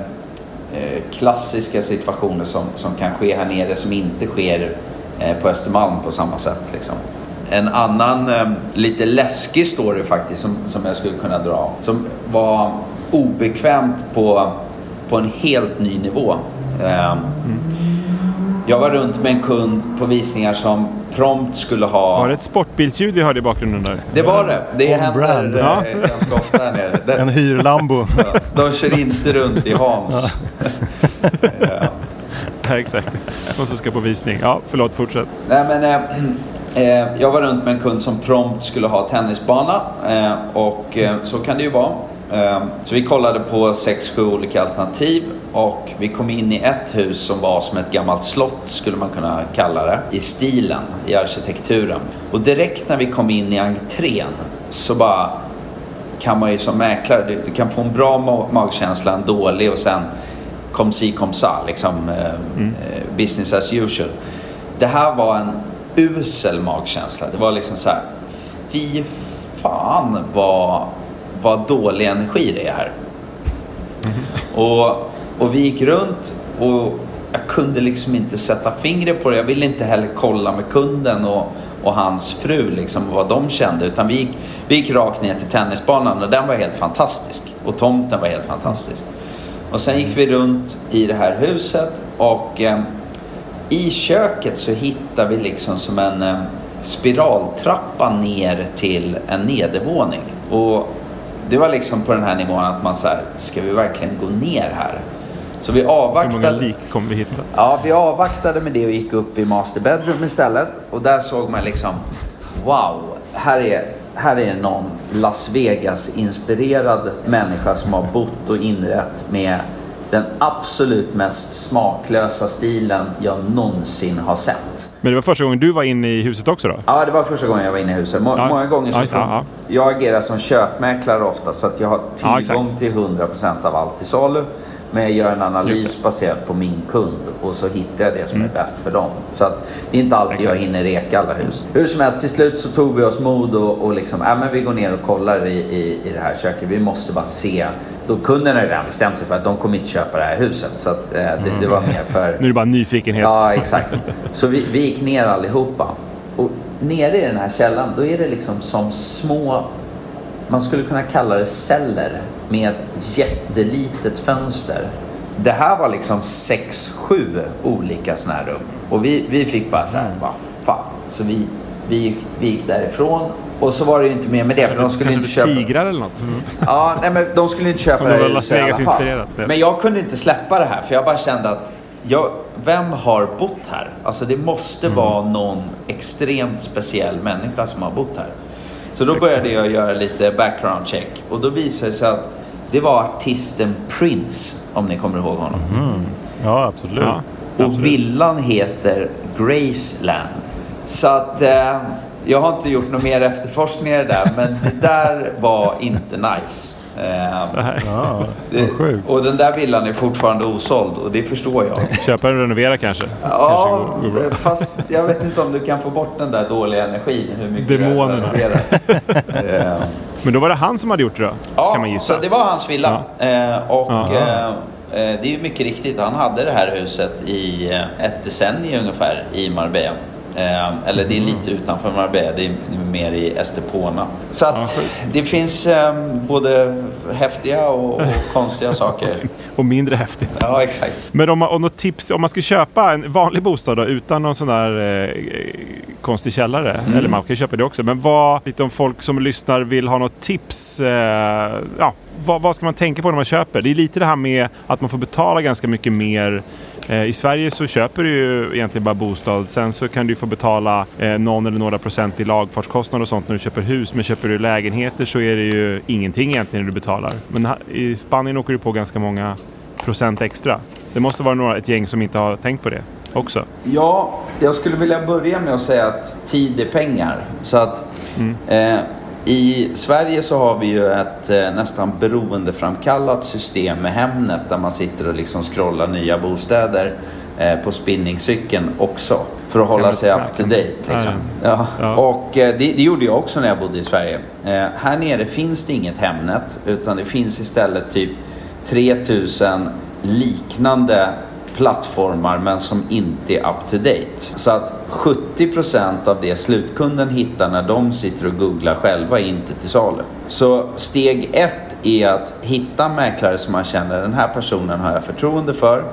eh, 0.75 1.03
klassiska 1.13 1.83
situationer 1.83 2.45
som, 2.45 2.65
som 2.77 2.95
kan 2.95 3.15
ske 3.15 3.37
här 3.37 3.45
nere 3.45 3.77
som 3.77 3.93
inte 3.93 4.27
sker 4.27 4.73
eh, 5.19 5.37
på 5.37 5.49
Östermalm 5.49 5.95
på 6.05 6.11
samma 6.11 6.39
sätt. 6.39 6.61
Liksom. 6.73 6.95
En 7.53 7.69
annan 7.69 8.29
eh, 8.35 8.49
lite 8.75 9.05
läskig 9.07 9.67
story 9.67 10.03
faktiskt 10.03 10.43
som, 10.43 10.57
som 10.69 10.87
jag 10.87 10.97
skulle 10.97 11.15
kunna 11.19 11.39
dra. 11.39 11.73
Som 11.81 12.07
var 12.33 12.71
obekvämt 13.11 13.97
på, 14.15 14.53
på 15.09 15.17
en 15.19 15.33
helt 15.37 15.79
ny 15.81 15.99
nivå. 15.99 16.35
Eh, 16.85 17.15
Jag 18.67 18.79
var 18.79 18.91
runt 18.91 19.23
med 19.23 19.33
en 19.33 19.43
kund 19.43 19.83
på 19.99 20.07
visningar 20.07 20.55
som 20.55 20.89
prompt 21.17 21.57
skulle 21.57 21.87
ha... 21.87 22.19
Var 22.19 22.29
det 22.29 22.35
ett 22.35 22.43
sportbilsljud 22.43 23.15
vi 23.15 23.23
hörde 23.23 23.39
i 23.39 23.43
bakgrunden 23.43 23.83
där? 23.83 23.97
Det 24.15 24.23
var 24.23 24.45
det. 24.47 24.63
Det 24.77 24.95
On 24.95 25.01
händer 25.01 25.21
brand. 25.21 25.55
eh, 25.55 25.61
Ja. 25.61 25.83
ganska 26.09 26.35
ofta 26.35 26.59
här 26.65 26.73
nere. 26.73 26.99
Det- 27.07 27.15
En 27.21 27.29
hyrlambo. 27.29 28.07
De 28.55 28.73
kör 28.73 28.99
inte 28.99 29.33
runt 29.33 29.67
i 29.67 29.73
Hans. 29.75 30.41
Ja. 31.61 31.89
Ja, 32.69 32.79
exakt. 32.79 33.09
Och 33.61 33.69
så 33.69 33.77
ska 33.77 33.91
på 33.91 34.01
visning. 34.01 34.39
Ja, 34.43 34.61
förlåt, 34.69 34.93
fortsätt. 34.95 35.29
Nej, 35.49 35.65
men, 35.69 35.85
eh, 35.85 36.01
eh, 36.75 37.21
jag 37.21 37.31
var 37.31 37.41
runt 37.41 37.65
med 37.65 37.75
en 37.75 37.81
kund 37.81 38.03
som 38.03 38.19
prompt 38.19 38.65
skulle 38.65 38.87
ha 38.87 39.09
tennisbana. 39.09 39.81
Eh, 40.09 40.33
och 40.53 40.99
eh, 40.99 41.17
så 41.25 41.39
kan 41.39 41.57
det 41.57 41.63
ju 41.63 41.71
vara. 41.71 41.91
Eh, 42.33 42.63
så 42.85 42.95
vi 42.95 43.03
kollade 43.05 43.41
på 43.41 43.75
sex, 43.75 44.11
sju 44.17 44.23
olika 44.27 44.63
alternativ. 44.63 45.23
Och 45.53 45.91
vi 45.99 46.09
kom 46.09 46.31
in 46.31 46.53
i 46.53 46.57
ett 46.57 46.95
hus 46.95 47.21
som 47.21 47.41
var 47.41 47.61
som 47.61 47.79
ett 47.79 47.91
gammalt 47.93 48.25
slott 48.25 48.63
skulle 48.67 48.97
man 48.97 49.09
kunna 49.09 49.41
kalla 49.55 49.87
det. 49.87 49.99
I 50.11 50.21
stilen, 50.21 50.81
i 51.07 51.15
arkitekturen. 51.15 52.01
Och 52.31 52.41
direkt 52.41 52.89
när 52.89 52.97
vi 52.97 53.07
kom 53.07 53.31
in 53.31 53.53
i 53.53 53.59
entrén 53.59 54.27
så 54.71 54.95
bara 54.95 55.31
kan 56.21 56.39
man 56.39 56.53
ju 56.53 56.59
som 56.59 56.79
mäklare, 56.79 57.25
du, 57.29 57.39
du 57.47 57.51
kan 57.51 57.71
få 57.71 57.81
en 57.81 57.93
bra 57.93 58.19
ma- 58.19 58.53
magkänsla, 58.53 59.13
en 59.13 59.23
dålig 59.27 59.73
och 59.73 59.79
sen 59.79 60.01
kom 60.73 60.93
si 60.93 61.13
kom 61.13 61.33
sa, 61.33 61.57
liksom 61.67 62.09
eh, 62.09 62.27
eh, 62.27 63.03
business 63.17 63.53
as 63.53 63.73
usual. 63.73 64.09
Det 64.79 64.87
här 64.87 65.15
var 65.15 65.37
en 65.37 65.51
usel 65.97 66.61
magkänsla. 66.61 67.27
Det 67.31 67.37
var 67.37 67.53
liksom 67.53 67.77
så 67.77 67.89
här, 67.89 68.01
fy 68.71 69.05
fan 69.57 70.19
vad, 70.35 70.87
vad 71.43 71.69
dålig 71.69 72.07
energi 72.07 72.53
det 72.53 72.69
är 72.69 72.73
här. 72.73 72.91
Och, 74.55 74.91
och 75.39 75.55
vi 75.55 75.61
gick 75.61 75.83
runt 75.83 76.33
och 76.59 76.99
jag 77.33 77.47
kunde 77.49 77.81
liksom 77.81 78.15
inte 78.15 78.39
sätta 78.39 78.73
fingret 78.81 79.23
på 79.23 79.31
det. 79.31 79.37
Jag 79.37 79.45
ville 79.45 79.67
inte 79.67 79.85
heller 79.85 80.09
kolla 80.17 80.53
med 80.53 80.65
kunden 80.71 81.25
och, 81.25 81.53
och 81.83 81.95
hans 81.95 82.33
fru 82.33 82.71
liksom 82.71 83.03
vad 83.13 83.29
de 83.29 83.51
kände. 83.51 83.87
Utan 83.87 84.09
vi 84.09 84.15
gick, 84.15 84.31
vi 84.69 84.77
gick 84.77 84.91
rakt 84.91 85.23
ner 85.23 85.35
till 85.35 85.49
tennisbanan 85.49 86.23
och 86.23 86.31
den 86.31 86.49
var 86.49 86.55
helt 86.55 86.77
fantastisk. 86.77 87.43
Och 87.65 87.79
tomten 87.79 88.21
var 88.21 88.29
helt 88.29 88.47
fantastisk. 88.47 89.03
Och 89.71 89.81
sen 89.81 89.99
gick 89.99 90.17
vi 90.17 90.27
runt 90.27 90.77
i 90.91 91.07
det 91.07 91.15
här 91.15 91.37
huset 91.41 91.93
och 92.17 92.61
eh, 92.61 92.79
i 93.73 93.91
köket 93.91 94.59
så 94.59 94.73
hittar 94.73 95.29
vi 95.29 95.37
liksom 95.37 95.79
som 95.79 95.99
en 95.99 96.23
eh, 96.23 96.39
spiraltrappa 96.83 98.11
ner 98.11 98.67
till 98.77 99.19
en 99.29 99.41
nedervåning. 99.41 100.21
Och 100.51 100.89
det 101.51 101.57
var 101.57 101.69
liksom 101.69 102.03
på 102.03 102.13
den 102.13 102.23
här 102.23 102.35
nivån 102.35 102.65
att 102.65 102.83
man 102.83 102.97
så 102.97 103.09
här, 103.09 103.21
ska 103.39 103.61
vi 103.61 103.71
verkligen 103.71 104.19
gå 104.21 104.47
ner 104.47 104.71
här? 104.75 104.99
Så 105.61 105.73
vi 105.73 105.81
Hur 105.81 105.87
många 105.87 106.03
avvaktade. 106.03 106.59
lik 106.59 106.77
kommer 106.91 107.09
vi 107.09 107.15
hitta? 107.15 107.43
Ja, 107.57 107.81
vi 107.85 107.93
avvaktade 107.93 108.61
med 108.61 108.73
det 108.73 108.85
och 108.85 108.93
gick 108.93 109.13
upp 109.13 109.39
i 109.39 109.45
master 109.45 109.81
bedroom 109.81 110.25
istället. 110.25 110.69
Och 110.91 111.03
där 111.03 111.21
såg 111.21 111.51
man 111.51 111.65
liksom, 111.65 111.95
wow, 112.65 113.03
här 113.33 113.61
är, 113.61 113.85
här 114.15 114.37
är 114.37 114.55
någon 114.55 114.85
Las 115.13 115.55
Vegas-inspirerad 115.55 117.11
människa 117.27 117.75
som 117.75 117.93
har 117.93 118.07
bott 118.13 118.49
och 118.49 118.57
inrett 118.57 119.25
med 119.31 119.61
den 120.13 120.25
absolut 120.39 121.15
mest 121.15 121.53
smaklösa 121.69 122.49
stilen 122.49 123.07
jag 123.19 123.37
någonsin 123.55 124.19
har 124.19 124.37
sett. 124.37 124.91
Men 125.01 125.13
det 125.13 125.17
var 125.17 125.23
första 125.23 125.45
gången 125.45 125.59
du 125.61 125.73
var 125.73 125.83
inne 125.83 126.09
i 126.09 126.23
huset 126.23 126.49
också 126.49 126.69
då? 126.69 126.77
Ja, 126.87 127.05
det 127.05 127.11
var 127.13 127.23
första 127.25 127.47
gången 127.47 127.65
jag 127.65 127.73
var 127.73 127.79
inne 127.79 127.93
i 127.93 127.95
huset. 127.95 128.23
Må- 128.23 128.35
Ja. 128.39 128.49
Många 128.49 128.67
gånger 128.67 128.87
Ja, 128.89 128.93
så 128.95 129.01
det, 129.01 129.07
får, 129.07 129.19
ja. 129.21 129.45
Jag 129.69 129.95
agerar 129.97 130.21
som 130.21 130.39
köpmäklare 130.39 131.23
ofta 131.25 131.53
så 131.53 131.67
att 131.67 131.81
jag 131.81 131.89
har 131.89 132.01
Ja, 132.23 132.37
tillgång 132.39 132.77
till 132.79 132.93
100% 132.93 133.65
av 133.65 133.77
allt 133.77 134.03
i 134.03 134.05
salu. 134.05 134.45
Men 134.95 135.03
jag 135.03 135.13
gör 135.13 135.33
en 135.33 135.43
analys 135.43 135.79
Just 135.79 136.03
baserat 136.03 136.47
på 136.47 136.55
min 136.55 136.83
kund 136.91 137.19
och 137.43 137.55
så 137.55 137.69
hittar 137.69 138.05
jag 138.05 138.15
det 138.15 138.29
som 138.29 138.43
är 138.43 138.49
bäst 138.55 138.79
för 138.79 138.91
dem. 138.91 139.11
Så 139.33 139.45
att 139.45 139.69
det 139.91 139.99
är 139.99 140.03
inte 140.03 140.17
alltid 140.17 140.37
jag 140.41 140.45
Mm. 140.47 140.53
Exakt. 140.63 140.69
hinner 140.69 140.83
reka 141.01 141.21
alla 141.21 141.35
hus. 141.35 141.67
Hur 141.73 141.87
som 141.87 142.01
helst, 142.01 142.21
till 142.21 142.31
slut 142.31 142.59
så 142.59 142.69
tog 142.69 142.97
vi 142.97 143.03
oss 143.03 143.21
mod 143.21 143.55
och, 143.55 143.79
och 143.79 143.95
liksom, 143.95 144.23
äh, 144.23 144.39
men 144.39 144.53
vi 144.53 144.61
går 144.61 144.73
ner 144.73 144.93
och 144.93 145.03
kollar 145.07 145.47
i, 145.47 145.53
i, 145.59 146.01
i 146.05 146.13
det 146.13 146.21
här 146.21 146.35
köket. 146.43 146.69
Vi 146.69 146.79
måste 146.79 147.13
bara 147.13 147.25
se. 147.25 147.67
Då 148.07 148.17
kunden 148.17 148.57
har 148.57 148.63
redan 148.63 148.85
bestämt 148.85 149.17
sig 149.17 149.27
för 149.27 149.35
att 149.35 149.45
de 149.45 149.57
kommer 149.57 149.79
inte 149.79 149.89
köpa 149.89 150.19
det 150.19 150.25
här 150.25 150.37
huset. 150.37 150.71
Så 150.77 150.91
att, 150.91 151.15
eh, 151.15 151.21
det, 151.21 151.53
det 151.61 151.67
var 151.67 151.81
mer 151.81 152.03
för... 152.09 152.37
Nu 152.41 152.45
är 152.45 152.49
det 152.49 152.53
bara 152.55 152.65
nyfikenhet. 152.65 153.23
Ja, 153.23 153.55
exakt. 153.55 153.89
Så 154.33 154.47
vi, 154.47 154.67
vi 154.73 154.81
gick 154.81 155.01
ner 155.03 155.25
allihopa. 155.25 155.89
Och 156.37 156.51
nere 156.81 157.17
i 157.17 157.21
den 157.21 157.37
här 157.37 157.51
källan, 157.51 157.89
då 157.97 158.05
är 158.05 158.19
det 158.19 158.29
liksom 158.29 158.61
som 158.61 158.93
små, 158.93 159.65
man 160.49 160.61
skulle 160.61 160.83
kunna 160.83 161.03
kalla 161.03 161.37
det 161.37 161.47
celler 161.47 162.21
med 162.49 162.71
ett 162.71 163.19
jättelitet 163.19 164.19
fönster. 164.19 164.89
Det 165.37 165.53
här 165.53 165.79
var 165.79 165.89
liksom 165.89 166.23
sex, 166.23 166.93
sju 166.97 167.41
olika 167.63 168.17
sådana 168.17 168.39
här 168.41 168.47
rum. 168.47 168.61
Och 168.91 169.05
vi, 169.05 169.25
vi 169.31 169.45
fick 169.45 169.71
bara 169.71 169.87
så 169.87 169.97
här, 169.97 170.11
vad 170.21 170.33
fan. 170.63 170.85
Så 171.09 171.25
vi, 171.25 171.47
vi, 171.89 172.17
vi 172.41 172.47
gick 172.47 172.67
därifrån. 172.67 173.31
Och 173.63 173.75
så 173.75 173.85
var 173.85 174.01
det 174.01 174.07
ju 174.07 174.13
inte 174.13 174.29
mer 174.29 174.45
med 174.45 174.57
det, 174.57 174.69
för 174.69 174.81
de 174.83 174.91
skulle 174.91 175.13
inte 175.13 175.29
köpa... 175.29 175.47
tigrar 175.47 175.87
eller 175.87 176.01
något? 176.01 176.25
Ja, 176.67 176.95
nej, 177.01 177.11
men 177.11 177.27
de 177.35 177.49
skulle 177.49 177.69
inte 177.71 177.83
köpa 177.83 178.05
Om 178.05 178.11
det 178.11 178.19
var 178.19 178.29
Las 178.29 178.45
huset 178.45 178.53
i 178.59 178.61
alla 178.61 178.65
Vegas 178.67 178.77
fall. 178.77 178.87
inspirerat, 178.87 179.29
det. 179.37 179.47
Men 179.47 179.59
jag 179.59 179.81
kunde 179.81 180.01
inte 180.01 180.17
släppa 180.17 180.59
det 180.59 180.65
här 180.65 180.83
för 180.89 180.95
jag 180.95 181.05
bara 181.05 181.19
kände 181.19 181.49
att 181.51 181.71
jag, 182.03 182.31
vem 182.65 182.85
har 182.93 183.29
bott 183.39 183.59
här? 183.71 183.89
Alltså 184.03 184.25
det 184.25 184.37
måste 184.37 184.87
Mm. 184.87 184.97
vara 184.97 185.25
någon 185.25 185.63
extremt 185.87 186.63
speciell 186.63 187.17
människa 187.23 187.67
som 187.67 187.83
har 187.83 187.91
bott 187.91 188.17
här. 188.17 188.27
Så 188.95 189.05
då 189.05 189.15
började 189.15 189.53
jag 189.53 189.71
göra 189.71 189.93
lite 189.93 190.31
background 190.37 190.87
check 190.87 191.09
och 191.31 191.41
då 191.41 191.49
visade 191.51 191.91
det 191.93 191.97
sig 191.97 192.09
att 192.09 192.29
det 192.71 192.81
var 192.81 193.03
artisten 193.03 193.75
Prince, 193.89 194.57
om 194.75 194.87
ni 194.87 194.99
kommer 194.99 195.19
ihåg 195.19 195.37
honom. 195.37 195.61
Ja, 196.45 196.65
absolut. 196.65 197.05
Ja. 197.57 197.65
Och 197.65 197.85
villan 197.85 198.39
heter 198.43 199.09
Graceland. 199.39 200.29
Så 200.85 201.09
att 201.09 201.43
eh, 201.43 201.77
jag 202.25 202.41
har 202.41 202.57
inte 202.57 202.71
gjort 202.71 202.91
några 202.91 203.05
mer 203.05 203.21
efterforskningar 203.21 204.05
där, 204.05 204.31
men 204.37 204.57
det 204.63 204.87
där 204.87 205.33
var 205.41 205.75
inte 205.81 206.17
nice. 206.17 206.75
Eh, 206.99 207.39
Ja, 207.87 208.25
det, 208.51 208.69
och 209.07 209.25
den 209.25 209.37
där 209.37 209.57
villan 209.57 209.87
är 209.87 209.93
fortfarande 209.93 210.45
osåld 210.45 210.99
och 210.99 211.11
det 211.11 211.23
förstår 211.23 211.65
jag. 211.67 211.99
Köpa 212.07 212.29
och 212.29 212.35
renovera 212.35 212.77
kanske? 212.77 213.05
Ja, 213.23 213.49
kanske 213.49 214.09
går, 214.09 214.13
går 214.23 214.29
bra. 214.29 214.37
fast 214.37 214.81
jag 214.89 215.03
vet 215.03 215.25
inte 215.25 215.41
om 215.41 215.53
du 215.53 215.61
kan 215.61 215.81
få 215.81 215.91
bort 215.91 216.19
den 216.19 216.31
där 216.31 216.49
dåliga 216.49 216.85
energin. 216.85 217.31
Hur 217.41 217.49
mycket 217.51 217.69
Demonerna. 217.69 218.13
renoverar. 218.33 218.61
Eh, 219.77 219.83
Men 220.23 220.33
då 220.35 220.41
var 220.41 220.49
det 220.49 220.55
han 220.55 220.79
som 220.79 220.91
hade 220.91 221.03
gjort 221.03 221.17
det 221.17 221.23
då? 221.23 221.31
Ja, 221.57 221.73
kan 221.73 221.81
man 221.81 221.91
gissa. 221.91 222.15
så 222.15 222.21
det 222.21 222.29
var 222.29 222.45
hans 222.45 222.71
villa. 222.71 223.03
Eh, 223.19 223.71
och 223.71 223.93
eh, 223.93 224.47
eh, 224.49 224.53
det 224.93 225.01
är 225.23 225.25
ju 225.27 225.39
mycket 225.43 225.61
riktigt, 225.61 226.01
han 226.01 226.15
hade 226.15 226.45
det 226.45 226.53
här 226.53 226.77
huset 226.81 227.23
i 227.27 227.71
eh, 227.73 228.05
ett 228.07 228.25
decennium 228.25 228.81
ungefär 228.81 229.23
i 229.33 229.51
Marbella. 229.51 229.91
Eh, 230.37 230.89
eller 230.89 231.05
det 231.09 231.15
är 231.17 231.23
Mm. 231.23 231.35
lite 231.35 231.51
utanför 231.51 231.93
Marbella, 231.93 232.33
det 232.37 232.47
är 232.47 232.53
mer 232.91 233.13
i 233.13 233.37
Estepona. 233.37 234.07
Så 234.31 234.47
att 234.47 234.81
det 235.13 235.23
finns 235.25 235.67
eh, 235.67 235.95
både 236.29 236.83
häftiga 237.15 237.69
och, 237.69 237.95
och 237.95 238.03
konstiga 238.33 238.73
saker. 238.73 239.17
Och 239.57 239.65
mindre 239.65 239.97
häftigt. 239.97 240.29
Ja, 240.41 240.63
exakt. 240.63 241.09
Men 241.13 241.29
om 241.29 241.39
man, 241.39 241.49
om 241.49 241.63
något 241.63 241.77
tips, 241.77 242.11
om 242.11 242.21
man 242.21 242.31
ska 242.31 242.41
köpa 242.41 242.93
en 242.93 243.13
vanlig 243.13 243.43
bostad 243.43 243.77
då, 243.77 243.85
utan 243.85 244.23
någon 244.23 244.35
sån 244.35 244.49
där 244.49 245.03
eh, 245.05 245.11
konstig 246.01 246.33
källare, 246.33 246.81
Mm. 246.87 246.99
eller 246.99 247.09
man 247.09 247.23
kan 247.23 247.37
köpa 247.37 247.57
det 247.57 247.65
också, 247.65 247.83
men 247.83 248.01
vad, 248.01 248.41
lite 248.47 248.63
om 248.63 248.71
folk 248.71 249.03
som 249.03 249.19
lyssnar 249.19 249.61
vill 249.61 249.89
ha 249.89 249.99
något 249.99 250.21
tips, 250.21 250.81
eh, 250.81 251.53
ja, 251.79 251.93
vad, 252.25 252.43
vad 252.43 252.57
ska 252.57 252.65
man 252.65 252.75
tänka 252.75 253.03
på 253.03 253.09
när 253.09 253.17
man 253.17 253.25
köper? 253.25 253.63
Det 253.63 253.71
är 253.71 253.75
lite 253.75 253.99
det 254.01 254.07
här 254.07 254.17
med 254.17 254.49
att 254.67 254.81
man 254.81 254.91
får 254.91 254.99
betala 254.99 255.43
ganska 255.43 255.69
mycket 255.69 255.93
mer 255.93 256.43
I 256.89 257.13
Sverige 257.13 257.51
så 257.51 257.67
köper 257.67 258.03
du 258.03 258.11
ju 258.11 258.55
egentligen 258.55 258.85
bara 258.85 258.95
bostad. 258.95 259.51
Sen 259.51 259.73
så 259.73 259.89
kan 259.89 260.07
du 260.07 260.15
få 260.15 260.27
betala 260.27 260.87
eh, 260.99 261.19
någon 261.19 261.47
eller 261.47 261.59
några 261.59 261.79
procent 261.79 262.21
i 262.21 262.25
lagfartskostnader 262.25 263.03
och 263.03 263.09
sånt 263.09 263.29
när 263.29 263.33
du 263.35 263.39
köper 263.39 263.61
hus. 263.61 263.95
Men 263.95 264.05
köper 264.05 264.29
du 264.29 264.39
lägenheter 264.39 265.05
så 265.05 265.21
är 265.21 265.37
det 265.37 265.43
ju 265.43 265.83
ingenting 265.87 266.31
egentligen 266.31 266.67
du 266.67 266.73
betalar. 266.73 267.13
Men 267.29 267.49
i 267.73 267.97
Spanien 267.97 268.37
åker 268.37 268.53
du 268.53 268.59
på 268.59 268.73
ganska 268.73 268.99
många 268.99 269.37
procent 269.85 270.23
extra. 270.23 270.61
Det 270.93 271.01
måste 271.01 271.23
vara 271.23 271.35
några, 271.35 271.57
ett 271.57 271.69
gäng 271.69 271.87
som 271.87 272.03
inte 272.03 272.19
har 272.19 272.37
tänkt 272.37 272.63
på 272.63 272.71
det 272.71 272.83
också. 273.13 273.45
Ja, 273.65 274.21
jag 274.41 274.55
skulle 274.55 274.77
vilja 274.77 275.07
börja 275.07 275.41
med 275.41 275.55
att 275.55 275.63
säga 275.63 275.87
att 275.87 276.27
tid 276.27 276.61
är 276.61 276.67
pengar. 276.67 277.25
Så 277.43 277.57
att 277.57 277.85
mm. 278.19 278.37
eh, 278.49 278.81
i 279.25 279.71
Sverige 279.75 280.23
så 280.23 280.39
har 280.39 280.59
vi 280.59 280.67
ju 280.67 280.93
ett 280.93 281.31
eh, 281.31 281.55
nästan 281.55 281.93
beroendeframkallat 282.01 283.25
system 283.25 283.79
med 283.79 283.93
Hemnet 283.93 284.41
där 284.49 284.59
man 284.59 284.73
sitter 284.73 285.09
och 285.09 285.15
liksom 285.15 285.43
scrollar 285.43 285.87
nya 285.87 286.19
bostäder 286.19 286.95
eh, 287.39 287.57
på 287.57 287.73
spinningcykeln 287.73 288.71
också. 288.79 289.21
För 289.49 289.61
att 289.61 289.69
hålla 289.69 289.93
sig 289.93 290.11
up 290.11 290.37
to 290.37 290.43
date. 290.43 290.75
Liksom. 290.89 291.13
Ja. 291.43 291.67
ja. 291.81 291.97
Och 291.97 292.39
eh, 292.39 292.59
det, 292.59 292.73
det, 292.73 292.83
gjorde 292.83 293.05
jag 293.05 293.19
också 293.19 293.41
när 293.41 293.49
jag 293.49 293.59
bodde 293.59 293.79
i 293.79 293.85
Sverige. 293.85 294.21
Här 294.77 294.99
nere 294.99 295.25
finns 295.25 295.65
det 295.65 295.73
inget 295.73 295.99
Hemnet 295.99 296.59
utan 296.67 296.97
det 296.97 297.05
finns 297.05 297.41
istället 297.41 297.91
typ 297.91 298.11
3000 298.65 299.69
liknande 300.03 301.09
plattformar 301.57 302.39
men 302.39 302.61
som 302.61 302.83
inte 302.89 303.35
är 303.35 303.39
up 303.39 303.71
to 303.71 303.77
date. 303.77 304.23
Så 304.35 304.51
att 304.51 304.75
70% 304.91 306.09
av 306.09 306.17
det 306.21 306.37
slutkunden 306.37 307.09
hittar 307.09 307.49
när 307.49 307.63
de 307.63 307.93
sitter 307.93 308.27
och 308.27 308.39
googlar 308.39 308.75
själva 308.75 309.21
är 309.21 309.25
inte 309.25 309.55
till 309.55 309.71
salu. 309.71 310.03
Så 310.29 310.69
steg 310.77 311.31
ett 311.33 311.77
är 311.83 312.09
att 312.09 312.35
hitta 312.41 312.89
mäklare 312.89 313.39
som 313.39 313.53
man 313.53 313.65
känner 313.65 314.03
den 314.03 314.15
här 314.15 314.29
personen 314.29 314.81
har 314.81 314.93
jag 314.93 315.05
förtroende 315.05 315.55
för 315.55 315.85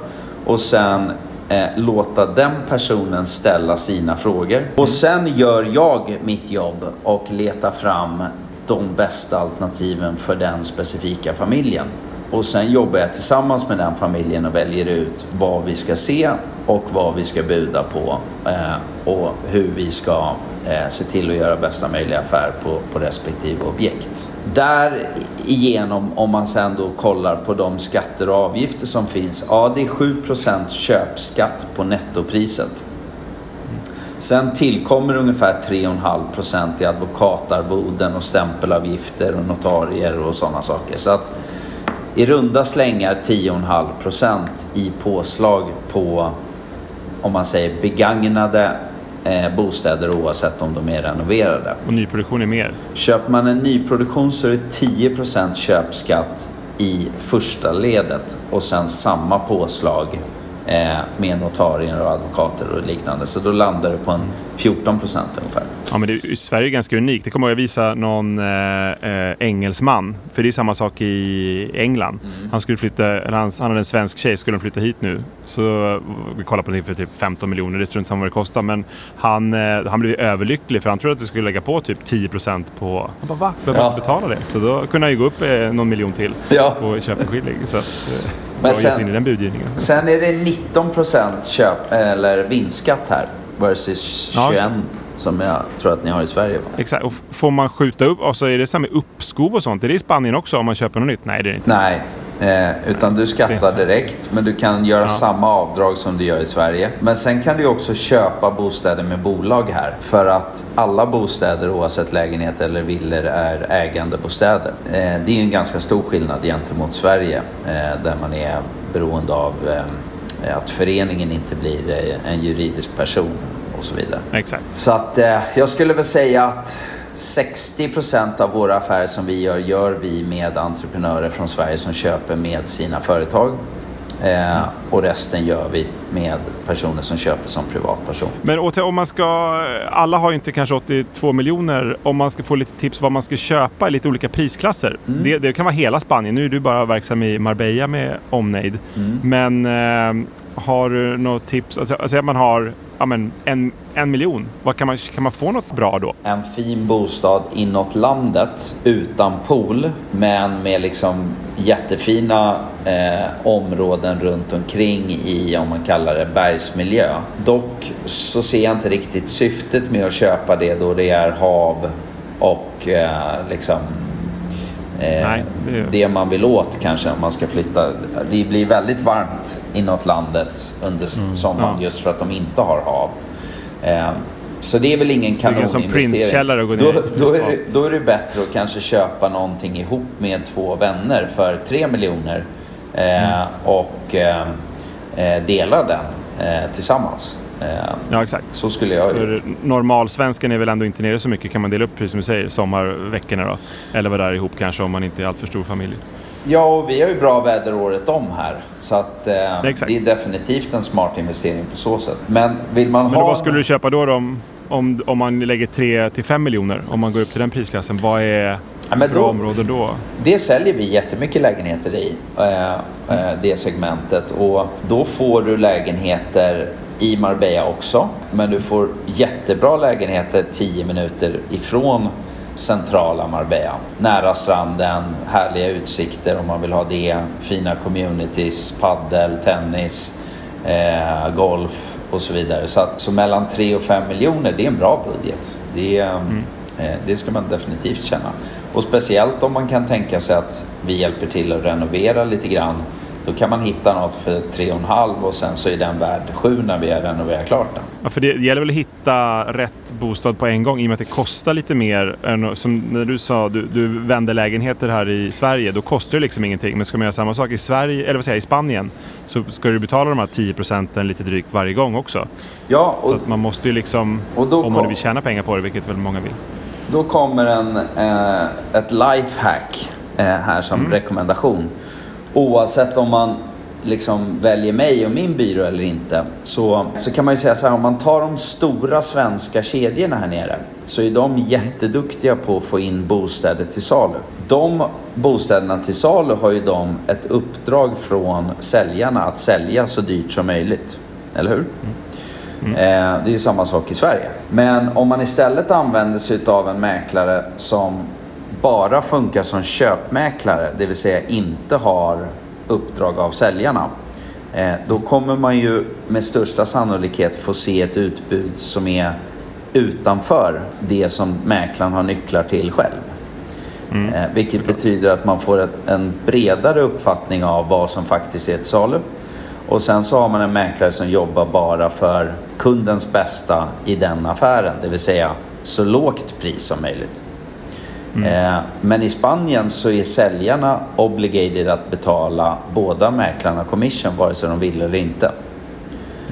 och 0.46 0.60
sen 0.60 1.12
eh, 1.50 1.66
låta 1.76 2.26
den 2.26 2.52
personen 2.70 3.26
ställa 3.26 3.78
sina 3.78 4.16
frågor. 4.16 4.68
Och 4.76 4.90
sen 4.90 5.38
gör 5.38 5.70
jag 5.74 6.18
mitt 6.24 6.52
jobb 6.52 6.86
och 7.04 7.32
letar 7.32 7.72
fram 7.72 8.24
de 8.68 8.96
bästa 8.96 9.40
alternativen 9.40 10.16
för 10.16 10.36
den 10.36 10.64
specifika 10.64 11.34
familjen. 11.34 11.86
Och 12.32 12.46
sen 12.46 12.72
jobbar 12.72 13.00
jag 13.00 13.14
tillsammans 13.14 13.70
med 13.70 13.78
den 13.78 13.96
familjen 13.96 14.46
och 14.46 14.56
väljer 14.56 14.86
ut 14.86 15.26
vad 15.40 15.64
vi 15.64 15.76
ska 15.76 15.96
se 15.96 16.30
och 16.66 16.84
vad 16.94 17.16
vi 17.16 17.26
ska 17.26 17.44
buda 17.44 17.84
på 17.84 18.18
eh, 18.46 18.76
och 19.06 19.32
hur 19.48 19.72
vi 19.76 19.92
ska 19.92 20.34
eh, 20.66 20.90
se 20.90 21.04
till 21.04 21.30
att 21.30 21.36
göra 21.36 21.56
bästa 21.56 21.88
möjliga 21.88 22.20
affär 22.20 22.52
på, 22.64 22.80
på 22.94 23.00
respektive 23.00 23.64
objekt. 23.64 24.30
Därigenom, 24.54 26.12
om 26.16 26.30
man 26.30 26.48
sen 26.48 26.76
då 26.78 26.90
kollar 26.98 27.36
på 27.36 27.54
de 27.54 27.80
skatter 27.80 28.30
och 28.30 28.36
avgifter 28.36 28.88
som 28.88 29.08
finns, 29.08 29.46
ja 29.50 29.72
det 29.76 29.82
är 29.82 29.86
7% 29.86 30.68
köpskatt 30.68 31.66
på 31.76 31.84
nettopriset. 31.84 32.84
Sen 34.20 34.54
tillkommer 34.54 35.16
ungefär 35.16 35.62
3,5% 35.62 36.70
i 36.80 36.86
advokatarvoden 36.86 38.16
och 38.16 38.24
stämpelavgifter 38.24 39.36
och 39.36 39.46
notarier 39.46 40.20
och 40.20 40.36
sådana 40.36 40.62
saker. 40.62 40.98
Så 40.98 41.10
att 41.10 41.36
i 42.16 42.26
runda 42.26 42.66
slängar 42.66 43.18
10,5% 43.24 44.40
i 44.74 44.92
påslag 45.04 45.64
på 45.92 46.32
om 47.22 47.32
man 47.32 47.46
säger 47.46 47.82
begagnade 47.82 48.78
eh, 49.24 49.56
bostäder 49.56 50.10
oavsett 50.12 50.62
om 50.62 50.74
de 50.74 50.90
är 50.90 51.02
renoverade. 51.02 51.76
Och 51.88 51.94
nyproduktion 51.94 52.42
är 52.42 52.46
mer? 52.46 52.72
Köper 52.94 53.32
man 53.32 53.48
en 53.48 53.58
nyproduktion 53.58 54.32
så 54.32 54.48
är 54.48 54.52
det 54.52 54.70
10 54.70 55.16
köpskatt 55.54 56.50
i 56.78 57.08
första 57.18 57.72
ledet 57.72 58.38
och 58.52 58.64
sen 58.64 58.90
samma 58.90 59.40
påslag 59.40 60.08
eh, 60.66 60.98
med 61.18 61.40
notarier 61.40 62.02
och 62.02 62.12
advokater 62.12 62.66
och 62.76 62.88
liknande. 62.88 63.28
Så 63.28 63.40
då 63.40 63.52
landar 63.52 63.92
det 63.92 63.98
på 63.98 64.12
en 64.12 64.22
14 64.56 65.00
procent 65.00 65.30
ungefär. 65.38 65.64
Ja, 65.92 65.98
men 65.98 66.10
det, 66.10 66.40
Sverige 66.40 66.68
är 66.68 66.72
ganska 66.72 66.98
unikt. 66.98 67.26
Det 67.26 67.32
kommer 67.32 67.50
jag 67.50 67.56
visa 67.56 67.94
någon 67.94 68.40
eh, 68.40 68.92
eh, 68.92 69.36
engelsman. 69.40 70.16
För 70.32 70.44
det 70.44 70.50
är 70.50 70.52
samma 70.52 70.76
sak 70.76 71.02
i 71.02 71.72
England. 71.74 72.20
Mm. 72.24 72.50
Han 72.52 72.62
skulle 72.62 72.78
flytta, 72.78 73.06
eller 73.06 73.38
han, 73.38 73.52
han 73.60 73.68
hade 73.68 73.80
en 73.80 73.86
svensk 73.86 74.18
tjej, 74.18 74.38
skulle 74.38 74.60
flytta 74.60 74.80
hit 74.80 74.96
nu. 75.00 75.24
Så 75.46 75.62
vi 76.38 76.44
kollade 76.44 76.66
på 76.66 76.72
det 76.72 76.84
för 76.84 76.94
typ 76.94 77.10
15 77.16 77.50
miljoner, 77.50 77.78
det 77.78 77.84
är 77.84 77.86
strunt 77.86 78.08
samma 78.08 78.20
vad 78.20 78.28
det 78.28 78.34
kostar. 78.34 78.62
Men 78.62 78.84
han, 79.16 79.54
eh, 79.54 79.86
han 79.86 80.00
blev 80.00 80.20
överlycklig 80.20 80.84
för 80.84 80.90
han 80.90 81.00
trodde 81.00 81.14
att 81.14 81.20
det 81.20 81.28
skulle 81.28 81.44
lägga 81.44 81.62
på 81.62 81.82
typ 81.82 82.06
10 82.06 82.30
procent 82.30 82.74
på... 82.80 83.10
Han 83.20 83.28
bara 83.28 83.38
va? 83.38 83.54
Behöver 83.66 83.84
ja. 83.84 83.96
betala 83.96 84.28
det? 84.28 84.42
Så 84.46 84.60
då 84.60 84.86
kunde 84.86 85.08
han 85.08 85.12
ju 85.12 85.18
gå 85.18 85.26
upp 85.26 85.42
eh, 85.42 85.74
någon 85.74 85.90
miljon 85.90 86.12
till 86.12 86.34
ja. 86.50 86.76
på 86.80 87.00
köpeskilling. 87.00 87.56
Så 87.66 87.78
att, 87.78 88.12
eh, 88.14 88.32
men 88.62 88.74
sen, 88.74 89.02
in 89.02 89.08
i 89.08 89.12
den 89.12 89.24
budgivningen. 89.24 89.68
Sen 89.78 90.08
är 90.08 90.22
det 90.22 90.32
19 90.32 90.90
procent 90.90 91.46
köp, 91.48 91.92
eller 91.92 92.44
vinstskatt 92.44 93.10
här 93.10 93.26
versus 93.58 94.30
21 94.34 94.54
ja, 94.58 94.72
som 95.20 95.40
jag 95.40 95.62
tror 95.78 95.94
att 95.94 96.04
ni 96.04 96.10
har 96.10 96.22
i 96.22 96.28
Sverige. 96.28 96.58
Va? 96.58 96.64
Exakt. 96.78 97.06
Och 97.06 97.14
får 97.32 97.52
man 97.52 97.70
skjuta 97.70 98.06
upp, 98.06 98.22
alltså 98.22 98.46
är 98.46 98.58
det 98.58 98.68
samma 98.68 98.88
uppskov 98.88 99.56
och 99.56 99.64
sånt? 99.64 99.84
Är 99.84 99.88
det 99.88 99.94
i 99.94 100.00
Spanien 100.00 100.36
också 100.36 100.58
om 100.58 100.66
man 100.66 100.76
köper 100.76 101.00
något 101.00 101.08
nytt? 101.08 101.26
Nej, 101.26 101.44
det 101.44 101.50
är 101.50 101.52
det 101.52 101.58
inte. 101.58 101.70
Nej, 101.70 102.02
Eh, 102.40 102.70
utan 102.88 103.16
du 103.16 103.28
skattar 103.28 103.76
direkt 103.76 104.30
men 104.34 104.44
du 104.44 104.56
kan 104.56 104.86
göra 104.86 105.02
ja. 105.02 105.10
samma 105.10 105.48
avdrag 105.48 105.98
som 105.98 106.18
du 106.18 106.24
gör 106.24 106.40
i 106.40 106.46
Sverige. 106.46 106.90
Men 107.00 107.16
sen 107.16 107.42
kan 107.42 107.58
du 107.58 107.66
också 107.66 107.94
köpa 107.94 108.52
bostäder 108.52 109.04
med 109.04 109.20
bolag 109.20 109.70
här. 109.74 109.96
För 110.00 110.26
att 110.26 110.66
alla 110.76 111.06
bostäder 111.06 111.70
oavsett 111.70 112.14
lägenhet 112.14 112.62
eller 112.62 112.82
villor 112.82 113.26
är 113.26 113.72
ägandebostäder. 113.72 114.74
Eh, 114.86 115.22
det 115.26 115.32
är 115.32 115.42
en 115.42 115.50
ganska 115.50 115.80
stor 115.80 116.02
skillnad 116.02 116.44
gentemot 116.44 116.94
Sverige 116.96 117.42
eh, 117.66 118.04
där 118.04 118.16
man 118.22 118.34
är 118.34 118.58
beroende 118.94 119.34
av 119.34 119.54
eh, 119.68 120.58
att 120.58 120.70
föreningen 120.70 121.32
inte 121.32 121.56
blir 121.56 121.90
eh, 121.90 122.34
en 122.34 122.40
juridisk 122.40 122.98
person 122.98 123.38
och 123.80 123.86
så 123.86 123.96
vidare. 123.96 124.20
Exakt. 124.32 124.64
Så 124.76 124.92
att 124.92 125.18
eh, 125.18 125.40
jag 125.56 125.70
skulle 125.70 125.94
väl 125.94 126.04
säga 126.04 126.44
att 126.44 126.84
60% 127.16 128.42
av 128.42 128.52
våra 128.52 128.76
affärer 128.78 129.08
som 129.08 129.26
vi 129.26 129.42
gör, 129.42 129.58
gör 129.58 129.92
vi 129.92 130.24
med 130.24 130.58
entreprenörer 130.58 131.30
från 131.30 131.48
Sverige 131.48 131.78
som 131.78 131.94
köper 131.94 132.36
med 132.36 132.68
sina 132.68 133.00
företag. 133.00 133.54
Eh, 134.24 134.62
och 134.90 135.02
resten 135.02 135.46
gör 135.46 135.70
vi 135.72 135.88
med 136.12 136.40
personer 136.68 137.02
som 137.02 137.18
köper 137.18 137.50
som 137.50 137.64
privatperson. 137.72 138.30
Men 138.42 138.60
om 138.60 138.96
man 138.96 139.06
ska, 139.06 139.26
alla 139.90 140.18
har 140.18 140.32
ju 140.32 140.36
inte 140.36 140.52
kanske 140.52 140.76
82 140.76 141.34
miljoner. 141.34 141.98
Om 142.04 142.16
man 142.16 142.32
ska 142.32 142.44
få 142.44 142.56
lite 142.56 142.72
tips 142.72 143.02
vad 143.02 143.12
man 143.12 143.22
ska 143.22 143.36
köpa 143.36 143.88
i 143.88 143.92
lite 143.92 144.08
olika 144.08 144.30
prisklasser. 144.30 144.98
Mm. 145.08 145.24
Det, 145.24 145.38
det, 145.38 145.54
kan 145.54 145.66
vara 145.66 145.76
hela 145.76 146.00
Spanien. 146.00 146.36
Nu 146.36 146.46
är 146.46 146.50
du 146.50 146.60
bara 146.60 146.86
verksam 146.86 147.24
i 147.24 147.40
Marbella 147.40 147.88
med 147.88 148.18
omnejd. 148.30 148.80
Mm. 148.96 149.20
Men 149.24 149.66
eh, 149.66 150.28
har 150.56 150.90
du 150.90 151.18
något 151.18 151.46
tips? 151.46 151.78
Alltså, 151.78 151.96
alltså 151.96 152.22
man 152.22 152.36
har 152.36 152.74
ja, 153.00 153.06
men 153.06 153.32
en, 153.46 153.72
en 153.94 154.12
miljon. 154.12 154.46
Vad 154.64 154.76
kan, 154.76 154.88
man, 154.88 154.98
kan 154.98 155.24
man 155.24 155.32
få 155.32 155.52
något 155.52 155.72
bra 155.72 156.00
då? 156.00 156.14
En 156.24 156.44
fin 156.44 156.88
bostad 156.88 157.44
inåt 157.54 157.96
landet 157.96 158.76
utan 158.84 159.34
pool 159.48 159.90
men 160.12 160.64
med 160.64 160.82
liksom 160.82 161.36
jättefina 161.58 162.60
eh, 162.86 163.48
områden 163.48 164.20
runt 164.20 164.54
omkring 164.54 165.22
i, 165.26 165.58
om 165.58 165.70
man 165.70 165.84
kallar 165.84 166.16
det, 166.16 166.28
bergsmiljö. 166.34 167.16
Dock 167.46 167.94
så 168.06 168.42
ser 168.42 168.64
jag 168.64 168.78
inte 168.78 168.90
riktigt 168.90 169.30
syftet 169.30 169.92
med 169.92 170.06
att 170.06 170.14
köpa 170.14 170.56
det 170.56 170.80
då 170.80 170.94
det 170.94 171.10
är 171.10 171.32
hav 171.32 171.92
och 172.40 172.88
eh, 172.88 173.36
liksom 173.50 173.80
Nej, 175.00 175.44
det... 175.66 175.86
det... 175.92 176.08
man 176.08 176.30
vill 176.30 176.46
åt 176.46 176.80
kanske 176.82 177.10
om 177.10 177.22
man 177.22 177.32
ska 177.32 177.48
flytta. 177.48 177.90
Det 178.32 178.50
blir 178.50 178.66
väldigt 178.66 179.02
varmt 179.02 179.62
inåt 179.74 180.06
landet 180.06 180.76
under 180.84 181.20
mm. 181.20 181.36
sommaren 181.36 181.76
ja. 181.78 181.84
just 181.84 182.00
för 182.00 182.10
att 182.10 182.20
de 182.20 182.32
inte 182.32 182.62
har 182.62 182.82
hav. 182.82 183.10
Eh, 183.84 184.12
så 184.60 184.78
det 184.78 184.94
är 184.94 184.98
väl 184.98 185.12
ingen 185.12 185.36
kanoninvestering. 185.36 186.48
Då, 186.78 186.92
då, 187.18 187.34
är 187.34 187.52
det, 187.52 187.74
då 187.74 187.86
är 187.86 187.92
det 187.92 188.00
bättre 188.00 188.42
att 188.42 188.54
kanske 188.54 188.80
köpa 188.80 189.30
någonting 189.30 189.80
ihop 189.80 190.06
med 190.18 190.42
två 190.46 190.76
vänner 190.76 191.30
för 191.36 191.60
tre 191.68 191.88
miljoner 191.88 192.44
eh, 192.94 193.34
mm. 193.34 193.48
och 193.66 194.16
eh, 194.16 194.48
eh 195.16 195.44
dela 195.44 195.84
den 195.84 196.06
eh, 196.48 196.72
tillsammans. 196.74 197.39
Ja, 198.12 198.24
exakt. 198.24 198.46
Så 198.50 198.70
skulle 198.70 198.96
jag 198.96 199.10
För 199.10 199.42
normalsvensken 199.64 200.52
är 200.52 200.58
väl 200.58 200.70
ändå 200.70 200.86
inte 200.86 201.04
nere 201.04 201.20
så 201.20 201.30
mycket 201.30 201.52
kan 201.52 201.62
man 201.62 201.72
dela 201.72 201.84
upp, 201.84 201.92
precis 201.98 202.12
som 202.12 202.18
du 202.18 202.24
säger, 202.24 202.50
sommarveckorna 202.50 203.46
då. 203.46 203.58
Eller 203.94 204.10
vara 204.10 204.24
där 204.24 204.34
ihop 204.34 204.52
kanske 204.58 204.84
om 204.84 204.92
man 204.92 205.04
inte 205.04 205.24
är 205.24 205.28
alltför 205.28 205.48
stor 205.48 205.64
familj. 205.64 205.96
Ja, 206.44 206.64
och 206.64 206.90
vi 206.90 207.02
har 207.02 207.10
ju 207.10 207.20
bra 207.20 207.40
väder 207.40 207.74
året 207.74 208.10
om 208.10 208.32
här. 208.38 208.56
Så 208.80 208.96
att 208.96 209.28
eh, 209.28 209.34
det 209.34 209.96
är 209.96 210.06
definitivt 210.06 210.74
en 210.74 210.84
smart 210.84 211.18
investering 211.18 211.66
på 211.70 211.76
så 211.76 212.00
sätt. 212.00 212.18
Men 212.28 212.52
vill 212.74 212.90
man 212.90 213.06
Men 213.06 213.14
ha... 213.14 213.28
vad 213.28 213.38
skulle 213.38 213.58
du 213.58 213.64
köpa 213.64 213.90
då, 213.90 214.06
då 214.06 214.14
om, 214.14 214.42
om, 214.68 215.02
om 215.06 215.18
man 215.18 215.40
lägger 215.40 215.66
3 215.66 216.10
till 216.10 216.24
5 216.24 216.44
miljoner? 216.44 216.82
Om 216.90 217.00
man 217.00 217.12
går 217.12 217.20
upp 217.20 217.30
till 217.32 217.40
den 217.40 217.50
prisklassen, 217.50 217.98
vad 217.98 218.22
är 218.22 218.58
ja, 218.90 218.96
bra 218.96 219.08
då, 219.14 219.26
område 219.26 219.64
då? 219.64 219.90
Det 220.24 220.40
säljer 220.40 220.74
vi 220.74 220.84
jättemycket 220.84 221.42
lägenheter 221.42 221.96
i, 221.96 222.14
eh, 222.38 222.74
eh, 222.74 223.38
det 223.42 223.60
segmentet. 223.60 224.32
Och 224.32 224.68
då 224.88 225.06
får 225.06 225.42
du 225.42 225.58
lägenheter 225.58 226.68
i 227.00 227.18
Marbella 227.18 227.66
också. 227.66 228.10
Men 228.32 228.52
du 228.52 228.62
får 228.62 228.88
jättebra 229.06 229.78
lägenheter 229.78 230.46
10 230.52 230.86
minuter 230.86 231.40
ifrån 231.52 232.08
centrala 232.56 233.28
Marbella. 233.28 233.76
Nära 233.98 234.36
stranden, 234.36 235.04
härliga 235.28 235.68
utsikter 235.68 236.40
om 236.40 236.48
man 236.48 236.62
vill 236.62 236.74
ha 236.74 236.84
det. 236.84 237.18
Fina 237.40 237.76
communities, 237.76 238.72
paddel, 238.72 239.38
tennis. 239.44 240.20
eh, 240.66 241.36
golf 241.36 241.98
och 242.12 242.22
så 242.22 242.34
vidare. 242.34 242.68
Så, 242.68 242.80
att, 242.80 243.02
så 243.02 243.12
mellan 243.12 243.48
3 243.48 243.76
och 243.76 243.82
5 243.82 244.08
miljoner, 244.08 244.54
det 244.58 244.64
är 244.64 244.68
en 244.68 244.78
bra 244.78 245.06
budget. 245.06 245.58
Det, 245.76 246.00
mm. 246.00 246.44
eh, 246.78 246.98
det 247.06 247.18
ska 247.18 247.32
man 247.32 247.44
definitivt 247.50 248.04
känna. 248.04 248.32
Och 248.74 248.84
speciellt 248.84 249.44
om 249.44 249.54
man 249.54 249.68
kan 249.68 249.86
tänka 249.86 250.20
sig 250.20 250.36
att 250.36 250.66
vi 250.86 250.98
hjälper 250.98 251.28
till 251.28 251.52
att 251.52 251.66
renovera 251.66 252.24
lite 252.24 252.48
grann 252.48 252.84
då 253.30 253.36
kan 253.36 253.50
man 253.50 253.62
hitta 253.62 253.94
något 253.94 254.16
för 254.16 254.42
3,5 254.52 255.22
och 255.22 255.36
sen 255.36 255.58
så 255.58 255.70
är 255.70 255.78
den 255.78 256.00
värd 256.00 256.22
7 256.34 256.64
när 256.66 256.80
vi 256.80 256.92
har 256.92 257.02
renoverat 257.02 257.48
klart 257.48 257.68
den. 257.74 257.84
Ja, 258.04 258.10
för 258.10 258.22
det 258.22 258.28
gäller 258.28 258.62
väl 258.62 258.70
att 258.70 258.76
hitta 258.76 259.44
rätt 259.54 259.94
bostad 260.00 260.38
på 260.38 260.48
en 260.48 260.64
gång 260.64 260.80
i 260.80 260.86
och 260.86 260.90
med 260.90 260.94
att 260.94 261.00
det 261.00 261.06
kostar 261.06 261.54
lite 261.54 261.76
mer. 261.76 262.16
Än, 262.24 262.56
som 262.56 262.80
när 262.80 263.06
du 263.06 263.18
sa, 263.18 263.50
du, 263.50 263.68
du 263.74 264.00
vänder 264.00 264.34
lägenheter 264.34 264.90
här 264.90 265.10
i 265.10 265.32
Sverige, 265.32 265.72
då 265.72 265.82
kostar 265.82 266.18
det 266.18 266.22
liksom 266.22 266.46
ingenting. 266.46 266.78
Men 266.78 266.86
ska 266.86 266.98
man 266.98 267.06
göra 267.06 267.12
samma 267.12 267.34
sak 267.34 267.52
i 267.52 267.58
Sverige, 267.58 268.04
eller 268.04 268.16
vad 268.16 268.26
säger 268.26 268.38
i 268.38 268.42
Spanien, 268.42 268.92
så 269.28 269.44
ska 269.50 269.70
du 269.70 269.80
betala 269.80 270.10
de 270.10 270.20
här 270.20 270.28
10 270.28 270.54
procenten 270.54 271.08
lite 271.08 271.24
drygt 271.24 271.48
varje 271.52 271.74
gång 271.74 271.96
också. 271.96 272.28
Ja, 272.68 272.96
och, 273.02 273.08
så 273.08 273.16
att 273.16 273.28
man 273.28 273.40
måste 273.40 273.68
ju 273.68 273.74
liksom, 273.74 274.22
om 274.36 274.74
man 274.74 274.88
vill 274.88 274.98
tjäna 274.98 275.22
pengar 275.22 275.44
på 275.44 275.56
det, 275.56 275.62
vilket 275.62 275.90
väl 275.90 275.98
många 275.98 276.20
vill. 276.20 276.34
Då 276.92 277.04
kommer 277.04 277.46
en, 277.46 277.78
eh, 277.78 278.48
ett 278.74 278.92
lifehack 278.92 279.90
eh, 280.18 280.26
här 280.26 280.62
som 280.62 280.80
mm. 280.80 280.92
rekommendation 280.92 281.70
oavsett 282.34 282.98
om 282.98 283.10
man 283.10 283.36
liksom 283.84 284.40
väljer 284.42 284.74
mig 284.74 285.06
och 285.06 285.12
min 285.12 285.38
byrå 285.38 285.64
eller 285.64 285.84
inte 285.84 286.24
så, 286.44 286.86
så 286.98 287.12
kan 287.12 287.26
man 287.26 287.34
ju 287.34 287.38
säga 287.38 287.56
så 287.56 287.68
här 287.68 287.74
om 287.74 287.82
man 287.82 287.98
tar 287.98 288.22
de 288.22 288.38
stora 288.38 289.02
svenska 289.02 289.64
kedjorna 289.64 290.16
här 290.16 290.28
nere 290.28 290.60
så 290.86 291.02
är 291.02 291.12
de 291.12 291.38
jätteduktiga 291.38 292.36
på 292.36 292.58
att 292.58 292.64
få 292.64 292.80
in 292.80 293.08
bostäder 293.08 293.66
till 293.66 293.82
salu. 293.82 294.20
De 294.48 294.84
bostäderna 295.16 295.78
till 295.78 295.96
salu 295.96 296.36
har 296.42 296.52
ju 296.52 296.62
de 296.62 296.98
ett 297.08 297.26
uppdrag 297.26 297.98
från 297.98 298.52
säljarna 298.60 299.24
att 299.24 299.38
sälja 299.38 299.88
så 299.88 300.02
dyrt 300.02 300.32
som 300.32 300.46
möjligt. 300.46 301.00
Eller 301.36 301.50
hur? 301.50 301.66
Mm. 302.66 302.76
Eh, 302.76 303.24
det 303.24 303.30
är 303.30 303.32
ju 303.32 303.40
samma 303.40 303.66
sak 303.66 303.92
i 303.92 303.94
Sverige. 303.94 304.30
Men 304.50 304.98
om 304.98 305.08
man 305.08 305.22
istället 305.22 305.72
använder 305.72 306.20
sig 306.20 306.40
av 306.46 306.70
en 306.70 306.80
mäklare 306.80 307.46
som 307.58 307.98
bara 308.62 309.02
funkar 309.02 309.44
som 309.44 309.64
köpmäklare, 309.64 310.72
det 310.78 310.86
vill 310.86 310.96
säga 310.96 311.28
inte 311.28 311.76
har 311.76 312.28
uppdrag 312.68 313.20
av 313.20 313.32
säljarna, 313.32 313.86
eh, 314.54 314.74
då 314.88 315.00
kommer 315.00 315.36
man 315.36 315.58
ju 315.58 315.86
med 316.08 316.24
största 316.24 316.66
sannolikhet 316.66 317.36
få 317.36 317.54
se 317.54 317.82
ett 317.82 317.98
utbud 317.98 318.52
som 318.56 318.88
är 318.88 319.14
utanför 319.74 320.62
det 320.80 321.10
som 321.10 321.36
mäklaren 321.46 321.94
har 321.94 322.04
nycklar 322.04 322.44
till 322.44 322.72
själv. 322.72 323.02
Mm. 323.92 324.14
Eh, 324.14 324.30
vilket 324.34 324.68
betyder 324.68 325.10
att 325.10 325.26
man 325.26 325.40
får 325.40 325.62
ett, 325.62 325.78
en 325.88 326.14
bredare 326.26 326.82
uppfattning 326.82 327.44
av 327.44 327.68
vad 327.68 327.90
som 327.90 328.06
faktiskt 328.06 328.50
är 328.50 328.56
ett 328.56 328.66
salu. 328.66 329.00
Och 329.68 329.82
sen 329.82 330.04
så 330.04 330.20
har 330.20 330.30
man 330.30 330.42
en 330.42 330.54
mäklare 330.54 330.92
som 330.92 331.10
jobbar 331.10 331.46
bara 331.46 331.90
för 331.90 332.34
kundens 332.58 333.12
bästa 333.12 333.68
i 333.86 333.96
den 333.96 334.26
affären, 334.26 334.76
det 334.82 334.88
vill 334.88 335.00
säga 335.00 335.32
så 335.64 335.84
lågt 335.84 336.36
pris 336.40 336.62
som 336.62 336.82
möjligt. 336.82 337.22
Mm. 338.16 338.54
Eh, 338.54 338.60
men 338.82 339.04
i 339.04 339.10
Spanien 339.10 339.70
så 339.70 339.90
är 339.90 340.04
säljarna 340.04 340.80
obligated 340.96 341.68
att 341.68 341.92
betala 341.92 342.58
båda 342.74 343.12
mäklarna 343.12 343.64
commission 343.64 344.18
vare 344.18 344.36
sig 344.36 344.50
de 344.50 344.60
vill 344.60 344.82
eller 344.82 344.98
inte. 344.98 345.32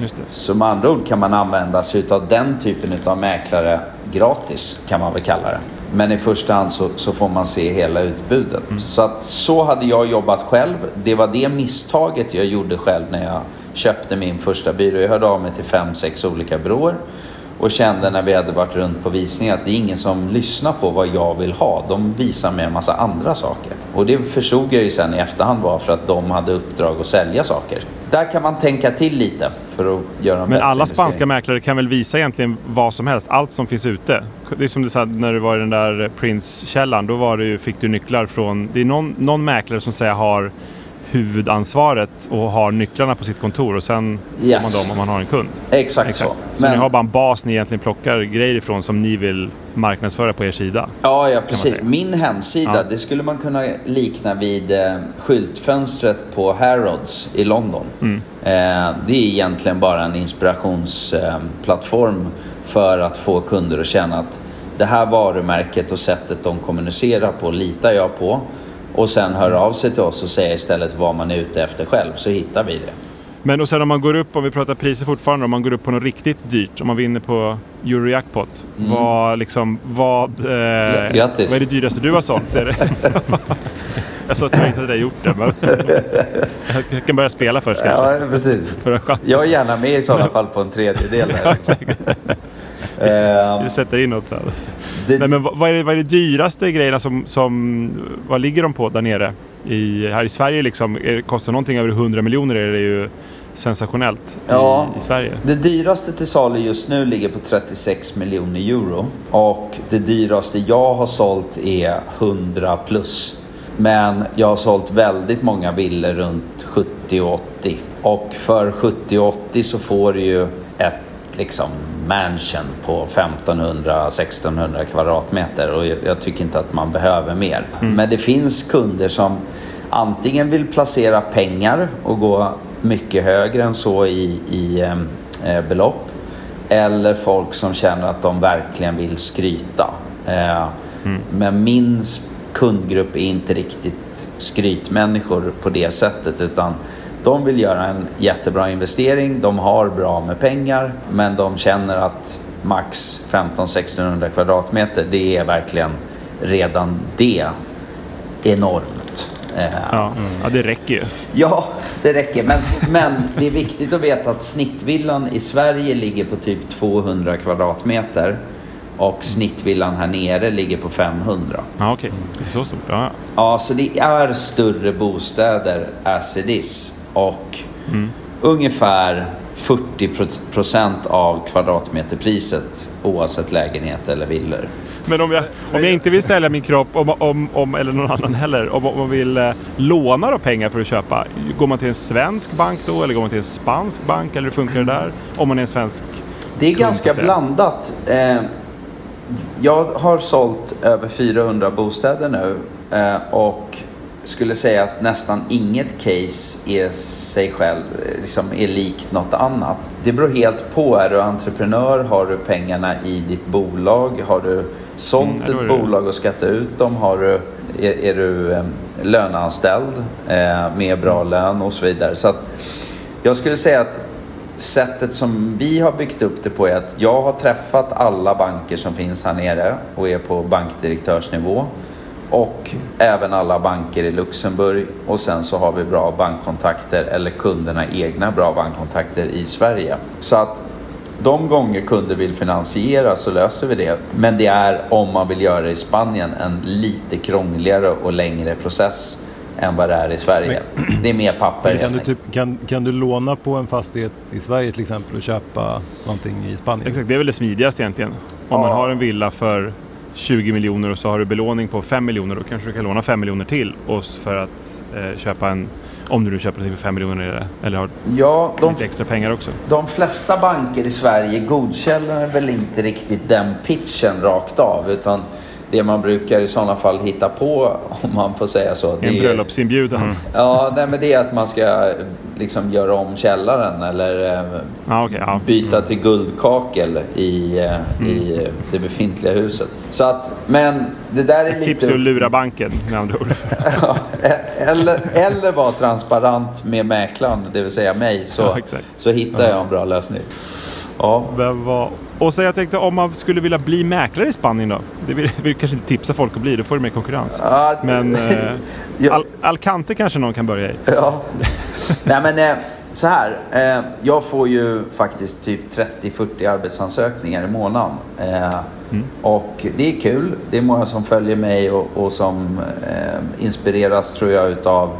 Just 0.00 0.16
det. 0.16 0.22
Så 0.26 0.54
med 0.54 0.68
andra 0.68 0.90
ord 0.90 1.06
kan 1.06 1.18
man 1.18 1.34
använda 1.34 1.82
sig 1.82 2.04
av 2.10 2.28
den 2.28 2.58
typen 2.58 2.92
av 3.04 3.18
mäklare 3.18 3.80
gratis 4.12 4.80
kan 4.88 5.00
man 5.00 5.12
väl 5.12 5.22
kalla 5.22 5.48
det. 5.48 5.60
Men 5.92 6.12
i 6.12 6.18
första 6.18 6.54
hand 6.54 6.72
så, 6.72 6.88
så 6.96 7.12
får 7.12 7.28
man 7.28 7.46
se 7.46 7.72
hela 7.72 8.00
utbudet. 8.00 8.70
Mm. 8.70 8.80
Så 8.80 9.02
att 9.02 9.22
så 9.22 9.64
hade 9.64 9.86
jag 9.86 10.06
jobbat 10.06 10.42
själv. 10.42 10.74
Det 10.94 11.14
var 11.14 11.26
det 11.26 11.48
misstaget 11.48 12.34
jag 12.34 12.46
gjorde 12.46 12.78
själv 12.78 13.04
när 13.10 13.24
jag 13.24 13.40
köpte 13.72 14.16
min 14.16 14.38
första 14.38 14.72
byrå. 14.72 15.00
Jag 15.00 15.08
hörde 15.08 15.26
av 15.26 15.40
mig 15.40 15.52
till 15.52 15.64
fem, 15.64 15.94
sex 15.94 16.24
olika 16.24 16.58
byråer 16.58 16.94
och 17.58 17.70
kände 17.70 18.10
när 18.10 18.22
vi 18.22 18.34
hade 18.34 18.52
varit 18.52 18.76
runt 18.76 19.02
på 19.02 19.10
visning 19.10 19.50
att 19.50 19.64
det 19.64 19.70
är 19.70 19.74
ingen 19.74 19.98
som 19.98 20.28
lyssnar 20.28 20.72
på 20.72 20.90
vad 20.90 21.08
jag 21.08 21.34
vill 21.34 21.52
ha. 21.52 21.84
De 21.88 22.12
visar 22.12 22.52
mig 22.52 22.64
en 22.64 22.72
massa 22.72 22.92
andra 22.92 23.34
saker. 23.34 23.72
Och 23.94 24.06
det 24.06 24.18
förstod 24.18 24.72
jag 24.72 24.82
ju 24.82 24.90
sen 24.90 25.14
i 25.14 25.18
efterhand 25.18 25.62
var 25.62 25.78
för 25.78 25.92
att 25.92 26.06
de 26.06 26.30
hade 26.30 26.52
uppdrag 26.52 27.00
att 27.00 27.06
sälja 27.06 27.44
saker. 27.44 27.78
Där 28.10 28.32
kan 28.32 28.42
man 28.42 28.58
tänka 28.58 28.90
till 28.90 29.16
lite 29.16 29.50
för 29.76 29.96
att 29.96 30.02
göra 30.20 30.42
en 30.42 30.48
Men 30.48 30.62
alla 30.62 30.86
spanska 30.86 31.26
mäklare 31.26 31.60
kan 31.60 31.76
väl 31.76 31.88
visa 31.88 32.18
egentligen 32.18 32.56
vad 32.66 32.94
som 32.94 33.06
helst, 33.06 33.28
allt 33.30 33.52
som 33.52 33.66
finns 33.66 33.86
ute. 33.86 34.24
Det 34.58 34.64
är 34.64 34.68
som 34.68 34.82
du 34.82 34.90
sa 34.90 35.04
när 35.04 35.32
du 35.32 35.38
var 35.38 35.56
i 35.56 35.60
den 35.60 35.70
där 35.70 36.10
Prince-källan, 36.20 37.06
då 37.06 37.16
var 37.16 37.36
det 37.36 37.44
ju, 37.44 37.58
fick 37.58 37.80
du 37.80 37.88
nycklar 37.88 38.26
från... 38.26 38.68
Det 38.72 38.80
är 38.80 38.84
någon, 38.84 39.14
någon 39.18 39.44
mäklare 39.44 39.80
som 39.80 39.92
säger 39.92 40.12
har 40.12 40.50
huvudansvaret 41.10 42.28
och 42.30 42.50
har 42.50 42.70
nycklarna 42.70 43.14
på 43.14 43.24
sitt 43.24 43.40
kontor 43.40 43.76
och 43.76 43.84
sen 43.84 44.18
yes. 44.42 44.62
får 44.62 44.64
man 44.70 44.72
dem 44.82 44.90
om 44.90 44.98
man 44.98 45.08
har 45.08 45.20
en 45.20 45.26
kund. 45.26 45.48
Exakt, 45.70 46.08
Exakt. 46.08 46.30
så. 46.30 46.36
Så 46.54 46.62
Men... 46.62 46.72
ni 46.72 46.78
har 46.78 46.90
bara 46.90 47.00
en 47.00 47.08
bas 47.08 47.44
ni 47.44 47.52
egentligen 47.52 47.80
plockar 47.80 48.20
grejer 48.20 48.54
ifrån 48.54 48.82
som 48.82 49.02
ni 49.02 49.16
vill 49.16 49.50
marknadsföra 49.74 50.32
på 50.32 50.44
er 50.44 50.52
sida? 50.52 50.88
Ja, 51.02 51.30
ja 51.30 51.42
precis. 51.48 51.82
Min 51.82 52.14
hemsida, 52.14 52.74
ja. 52.74 52.82
det 52.82 52.98
skulle 52.98 53.22
man 53.22 53.38
kunna 53.38 53.64
likna 53.84 54.34
vid 54.34 54.70
eh, 54.70 54.96
skyltfönstret 55.18 56.34
på 56.34 56.52
Harrods 56.52 57.28
i 57.34 57.44
London. 57.44 57.86
Mm. 58.00 58.22
Eh, 58.42 58.96
det 59.06 59.12
är 59.12 59.26
egentligen 59.26 59.80
bara 59.80 60.04
en 60.04 60.16
inspirationsplattform 60.16 62.20
eh, 62.20 62.26
för 62.64 62.98
att 62.98 63.16
få 63.16 63.40
kunder 63.40 63.78
att 63.78 63.86
känna 63.86 64.18
att 64.18 64.40
det 64.78 64.84
här 64.84 65.06
varumärket 65.06 65.92
och 65.92 65.98
sättet 65.98 66.38
de 66.42 66.58
kommunicerar 66.58 67.32
på 67.32 67.50
litar 67.50 67.92
jag 67.92 68.18
på 68.18 68.40
och 68.98 69.10
sen 69.10 69.34
höra 69.34 69.60
av 69.60 69.72
sig 69.72 69.90
till 69.90 70.02
oss 70.02 70.22
och 70.22 70.28
säga 70.28 70.54
istället 70.54 70.94
vad 70.98 71.14
man 71.14 71.30
är 71.30 71.36
ute 71.36 71.62
efter 71.62 71.84
själv 71.84 72.12
så 72.14 72.30
hittar 72.30 72.64
vi 72.64 72.72
det. 72.72 72.92
Men 73.42 73.60
och 73.60 73.68
sen 73.68 73.82
om 73.82 73.88
man 73.88 74.00
går 74.00 74.14
upp, 74.14 74.36
om 74.36 74.44
vi 74.44 74.50
pratar 74.50 74.74
priser 74.74 75.04
fortfarande, 75.06 75.44
om 75.44 75.50
man 75.50 75.62
går 75.62 75.72
upp 75.72 75.82
på 75.82 75.90
något 75.90 76.02
riktigt 76.02 76.38
dyrt, 76.50 76.80
om 76.80 76.86
man 76.86 76.96
vinner 76.96 77.20
på 77.20 77.58
Eurojackpot. 77.84 78.64
Mm. 78.78 78.90
Vad, 78.90 79.38
liksom, 79.38 79.78
vad, 79.84 80.30
eh, 80.30 81.12
Grattis. 81.12 81.50
vad 81.50 81.56
är 81.56 81.60
det 81.60 81.66
dyraste 81.66 82.00
du 82.00 82.12
har 82.12 82.20
sålt? 82.20 82.54
jag 84.28 84.36
sa 84.36 84.48
tyvärr 84.48 84.66
inte 84.66 84.82
att 84.82 84.88
jag 84.88 84.98
gjort 84.98 85.22
det, 85.22 85.34
men 85.38 85.52
jag 86.90 87.06
kan 87.06 87.16
börja 87.16 87.28
spela 87.28 87.60
först 87.60 87.82
kanske. 87.82 88.24
Ja, 88.24 88.30
precis. 88.30 88.74
För 88.82 89.00
jag 89.24 89.44
är 89.44 89.48
gärna 89.48 89.76
med 89.76 89.90
i 89.90 90.02
sådana 90.02 90.28
fall 90.28 90.46
på 90.46 90.60
en 90.60 90.70
tredjedel. 90.70 91.32
ja, 93.00 93.60
du 93.62 93.70
sätter 93.70 93.98
in 93.98 94.10
något 94.10 94.26
sen. 94.26 94.42
Det... 95.06 95.18
Nej, 95.18 95.28
men 95.28 95.42
vad 95.42 95.70
är, 95.70 95.74
det, 95.74 95.82
vad 95.82 95.94
är 95.94 95.96
det 95.96 96.02
dyraste 96.02 96.72
grejerna 96.72 97.00
som, 97.00 97.22
som... 97.26 97.90
Vad 98.28 98.40
ligger 98.40 98.62
de 98.62 98.72
på 98.72 98.88
där 98.88 99.02
nere? 99.02 99.32
I, 99.66 100.06
här 100.06 100.24
i 100.24 100.28
Sverige 100.28 100.62
liksom, 100.62 100.96
är, 100.96 101.20
kostar 101.20 101.52
någonting 101.52 101.78
över 101.78 101.88
100 101.88 102.22
miljoner 102.22 102.54
är 102.54 102.72
det 102.72 102.78
ju 102.78 103.08
sensationellt 103.54 104.38
ja, 104.48 104.88
i, 104.94 104.98
i, 104.98 105.00
Sverige. 105.00 105.32
Det 105.42 105.54
dyraste 105.54 106.12
till 106.12 106.26
salu 106.26 106.58
just 106.58 106.88
nu 106.88 107.04
ligger 107.04 107.28
på 107.28 107.38
36 107.38 108.16
miljoner 108.16 108.60
euro. 108.60 109.06
Och 109.30 109.76
det 109.88 109.98
dyraste 109.98 110.58
jag 110.58 110.94
har 110.94 111.06
sålt 111.06 111.58
är 111.58 112.00
100 112.18 112.76
plus. 112.76 113.42
Men 113.76 114.24
jag 114.34 114.46
har 114.46 114.56
sålt 114.56 114.90
väldigt 114.90 115.42
många 115.42 115.72
villor 115.72 116.12
runt 116.12 116.62
70 116.64 117.20
och 117.20 117.34
80. 117.34 117.76
Och 118.02 118.28
för 118.32 118.72
70 118.72 119.18
och 119.18 119.28
80 119.28 119.62
så 119.62 119.78
får 119.78 120.12
du 120.12 120.20
ju 120.20 120.42
ett 120.78 121.18
liksom 121.36 121.68
mansion 122.08 122.64
på 122.86 123.06
1500-1600 123.06 124.84
kvadratmeter 124.84 125.74
och 125.74 125.86
jag 125.86 126.20
tycker 126.20 126.44
inte 126.44 126.58
att 126.58 126.72
man 126.72 126.92
behöver 126.92 127.34
mer. 127.34 127.66
Mm. 127.80 127.94
Men 127.94 128.10
det 128.10 128.18
finns 128.18 128.62
kunder 128.62 129.08
som 129.08 129.36
antingen 129.90 130.50
vill 130.50 130.66
placera 130.66 131.20
pengar 131.20 131.88
och 132.02 132.20
gå 132.20 132.54
mycket 132.80 133.24
högre 133.24 133.62
än 133.62 133.74
så 133.74 134.06
i, 134.06 134.40
i 134.50 134.80
eh, 135.44 135.60
belopp 135.68 136.10
eller 136.68 137.14
folk 137.14 137.54
som 137.54 137.74
känner 137.74 138.06
att 138.06 138.22
de 138.22 138.40
verkligen 138.40 138.96
vill 138.96 139.16
skryta. 139.16 139.90
Eh, 140.26 140.68
mm. 141.04 141.20
Men 141.30 141.64
min 141.64 142.02
kundgrupp 142.52 143.16
är 143.16 143.20
inte 143.20 143.54
riktigt 143.54 144.28
skrytmänniskor 144.38 145.52
på 145.62 145.70
det 145.70 145.90
sättet 145.90 146.40
utan 146.40 146.74
de 147.24 147.44
vill 147.44 147.60
göra 147.60 147.86
en 147.86 148.06
jättebra 148.18 148.70
investering, 148.70 149.40
de 149.40 149.58
har 149.58 149.88
bra 149.88 150.20
med 150.20 150.40
pengar 150.40 150.92
men 151.10 151.36
de 151.36 151.56
känner 151.56 151.96
att 151.96 152.40
max 152.62 153.20
15-1600 153.30 154.28
kvadratmeter, 154.28 155.06
det 155.10 155.36
är 155.36 155.44
verkligen 155.44 155.90
redan 156.40 157.00
det 157.16 157.46
enormt. 158.42 159.30
Eh, 159.56 159.64
ja, 159.92 160.12
ja, 160.42 160.48
det 160.48 160.62
räcker 160.62 160.94
ju. 160.94 161.02
Ja, 161.32 161.64
det 162.02 162.12
räcker. 162.12 162.42
Men, 162.42 162.58
men 162.90 163.12
det 163.36 163.46
är 163.46 163.50
viktigt 163.50 163.92
att 163.92 164.00
veta 164.00 164.30
att 164.30 164.42
snittvillan 164.42 165.28
i 165.28 165.40
Sverige 165.40 165.94
ligger 165.94 166.24
på 166.24 166.36
typ 166.36 166.68
200 166.68 167.36
kvadratmeter. 167.36 168.38
Och 168.96 169.24
snittvillan 169.24 169.96
här 169.96 170.06
nere 170.06 170.50
ligger 170.50 170.76
på 170.76 170.88
500. 170.88 171.60
Ja, 171.78 171.92
okej. 171.92 172.10
Okay. 172.10 172.20
Det 172.38 172.44
är 172.44 172.50
så 172.50 172.64
stort. 172.64 172.78
Ja. 172.88 173.10
ja, 173.36 173.58
så 173.58 173.74
det 173.74 173.98
är 173.98 174.34
större 174.34 174.92
bostäder 174.92 175.88
as 176.04 176.36
it 176.36 176.48
is. 176.48 176.97
Och 177.18 177.58
mm. 177.88 178.10
ungefär 178.40 179.26
40 179.54 180.10
procent 180.52 181.06
av 181.06 181.46
kvadratmeterpriset 181.46 182.88
oavsett 183.02 183.52
lägenhet 183.52 184.08
eller 184.08 184.26
villor. 184.26 184.68
Men 185.06 185.20
om 185.20 185.32
jag, 185.32 185.44
om 185.72 185.84
jag 185.84 185.92
inte 185.92 186.10
vill 186.10 186.22
sälja 186.22 186.48
min 186.48 186.62
kropp, 186.62 186.88
om, 186.92 187.08
om, 187.18 187.48
om, 187.52 187.74
eller 187.74 187.92
någon 187.92 188.10
annan 188.10 188.34
heller, 188.34 188.74
om, 188.74 188.86
om 188.86 188.98
man 188.98 189.10
vill 189.10 189.36
eh, 189.36 189.50
låna 189.76 190.30
då 190.30 190.38
pengar 190.38 190.68
för 190.68 190.80
att 190.80 190.86
köpa, 190.86 191.26
går 191.58 191.66
man 191.66 191.78
till 191.78 191.88
en 191.88 191.94
svensk 191.94 192.52
bank 192.52 192.80
då 192.86 193.02
eller 193.02 193.14
går 193.14 193.20
man 193.20 193.30
till 193.30 193.38
en 193.38 193.44
spansk 193.44 194.06
bank 194.06 194.36
eller 194.36 194.44
hur 194.44 194.50
funkar 194.50 194.78
det 194.78 194.84
där? 194.84 195.12
Om 195.38 195.48
man 195.48 195.58
är 195.58 195.62
en 195.62 195.68
svensk 195.68 196.04
Det 196.58 196.66
är 196.66 196.70
kund, 196.70 196.80
ganska 196.80 197.14
blandat. 197.14 197.94
Eh, 198.06 198.36
jag 199.60 199.84
har 199.84 200.18
sålt 200.18 200.74
över 200.82 201.08
400 201.08 201.70
bostäder 201.70 202.28
nu 202.28 202.56
eh, 202.96 203.34
och 203.34 203.78
skulle 204.28 204.54
säga 204.54 204.82
att 204.82 205.02
nästan 205.02 205.44
inget 205.48 205.98
case 205.98 206.58
är 206.66 206.90
sig 206.90 207.52
själv, 207.52 207.82
eh, 208.06 208.20
liksom 208.20 208.52
är 208.56 208.68
likt 208.68 209.12
något 209.12 209.34
annat. 209.34 209.90
Det 210.04 210.12
beror 210.12 210.28
helt 210.28 210.74
på. 210.74 210.96
Är 210.96 211.10
du 211.10 211.20
entreprenör? 211.20 212.04
Har 212.04 212.26
du 212.26 212.36
pengarna 212.36 212.94
i 213.04 213.20
ditt 213.28 213.46
bolag? 213.46 214.22
Har 214.26 214.40
du 214.40 214.64
sålt 214.96 215.48
Mm, 215.48 215.60
ett 215.60 215.68
bolag 215.68 216.06
och 216.06 216.14
skattat 216.14 216.48
ut 216.48 216.78
dem? 216.78 216.96
Har 216.96 217.18
du, 217.18 217.40
är, 217.86 218.04
är 218.04 218.14
du 218.14 218.52
eh, 218.52 218.64
löneanställd 219.02 220.04
eh, 220.28 220.76
med 220.76 221.00
bra 221.00 221.24
lön 221.24 221.62
och 221.62 221.72
så 221.72 221.84
vidare? 221.84 222.16
Så 222.16 222.28
att 222.28 222.42
jag 223.22 223.36
skulle 223.36 223.56
säga 223.56 223.80
att 223.80 224.00
sättet 224.56 225.12
som 225.12 225.56
vi 225.58 225.80
har 225.80 225.92
byggt 225.92 226.22
upp 226.22 226.42
det 226.42 226.50
på 226.50 226.66
är 226.66 226.76
att 226.76 226.94
jag 226.98 227.22
har 227.22 227.32
träffat 227.32 227.92
alla 227.92 228.34
banker 228.34 228.76
som 228.76 228.94
finns 228.94 229.24
här 229.24 229.34
nere 229.34 229.74
och 229.94 230.08
är 230.08 230.18
på 230.18 230.42
bankdirektörsnivå. 230.42 231.66
Och 232.30 232.70
även 232.98 233.32
alla 233.32 233.58
banker 233.58 234.04
i 234.04 234.10
Luxemburg. 234.10 234.86
Och 235.06 235.20
sen 235.20 235.44
så 235.44 235.58
har 235.58 235.72
vi 235.72 235.84
bra 235.84 236.14
bankkontakter, 236.18 237.04
eller 237.04 237.30
kunderna 237.30 237.86
egna 237.86 238.30
bra 238.30 238.52
bankkontakter 238.52 239.24
i 239.26 239.44
Sverige. 239.44 239.96
Så 240.20 240.36
att 240.36 240.62
de 241.22 241.48
gånger 241.48 241.80
kunder 241.80 242.14
vill 242.16 242.34
finansiera 242.34 243.16
så 243.16 243.30
löser 243.30 243.66
vi 243.66 243.74
det. 243.74 243.98
Men 244.16 244.38
det 244.38 244.46
är 244.46 244.84
om 244.88 245.12
man 245.12 245.28
vill 245.28 245.40
göra 245.40 245.60
det 245.60 245.70
i 245.70 245.74
Spanien 245.76 246.30
en 246.40 246.60
lite 246.64 247.16
krångligare 247.16 247.88
och 247.88 248.12
längre 248.12 248.54
process 248.54 249.24
än 249.60 249.76
vad 249.76 249.88
det 249.88 249.94
är 249.94 250.12
i 250.12 250.18
Sverige. 250.18 250.62
Det 251.02 251.10
är 251.10 251.14
mer 251.14 251.32
papper. 251.32 251.76
Kan 251.76 251.92
du, 251.92 251.98
typ, 251.98 252.18
kan, 252.32 252.58
kan 252.66 252.84
du 252.84 252.92
låna 252.92 253.36
på 253.36 253.54
en 253.54 253.66
fastighet 253.66 254.12
i 254.32 254.40
Sverige 254.40 254.72
till 254.72 254.80
exempel 254.82 255.16
och 255.16 255.22
köpa 255.22 255.80
någonting 256.06 256.46
i 256.52 256.56
Spanien? 256.56 256.86
Exakt, 256.88 257.08
det 257.08 257.14
är 257.14 257.18
väl 257.18 257.26
det 257.26 257.32
smidigaste 257.32 257.82
egentligen. 257.82 258.10
Om 258.48 258.60
man 258.60 258.70
Ja. 258.70 258.76
har 258.76 258.90
en 258.90 258.98
villa 258.98 259.30
för 259.30 259.72
20 260.18 260.52
miljoner 260.52 260.90
och 260.90 260.98
så 260.98 261.08
har 261.08 261.18
du 261.18 261.24
belåning 261.24 261.68
på 261.68 261.82
5 261.82 262.04
miljoner, 262.04 262.34
då 262.34 262.42
kanske 262.48 262.68
du 262.68 262.72
kan 262.74 262.84
låna 262.84 263.02
5 263.02 263.20
miljoner 263.20 263.44
till 263.44 263.74
och 263.86 263.98
s- 263.98 264.18
för 264.22 264.36
att 264.36 264.82
eh, 264.96 265.18
köpa 265.18 265.48
en, 265.48 265.68
om 266.10 266.24
du 266.24 266.30
nu 266.30 266.38
köper 266.38 266.58
någonting 266.58 266.76
för 266.76 266.82
5 266.82 266.94
miljoner 266.94 267.46
eller 267.62 267.78
har 267.78 267.88
Ja, 268.16 268.54
de, 268.60 268.70
lite 268.72 268.84
extra 268.84 269.04
pengar 269.04 269.30
också. 269.32 269.50
de 269.68 269.86
flesta 269.86 270.38
banker 270.40 270.86
i 270.86 270.90
Sverige 270.90 271.38
godkänner 271.40 272.26
väl 272.28 272.48
inte 272.48 272.82
riktigt 272.82 273.28
den 273.28 273.54
pitchen 273.66 274.14
rakt 274.22 274.58
av. 274.58 274.90
Utan 274.90 275.20
det 275.70 275.82
man 275.82 276.00
brukar 276.00 276.40
i 276.40 276.48
sådana 276.48 276.76
fall 276.76 276.98
hitta 276.98 277.28
på, 277.28 277.76
om 277.88 278.14
man 278.14 278.34
får 278.34 278.46
säga 278.46 278.74
så. 278.74 278.96
det 279.00 279.06
En 279.06 279.18
bröllopsinbjudan. 279.18 280.14
Ja, 280.34 280.72
nej, 280.76 280.86
men 280.86 281.00
det 281.00 281.12
är 281.12 281.18
att 281.18 281.34
man 281.34 281.46
ska 281.48 281.92
liksom 282.38 282.72
göra 282.72 282.94
om 282.94 283.16
källaren 283.16 283.82
eller 283.82 284.34
eh, 284.38 284.60
Ja, 284.88 285.04
okej. 285.04 285.18
ja. 285.26 285.40
byta 285.46 285.82
till 285.82 285.98
guldkakel 286.00 286.98
i, 287.14 287.58
eh, 287.58 288.06
i 288.08 288.36
eh, 288.44 288.50
det 288.72 288.78
befintliga 288.78 289.32
huset. 289.32 289.68
Så 289.90 290.04
att, 290.04 290.30
men 290.46 290.86
det 291.10 291.22
där 291.22 291.44
är 291.44 291.48
lite... 291.52 291.64
Tips 291.64 291.88
är 291.88 291.94
att 291.94 292.00
lura 292.00 292.30
banken 292.30 292.72
med 292.90 292.98
andra 293.00 293.14
ord. 293.20 293.28
Ja, 293.82 293.96
eller, 294.58 295.00
eller 295.14 295.52
vara 295.52 295.72
transparent 295.72 296.64
med 296.64 296.86
mäklaren, 296.86 297.38
det 297.52 297.62
vill 297.62 297.70
säga 297.70 297.94
mig, 297.94 298.26
så, 298.26 298.42
Ja, 298.42 298.78
så 298.96 299.10
hittar 299.10 299.48
jag 299.50 299.60
en 299.60 299.68
bra 299.68 299.84
lösning. 299.84 300.22
Ja, 300.98 301.24
Men 301.36 301.64
vad- 301.64 301.88
Och 302.18 302.34
så 302.34 302.42
jag 302.42 302.54
tänkte 302.54 302.78
om 302.78 302.94
man 302.94 303.14
skulle 303.14 303.40
vilja 303.40 303.58
bli 303.58 303.84
mäklare 303.84 304.28
i 304.28 304.32
Spanien 304.32 304.68
då? 304.68 304.78
Det 305.06 305.14
vill, 305.14 305.30
vill 305.42 305.54
kanske 305.54 305.76
inte 305.76 305.88
tipsa 305.88 306.14
folk 306.14 306.32
att 306.36 306.42
bli, 306.42 306.56
då 306.56 306.64
får 306.64 306.74
du 306.76 306.80
mer 306.82 306.90
konkurrens. 306.90 307.38
Ja, 307.44 307.80
Men 307.84 308.16
eh, 308.16 308.50
Ja. 308.98 309.14
Al- 309.14 309.24
Alcante 309.40 309.94
kanske 309.94 310.18
någon 310.18 310.32
kan 310.34 310.46
börja 310.46 310.70
i. 310.70 310.74
Ja. 310.84 311.22
Nej 312.04 312.22
men 312.22 312.38
eh, 312.38 312.56
så 312.92 313.06
här. 313.06 313.38
Eh, 313.52 313.84
jag 314.02 314.24
får 314.24 314.48
ju 314.48 314.82
faktiskt 314.96 315.42
typ 315.44 315.60
30-40 316.02 316.50
arbetsansökningar 316.50 317.42
i 317.44 317.46
månaden. 317.50 317.90
Eh, 318.18 318.58
Och 319.22 319.66
det 319.76 319.96
är 319.96 320.00
kul. 320.00 320.32
Det 320.50 320.58
är 320.58 320.62
många 320.62 320.86
som 320.86 321.04
följer 321.04 321.36
mig 321.36 321.70
och, 321.70 321.86
och 321.94 322.12
som 322.12 322.60
eh, 322.88 323.44
inspireras 323.44 324.12
tror 324.12 324.30
jag 324.30 324.50
utav 324.50 324.90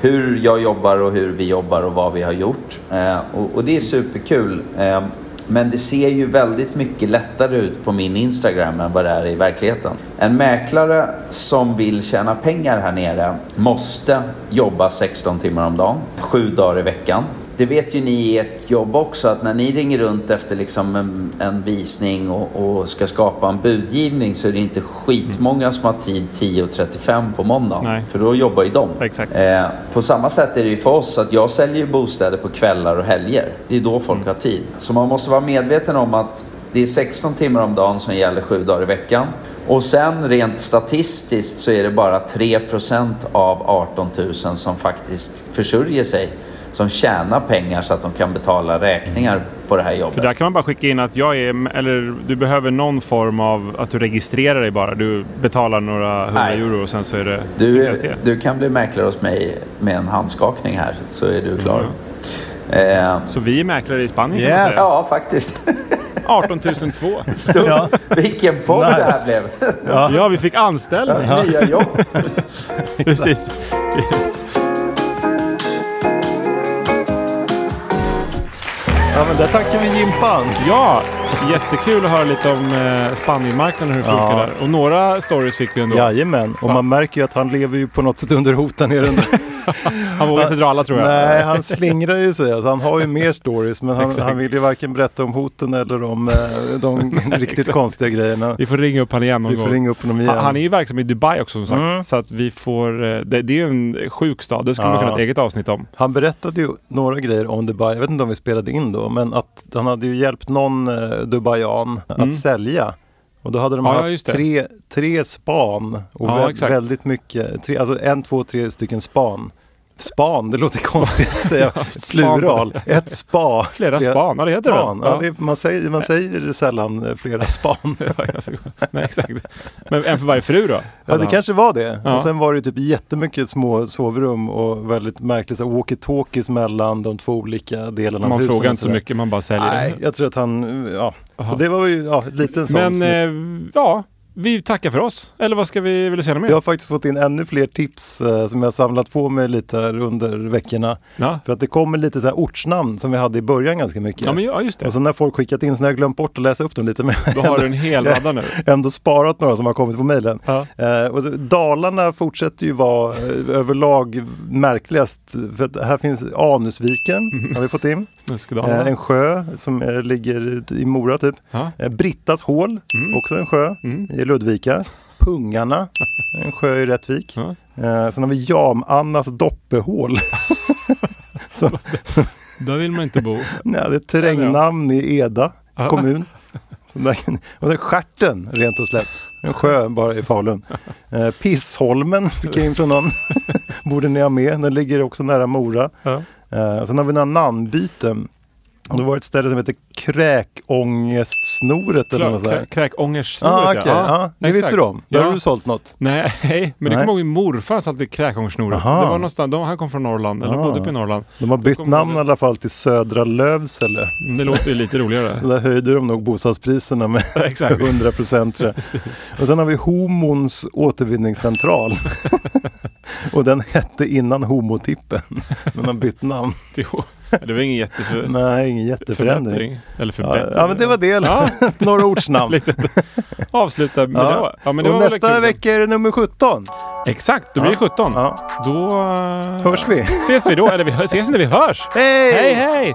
hur 0.00 0.40
jag 0.44 0.60
jobbar 0.62 0.98
och 0.98 1.12
hur 1.12 1.32
vi 1.32 1.48
jobbar 1.48 1.82
och 1.82 1.92
vad 1.92 2.12
vi 2.12 2.22
har 2.22 2.32
gjort. 2.32 2.78
Eh, 2.92 3.18
och, 3.34 3.50
och 3.54 3.64
det 3.64 3.76
är 3.76 3.80
superkul. 3.80 4.62
Eh, 4.78 5.02
men 5.50 5.70
det 5.70 5.78
ser 5.78 6.08
ju 6.08 6.26
väldigt 6.26 6.74
mycket 6.74 7.08
lättare 7.08 7.56
ut 7.56 7.84
på 7.84 7.92
min 7.92 8.16
Instagram 8.16 8.80
än 8.80 8.92
vad 8.92 9.04
det 9.04 9.10
är 9.10 9.26
i 9.26 9.34
verkligheten. 9.34 9.92
En 10.18 10.36
mäklare 10.36 11.08
som 11.28 11.76
vill 11.76 12.02
tjäna 12.02 12.34
pengar 12.34 12.80
här 12.80 12.92
nere 12.92 13.34
måste 13.56 14.22
jobba 14.50 14.90
16 14.90 15.38
timmar 15.38 15.66
om 15.66 15.76
dagen, 15.76 15.96
sju 16.18 16.48
dagar 16.48 16.78
i 16.78 16.82
veckan. 16.82 17.24
Det 17.60 17.66
vet 17.66 17.94
ju 17.94 18.00
ni 18.00 18.10
i 18.10 18.38
ert 18.38 18.70
jobb 18.70 18.96
också 18.96 19.28
att 19.28 19.42
när 19.42 19.54
ni 19.54 19.72
ringer 19.72 19.98
runt 19.98 20.30
efter 20.30 20.56
liksom 20.56 20.96
en, 20.96 21.32
en 21.38 21.62
visning 21.62 22.30
och, 22.30 22.48
och 22.56 22.88
ska 22.88 23.06
skapa 23.06 23.48
en 23.48 23.60
budgivning 23.60 24.34
så 24.34 24.48
är 24.48 24.52
det 24.52 24.58
inte 24.58 24.80
skitmånga 24.80 25.72
som 25.72 25.84
har 25.84 25.92
tid 25.92 26.26
10.35 26.32 27.32
på 27.32 27.44
måndag. 27.44 27.80
Nej. 27.84 28.04
För 28.08 28.18
då 28.18 28.34
jobbar 28.34 28.62
ju 28.62 28.70
de. 28.70 28.88
Exakt. 29.00 29.32
Eh, 29.34 29.62
på 29.92 30.02
samma 30.02 30.30
sätt 30.30 30.56
är 30.56 30.64
det 30.64 30.70
ju 30.70 30.76
för 30.76 30.90
oss 30.90 31.18
att 31.18 31.32
jag 31.32 31.50
säljer 31.50 31.86
bostäder 31.86 32.36
på 32.36 32.48
kvällar 32.48 32.96
och 32.96 33.04
helger. 33.04 33.52
Det 33.68 33.76
är 33.76 33.80
då 33.80 34.00
folk 34.00 34.26
har 34.26 34.34
tid. 34.34 34.62
Så 34.78 34.92
man 34.92 35.08
måste 35.08 35.30
vara 35.30 35.40
medveten 35.40 35.96
om 35.96 36.14
att 36.14 36.44
det 36.72 36.82
är 36.82 36.86
16 36.86 37.34
timmar 37.34 37.60
om 37.62 37.74
dagen 37.74 38.00
som 38.00 38.14
gäller 38.14 38.42
sju 38.42 38.64
dagar 38.64 38.82
i 38.82 38.86
veckan. 38.86 39.26
Och 39.66 39.82
sen 39.82 40.28
rent 40.28 40.60
statistiskt 40.60 41.58
så 41.58 41.70
är 41.70 41.82
det 41.82 41.90
bara 41.90 42.18
3% 42.18 43.14
av 43.32 43.62
18 43.62 44.10
000 44.16 44.34
som 44.34 44.76
faktiskt 44.76 45.44
försörjer 45.52 46.04
sig. 46.04 46.28
Som 46.70 46.88
tjänar 46.88 47.40
pengar 47.40 47.80
så 47.80 47.94
att 47.94 48.02
de 48.02 48.12
kan 48.12 48.32
betala 48.32 48.78
räkningar 48.80 49.40
på 49.68 49.76
det 49.76 49.82
här 49.82 49.92
jobbet. 49.92 50.14
För 50.14 50.22
där 50.22 50.34
kan 50.34 50.44
man 50.44 50.52
bara 50.52 50.64
skicka 50.64 50.88
in 50.88 50.98
att 50.98 51.16
jag 51.16 51.36
är, 51.36 51.76
eller 51.76 52.14
du 52.26 52.36
behöver 52.36 52.70
någon 52.70 53.00
form 53.00 53.40
av 53.40 53.76
att 53.78 53.90
du 53.90 53.98
registrerar 53.98 54.60
dig 54.60 54.70
bara. 54.70 54.94
Du 54.94 55.24
betalar 55.42 55.80
några 55.80 56.24
hundra 56.26 56.42
Nej. 56.44 56.58
euro 56.60 56.82
och 56.82 56.88
sen 56.88 57.04
så 57.04 57.16
är 57.16 57.24
det 57.24 57.40
Du, 57.56 57.94
du 58.22 58.38
kan 58.40 58.58
bli 58.58 58.68
mäklare 58.68 59.06
hos 59.06 59.22
mig 59.22 59.58
med 59.80 59.96
en 59.96 60.08
handskakning 60.08 60.78
här 60.78 60.94
så 61.10 61.26
är 61.26 61.42
du 61.42 61.58
klar. 61.58 61.84
Eh, 62.70 63.18
Så 63.26 63.40
vi 63.40 63.60
är 63.60 63.64
mäklare 63.64 64.02
i 64.02 64.08
Spanien 64.08 64.40
kan 64.48 64.50
man 64.50 64.58
Yes. 64.66 64.68
säga. 64.74 64.80
ja, 64.80 65.06
faktiskt. 65.08 65.68
18 66.26 66.60
002. 66.60 67.32
Stort. 67.34 67.62
Ja. 67.66 67.88
Vilken 68.16 68.54
podd 68.66 68.86
det 68.86 68.92
här 68.92 69.06
Nice. 69.06 69.24
blev. 69.24 69.42
Ja. 70.16 70.28
vi 70.28 70.38
fick 70.38 70.54
anställning. 70.54 71.28
Nya 71.46 71.64
jobb. 71.64 72.04
Precis. 72.96 73.50
Ja, 79.20 79.26
men 79.28 79.36
där 79.36 79.46
tackar 79.48 79.80
vi 79.80 79.98
Jimpan. 79.98 80.44
Ja, 80.68 81.02
jättekul 81.52 82.04
att 82.04 82.10
höra 82.10 82.24
lite 82.24 82.52
om 82.52 82.72
eh, 82.72 83.14
Spanienmarknaden 83.14 83.94
hur 83.94 84.02
det 84.02 84.08
funkar 84.08 84.30
Ja. 84.30 84.36
där. 84.36 84.50
Och 84.62 84.70
några 84.70 85.20
stories 85.20 85.56
fick 85.56 85.70
vi 85.76 85.80
ändå. 85.80 85.96
Jajamän, 85.96 86.54
och 86.62 86.70
man 86.70 86.88
märker 86.88 87.20
ju 87.20 87.24
att 87.24 87.32
han 87.32 87.48
lever 87.48 87.78
ju 87.78 87.88
på 87.88 88.02
något 88.02 88.18
sätt 88.18 88.32
under 88.32 88.52
hot 88.52 88.76
där 88.76 88.88
nere. 88.88 89.06
Han 90.18 90.28
vågar 90.28 90.42
inte 90.42 90.54
dra 90.56 90.66
alla 90.66 90.84
tror 90.84 90.98
jag. 90.98 91.08
Nej, 91.08 91.42
han 91.42 91.62
slingrar 91.62 92.16
ju 92.16 92.34
sig. 92.34 92.52
Alltså, 92.52 92.68
han 92.68 92.80
har 92.80 93.00
ju 93.00 93.06
mer 93.06 93.32
stories, 93.32 93.82
men 93.82 93.96
han, 93.96 94.12
han 94.18 94.36
vill 94.38 94.52
ju 94.52 94.58
varken 94.58 94.92
berätta 94.92 95.24
om 95.24 95.32
hoten 95.32 95.74
eller 95.74 96.02
om 96.04 96.28
eh, 96.28 96.34
de 96.80 97.20
riktigt 97.32 97.72
konstiga 97.72 98.10
grejerna. 98.10 98.54
Vi 98.58 98.66
får 98.66 98.76
ringa 98.78 99.00
upp 99.00 99.12
han 99.12 99.22
igen 99.22 99.42
någon 99.42 99.50
Vi 99.50 99.56
får 99.56 99.64
gång. 99.64 99.72
ringa 99.74 99.90
upp 99.90 100.02
honom 100.02 100.20
igen. 100.20 100.34
Han, 100.34 100.44
han 100.44 100.56
är 100.56 100.60
ju 100.60 100.68
verksam 100.68 100.98
i 100.98 101.02
Dubai 101.02 101.40
också 101.40 101.52
som 101.52 101.66
sagt. 101.66 101.80
Mm. 101.80 102.04
Så 102.04 102.16
att 102.16 102.30
vi 102.30 102.50
får, 102.50 103.04
eh, 103.04 103.20
det, 103.20 103.42
det 103.42 103.52
är 103.52 103.56
ju 103.56 103.68
en 103.68 104.10
sjuk 104.10 104.42
stad. 104.42 104.66
Det 104.66 104.74
skulle 104.74 104.88
man 104.88 104.94
Ja. 104.94 105.00
kunna 105.00 105.10
ha 105.12 105.18
ett 105.18 105.22
eget 105.22 105.38
avsnitt 105.38 105.68
om. 105.68 105.86
Han 105.96 106.12
berättade 106.12 106.60
ju 106.60 106.68
några 106.88 107.20
grejer 107.20 107.50
om 107.50 107.66
Dubai, 107.66 107.94
jag 107.94 108.00
vet 108.00 108.10
inte 108.10 108.22
om 108.22 108.28
vi 108.28 108.36
spelade 108.36 108.70
in 108.70 108.92
då, 108.92 109.08
men 109.10 109.34
att 109.34 109.64
han 109.74 109.86
hade 109.86 110.06
ju 110.06 110.16
hjälpt 110.16 110.48
någon 110.48 110.88
eh, 110.88 111.18
Dubaian 111.18 112.00
Mm. 112.08 112.28
att 112.28 112.34
sälja. 112.36 112.94
Och 113.42 113.52
då 113.52 113.58
hade 113.58 113.76
de 113.76 113.86
Ja, 113.86 113.92
haft 114.10 114.26
tre, 114.26 114.66
tre 114.94 115.24
span 115.24 115.94
och 116.12 116.28
Ja, 116.28 116.38
vä- 116.46 116.50
exakt. 116.50 116.72
väldigt 116.72 117.04
mycket, 117.04 117.62
tre, 117.62 117.76
alltså 117.78 117.98
en, 118.02 118.22
två, 118.22 118.44
tre 118.44 118.70
stycken 118.70 119.00
span. 119.00 119.52
Span, 120.00 120.50
det 120.50 120.58
låter 120.58 120.78
konstigt 120.78 121.28
att 121.28 121.42
säga 121.42 121.70
plural. 122.10 122.74
Ett 122.86 123.10
spa. 123.12 123.64
Flera 123.72 124.00
span, 124.00 124.36
ja, 124.38 124.44
det 124.44 124.50
heter 124.50 124.62
det. 124.70 124.76
span. 124.76 125.00
Ja. 125.04 125.18
Ja. 125.22 125.28
det 125.30 125.40
man, 125.40 125.56
säger, 125.56 125.90
man 125.90 126.02
säger 126.02 126.52
sällan 126.52 127.06
eh, 127.06 127.14
flera 127.14 127.44
span. 127.44 127.76
Nej, 128.90 129.04
exakt. 129.04 129.30
Men 129.90 130.04
en 130.04 130.18
för 130.18 130.26
varje 130.26 130.42
fru 130.42 130.66
då? 130.66 130.80
Ja, 131.06 131.16
det 131.16 131.26
kanske 131.26 131.52
var 131.52 131.72
det. 131.72 132.00
Ja. 132.04 132.14
Och 132.14 132.22
sen 132.22 132.38
var 132.38 132.54
det 132.54 132.62
typ 132.62 132.78
jättemycket 132.78 133.48
små 133.48 133.86
sovrum 133.86 134.50
och 134.50 134.90
väldigt 134.90 135.20
märkligt 135.20 135.58
så 135.58 135.64
walkie-talkies 135.64 136.50
mellan 136.50 137.02
de 137.02 137.18
två 137.18 137.32
olika 137.32 137.76
delarna 137.90 138.24
av 138.24 138.28
Man 138.28 138.38
husen. 138.38 138.52
frågar 138.54 138.70
inte 138.70 138.82
så 138.82 138.88
mycket, 138.90 139.16
man 139.16 139.30
bara 139.30 139.40
säljer 139.40 139.66
Nej, 139.66 139.94
det. 139.98 140.04
jag 140.04 140.14
tror 140.14 140.26
att 140.26 140.34
han, 140.34 140.62
ja. 140.94 141.14
Så 141.36 141.44
Jaha. 141.44 141.56
det 141.56 141.68
var 141.68 141.86
ju 141.86 142.04
ja, 142.04 142.24
lite 142.32 142.60
en 142.60 142.66
sån. 142.66 142.98
Men 142.98 143.02
eh, 143.02 143.70
ja, 143.74 144.04
vi 144.40 144.62
tackar 144.62 144.90
för 144.90 144.98
oss. 144.98 145.34
Eller 145.38 145.56
vad 145.56 145.68
ska 145.68 145.80
vi 145.80 146.08
vilja 146.08 146.22
säga 146.22 146.38
mer? 146.38 146.48
Jag 146.48 146.56
har 146.56 146.60
faktiskt 146.60 146.88
fått 146.88 147.04
in 147.04 147.16
ännu 147.16 147.44
fler 147.44 147.66
tips 147.66 148.20
eh, 148.20 148.46
som 148.46 148.60
jag 148.60 148.66
har 148.66 148.72
samlat 148.72 149.10
på 149.12 149.28
mig 149.28 149.48
lite 149.48 149.76
här 149.78 149.98
under 150.00 150.36
veckorna. 150.36 150.96
Ja. 151.16 151.38
För 151.46 151.52
att 151.52 151.60
det 151.60 151.66
kommer 151.66 151.98
lite 151.98 152.20
så 152.20 152.26
här 152.26 152.34
ortsnamn 152.34 152.98
som 152.98 153.12
vi 153.12 153.18
hade 153.18 153.38
i 153.38 153.42
början 153.42 153.78
ganska 153.78 154.00
mycket. 154.00 154.22
Ja, 154.26 154.32
men 154.32 154.44
ja, 154.44 154.62
just 154.62 154.78
det. 154.80 154.86
Och 154.86 154.92
så 154.92 155.00
när 155.00 155.12
folk 155.12 155.34
skickat 155.36 155.62
in 155.62 155.76
så 155.76 155.82
har 155.82 155.88
jag 155.88 155.96
glömt 155.96 156.16
bort 156.16 156.38
att 156.38 156.42
läsa 156.42 156.64
upp 156.64 156.74
dem 156.74 156.86
lite. 156.86 157.04
Men 157.04 157.14
Då 157.34 157.40
har 157.40 157.58
du 157.58 157.66
en 157.66 157.72
hel 157.72 158.04
radda 158.06 158.32
nu. 158.32 158.42
ändå 158.66 158.90
sparat 158.90 159.40
några 159.40 159.56
som 159.56 159.66
har 159.66 159.74
kommit 159.74 159.96
på 159.96 160.02
mejlen. 160.04 160.38
Ja. 160.44 160.66
Eh, 160.76 161.04
och 161.06 161.22
så, 161.22 161.28
Dalarna 161.30 162.12
fortsätter 162.12 162.66
ju 162.66 162.72
vara 162.72 163.14
eh, 163.16 163.56
överlag 163.56 164.22
märkligast. 164.50 165.20
För 165.56 165.64
att 165.64 165.76
här 165.84 165.98
finns 165.98 166.24
Anusviken, 166.36 167.30
Mhm. 167.32 167.54
har 167.54 167.62
vi 167.62 167.68
fått 167.68 167.84
in. 167.84 168.06
Eh, 168.80 168.86
en 168.86 168.96
sjö 168.96 169.44
som 169.56 169.82
eh, 169.82 170.02
ligger 170.02 170.62
i 170.72 170.84
Mora 170.84 171.18
typ. 171.18 171.34
Ja. 171.50 171.70
Eh, 171.78 171.88
Brittas 171.88 172.42
hål, 172.42 172.80
också 173.16 173.34
en 173.38 173.46
sjö 173.46 173.74
i 174.18 174.24
Ludvika. 174.30 174.84
Pungarna, 175.18 175.88
en 176.44 176.52
sjö 176.52 176.74
i 176.82 176.86
Rättvik. 176.86 177.36
Ja. 177.36 177.54
Eh, 177.84 178.10
sen 178.10 178.22
har 178.22 178.30
vi 178.30 178.44
Jam-Annas 178.48 179.26
doppehål. 179.26 180.16
så, 181.52 181.70
Där 182.66 182.76
vill 182.76 182.90
man 182.92 183.02
inte 183.02 183.22
bo. 183.22 183.36
nej, 183.64 183.80
det 183.88 183.94
är 183.94 183.96
ett 183.96 184.06
terrängnamn 184.08 184.90
i 184.90 185.16
Eda 185.18 185.52
kommun. 185.88 186.24
Så 186.92 186.98
där, 186.98 187.14
kan- 187.14 187.38
och 187.58 187.68
sen 187.68 187.78
Stjärten, 187.78 188.50
rent 188.52 188.78
och 188.78 188.88
slätt. 188.88 189.08
En 189.42 189.52
sjö 189.52 189.88
bara 189.88 190.14
i 190.14 190.22
Falun. 190.22 190.64
Eh, 191.10 191.30
Pissholmen 191.30 192.30
fick 192.30 192.56
jag 192.56 192.66
in 192.66 192.74
från 192.74 192.88
någon. 192.88 193.10
Borde 193.84 194.08
ni 194.08 194.20
ha 194.20 194.28
med. 194.28 194.60
Den 194.60 194.74
ligger 194.74 195.02
också 195.02 195.22
nära 195.22 195.46
Mora. 195.46 195.90
Ja. 196.02 196.22
Eh, 196.50 196.84
sen 196.84 196.98
har 196.98 197.04
vi 197.04 197.12
några 197.12 197.24
namnbyten. 197.24 198.28
Det 198.96 199.02
var 199.02 199.16
ett 199.16 199.24
ställe 199.24 199.48
som 199.48 199.58
heter 199.58 199.74
Kräkångestsnoret 199.96 202.12
eller 202.12 202.30
något 202.30 202.40
sånt 202.40 202.52
där. 202.54 202.66
Kräkångersnoret 202.66 203.54
Ah, 203.54 203.70
okej. 203.70 203.82
ja, 203.86 204.30
det 204.38 204.52
visste 204.52 204.76
du 204.76 204.82
om. 204.82 205.02
Ja. 205.08 205.22
har 205.22 205.32
du 205.32 205.40
sålt 205.40 205.66
något. 205.66 205.94
Nej, 205.98 206.32
men 206.78 206.90
det 206.90 206.96
kommer 206.96 207.04
ihåg 207.06 207.16
min 207.16 207.26
morfar 207.26 207.80
sa 207.80 207.90
alltid 207.90 208.10
kräkångersnoret. 208.10 208.82
Det 208.82 208.88
var 208.88 209.04
någonstans, 209.06 209.50
de, 209.50 209.62
han 209.62 209.78
kom 209.78 209.90
från 209.90 210.02
Norrland, 210.02 210.42
eller 210.42 210.54
Ah. 210.54 210.62
bodde 210.64 210.80
uppe 210.80 210.88
i 210.88 210.92
Norrland. 210.92 211.24
De 211.38 211.50
har 211.50 211.56
bytt 211.58 211.86
namn 211.86 212.10
i 212.10 212.14
jag 212.14 212.20
alla 212.20 212.36
fall 212.36 212.56
till 212.56 212.70
Södra 212.70 213.24
Lövsele. 213.24 214.08
Mm, 214.24 214.36
Det 214.36 214.44
låter 214.44 214.68
ju 214.68 214.74
lite 214.74 214.98
roligare. 214.98 215.40
Där 215.48 215.60
höjde 215.60 215.94
de 215.94 216.06
nog 216.06 216.22
bostadspriserna 216.22 217.08
med 217.08 217.22
Exakt. 217.44 217.80
100 217.80 218.12
procent. 218.12 218.60
Och 219.40 219.46
sen 219.46 219.58
har 219.58 219.64
vi 219.64 219.74
Homons 219.74 220.66
återvinningscentral. 220.72 221.92
och 223.32 223.44
den 223.44 223.62
hette 223.72 224.04
innan 224.06 224.42
Homotippen. 224.42 225.20
Men 225.74 225.84
har 225.84 225.92
bytt 225.92 226.22
namn. 226.22 226.52
Det 227.46 227.52
var 227.52 227.60
ingen 227.60 227.76
jätteför... 227.76 228.24
Nej, 228.28 228.70
ingen 228.70 228.86
jätteförändring. 228.86 229.50
förbättring. 229.52 229.80
Eller 229.98 230.14
Ja, 230.16 230.32
förbättring. 230.32 230.52
ja, 230.56 230.66
men 230.66 230.76
det 230.76 230.86
var 230.86 230.96
det. 230.96 231.06
Ja. 231.06 231.48
Några 231.78 232.04
ortsnamn. 232.04 232.52
Lite 232.52 232.74
avsluta 233.50 234.06
med 234.06 234.22
Ja. 234.22 234.28
det. 234.30 234.56
Ja, 234.64 234.72
men 234.72 234.84
det 234.84 234.90
och 234.90 234.98
nästa 235.00 235.40
vecka 235.40 235.72
är 235.74 235.78
det 235.80 235.86
nummer 235.86 236.10
17. 236.10 236.64
Exakt, 237.06 237.54
då 237.54 237.60
blir 237.60 237.70
det 237.70 237.76
17. 237.76 238.12
Ja. 238.14 238.36
Då 238.64 238.86
eh, 238.88 239.62
Hörs 239.70 239.84
vi? 239.88 240.00
ses 240.00 240.46
vi 240.50 240.54
då. 240.54 240.68
Eller 240.68 240.84
vi 240.84 240.90
ses 241.04 241.26
inte, 241.28 241.38
vi 241.38 241.44
hörs. 241.44 241.88
Hej! 241.94 242.32
Hej, 242.32 242.54
hej! 242.54 242.94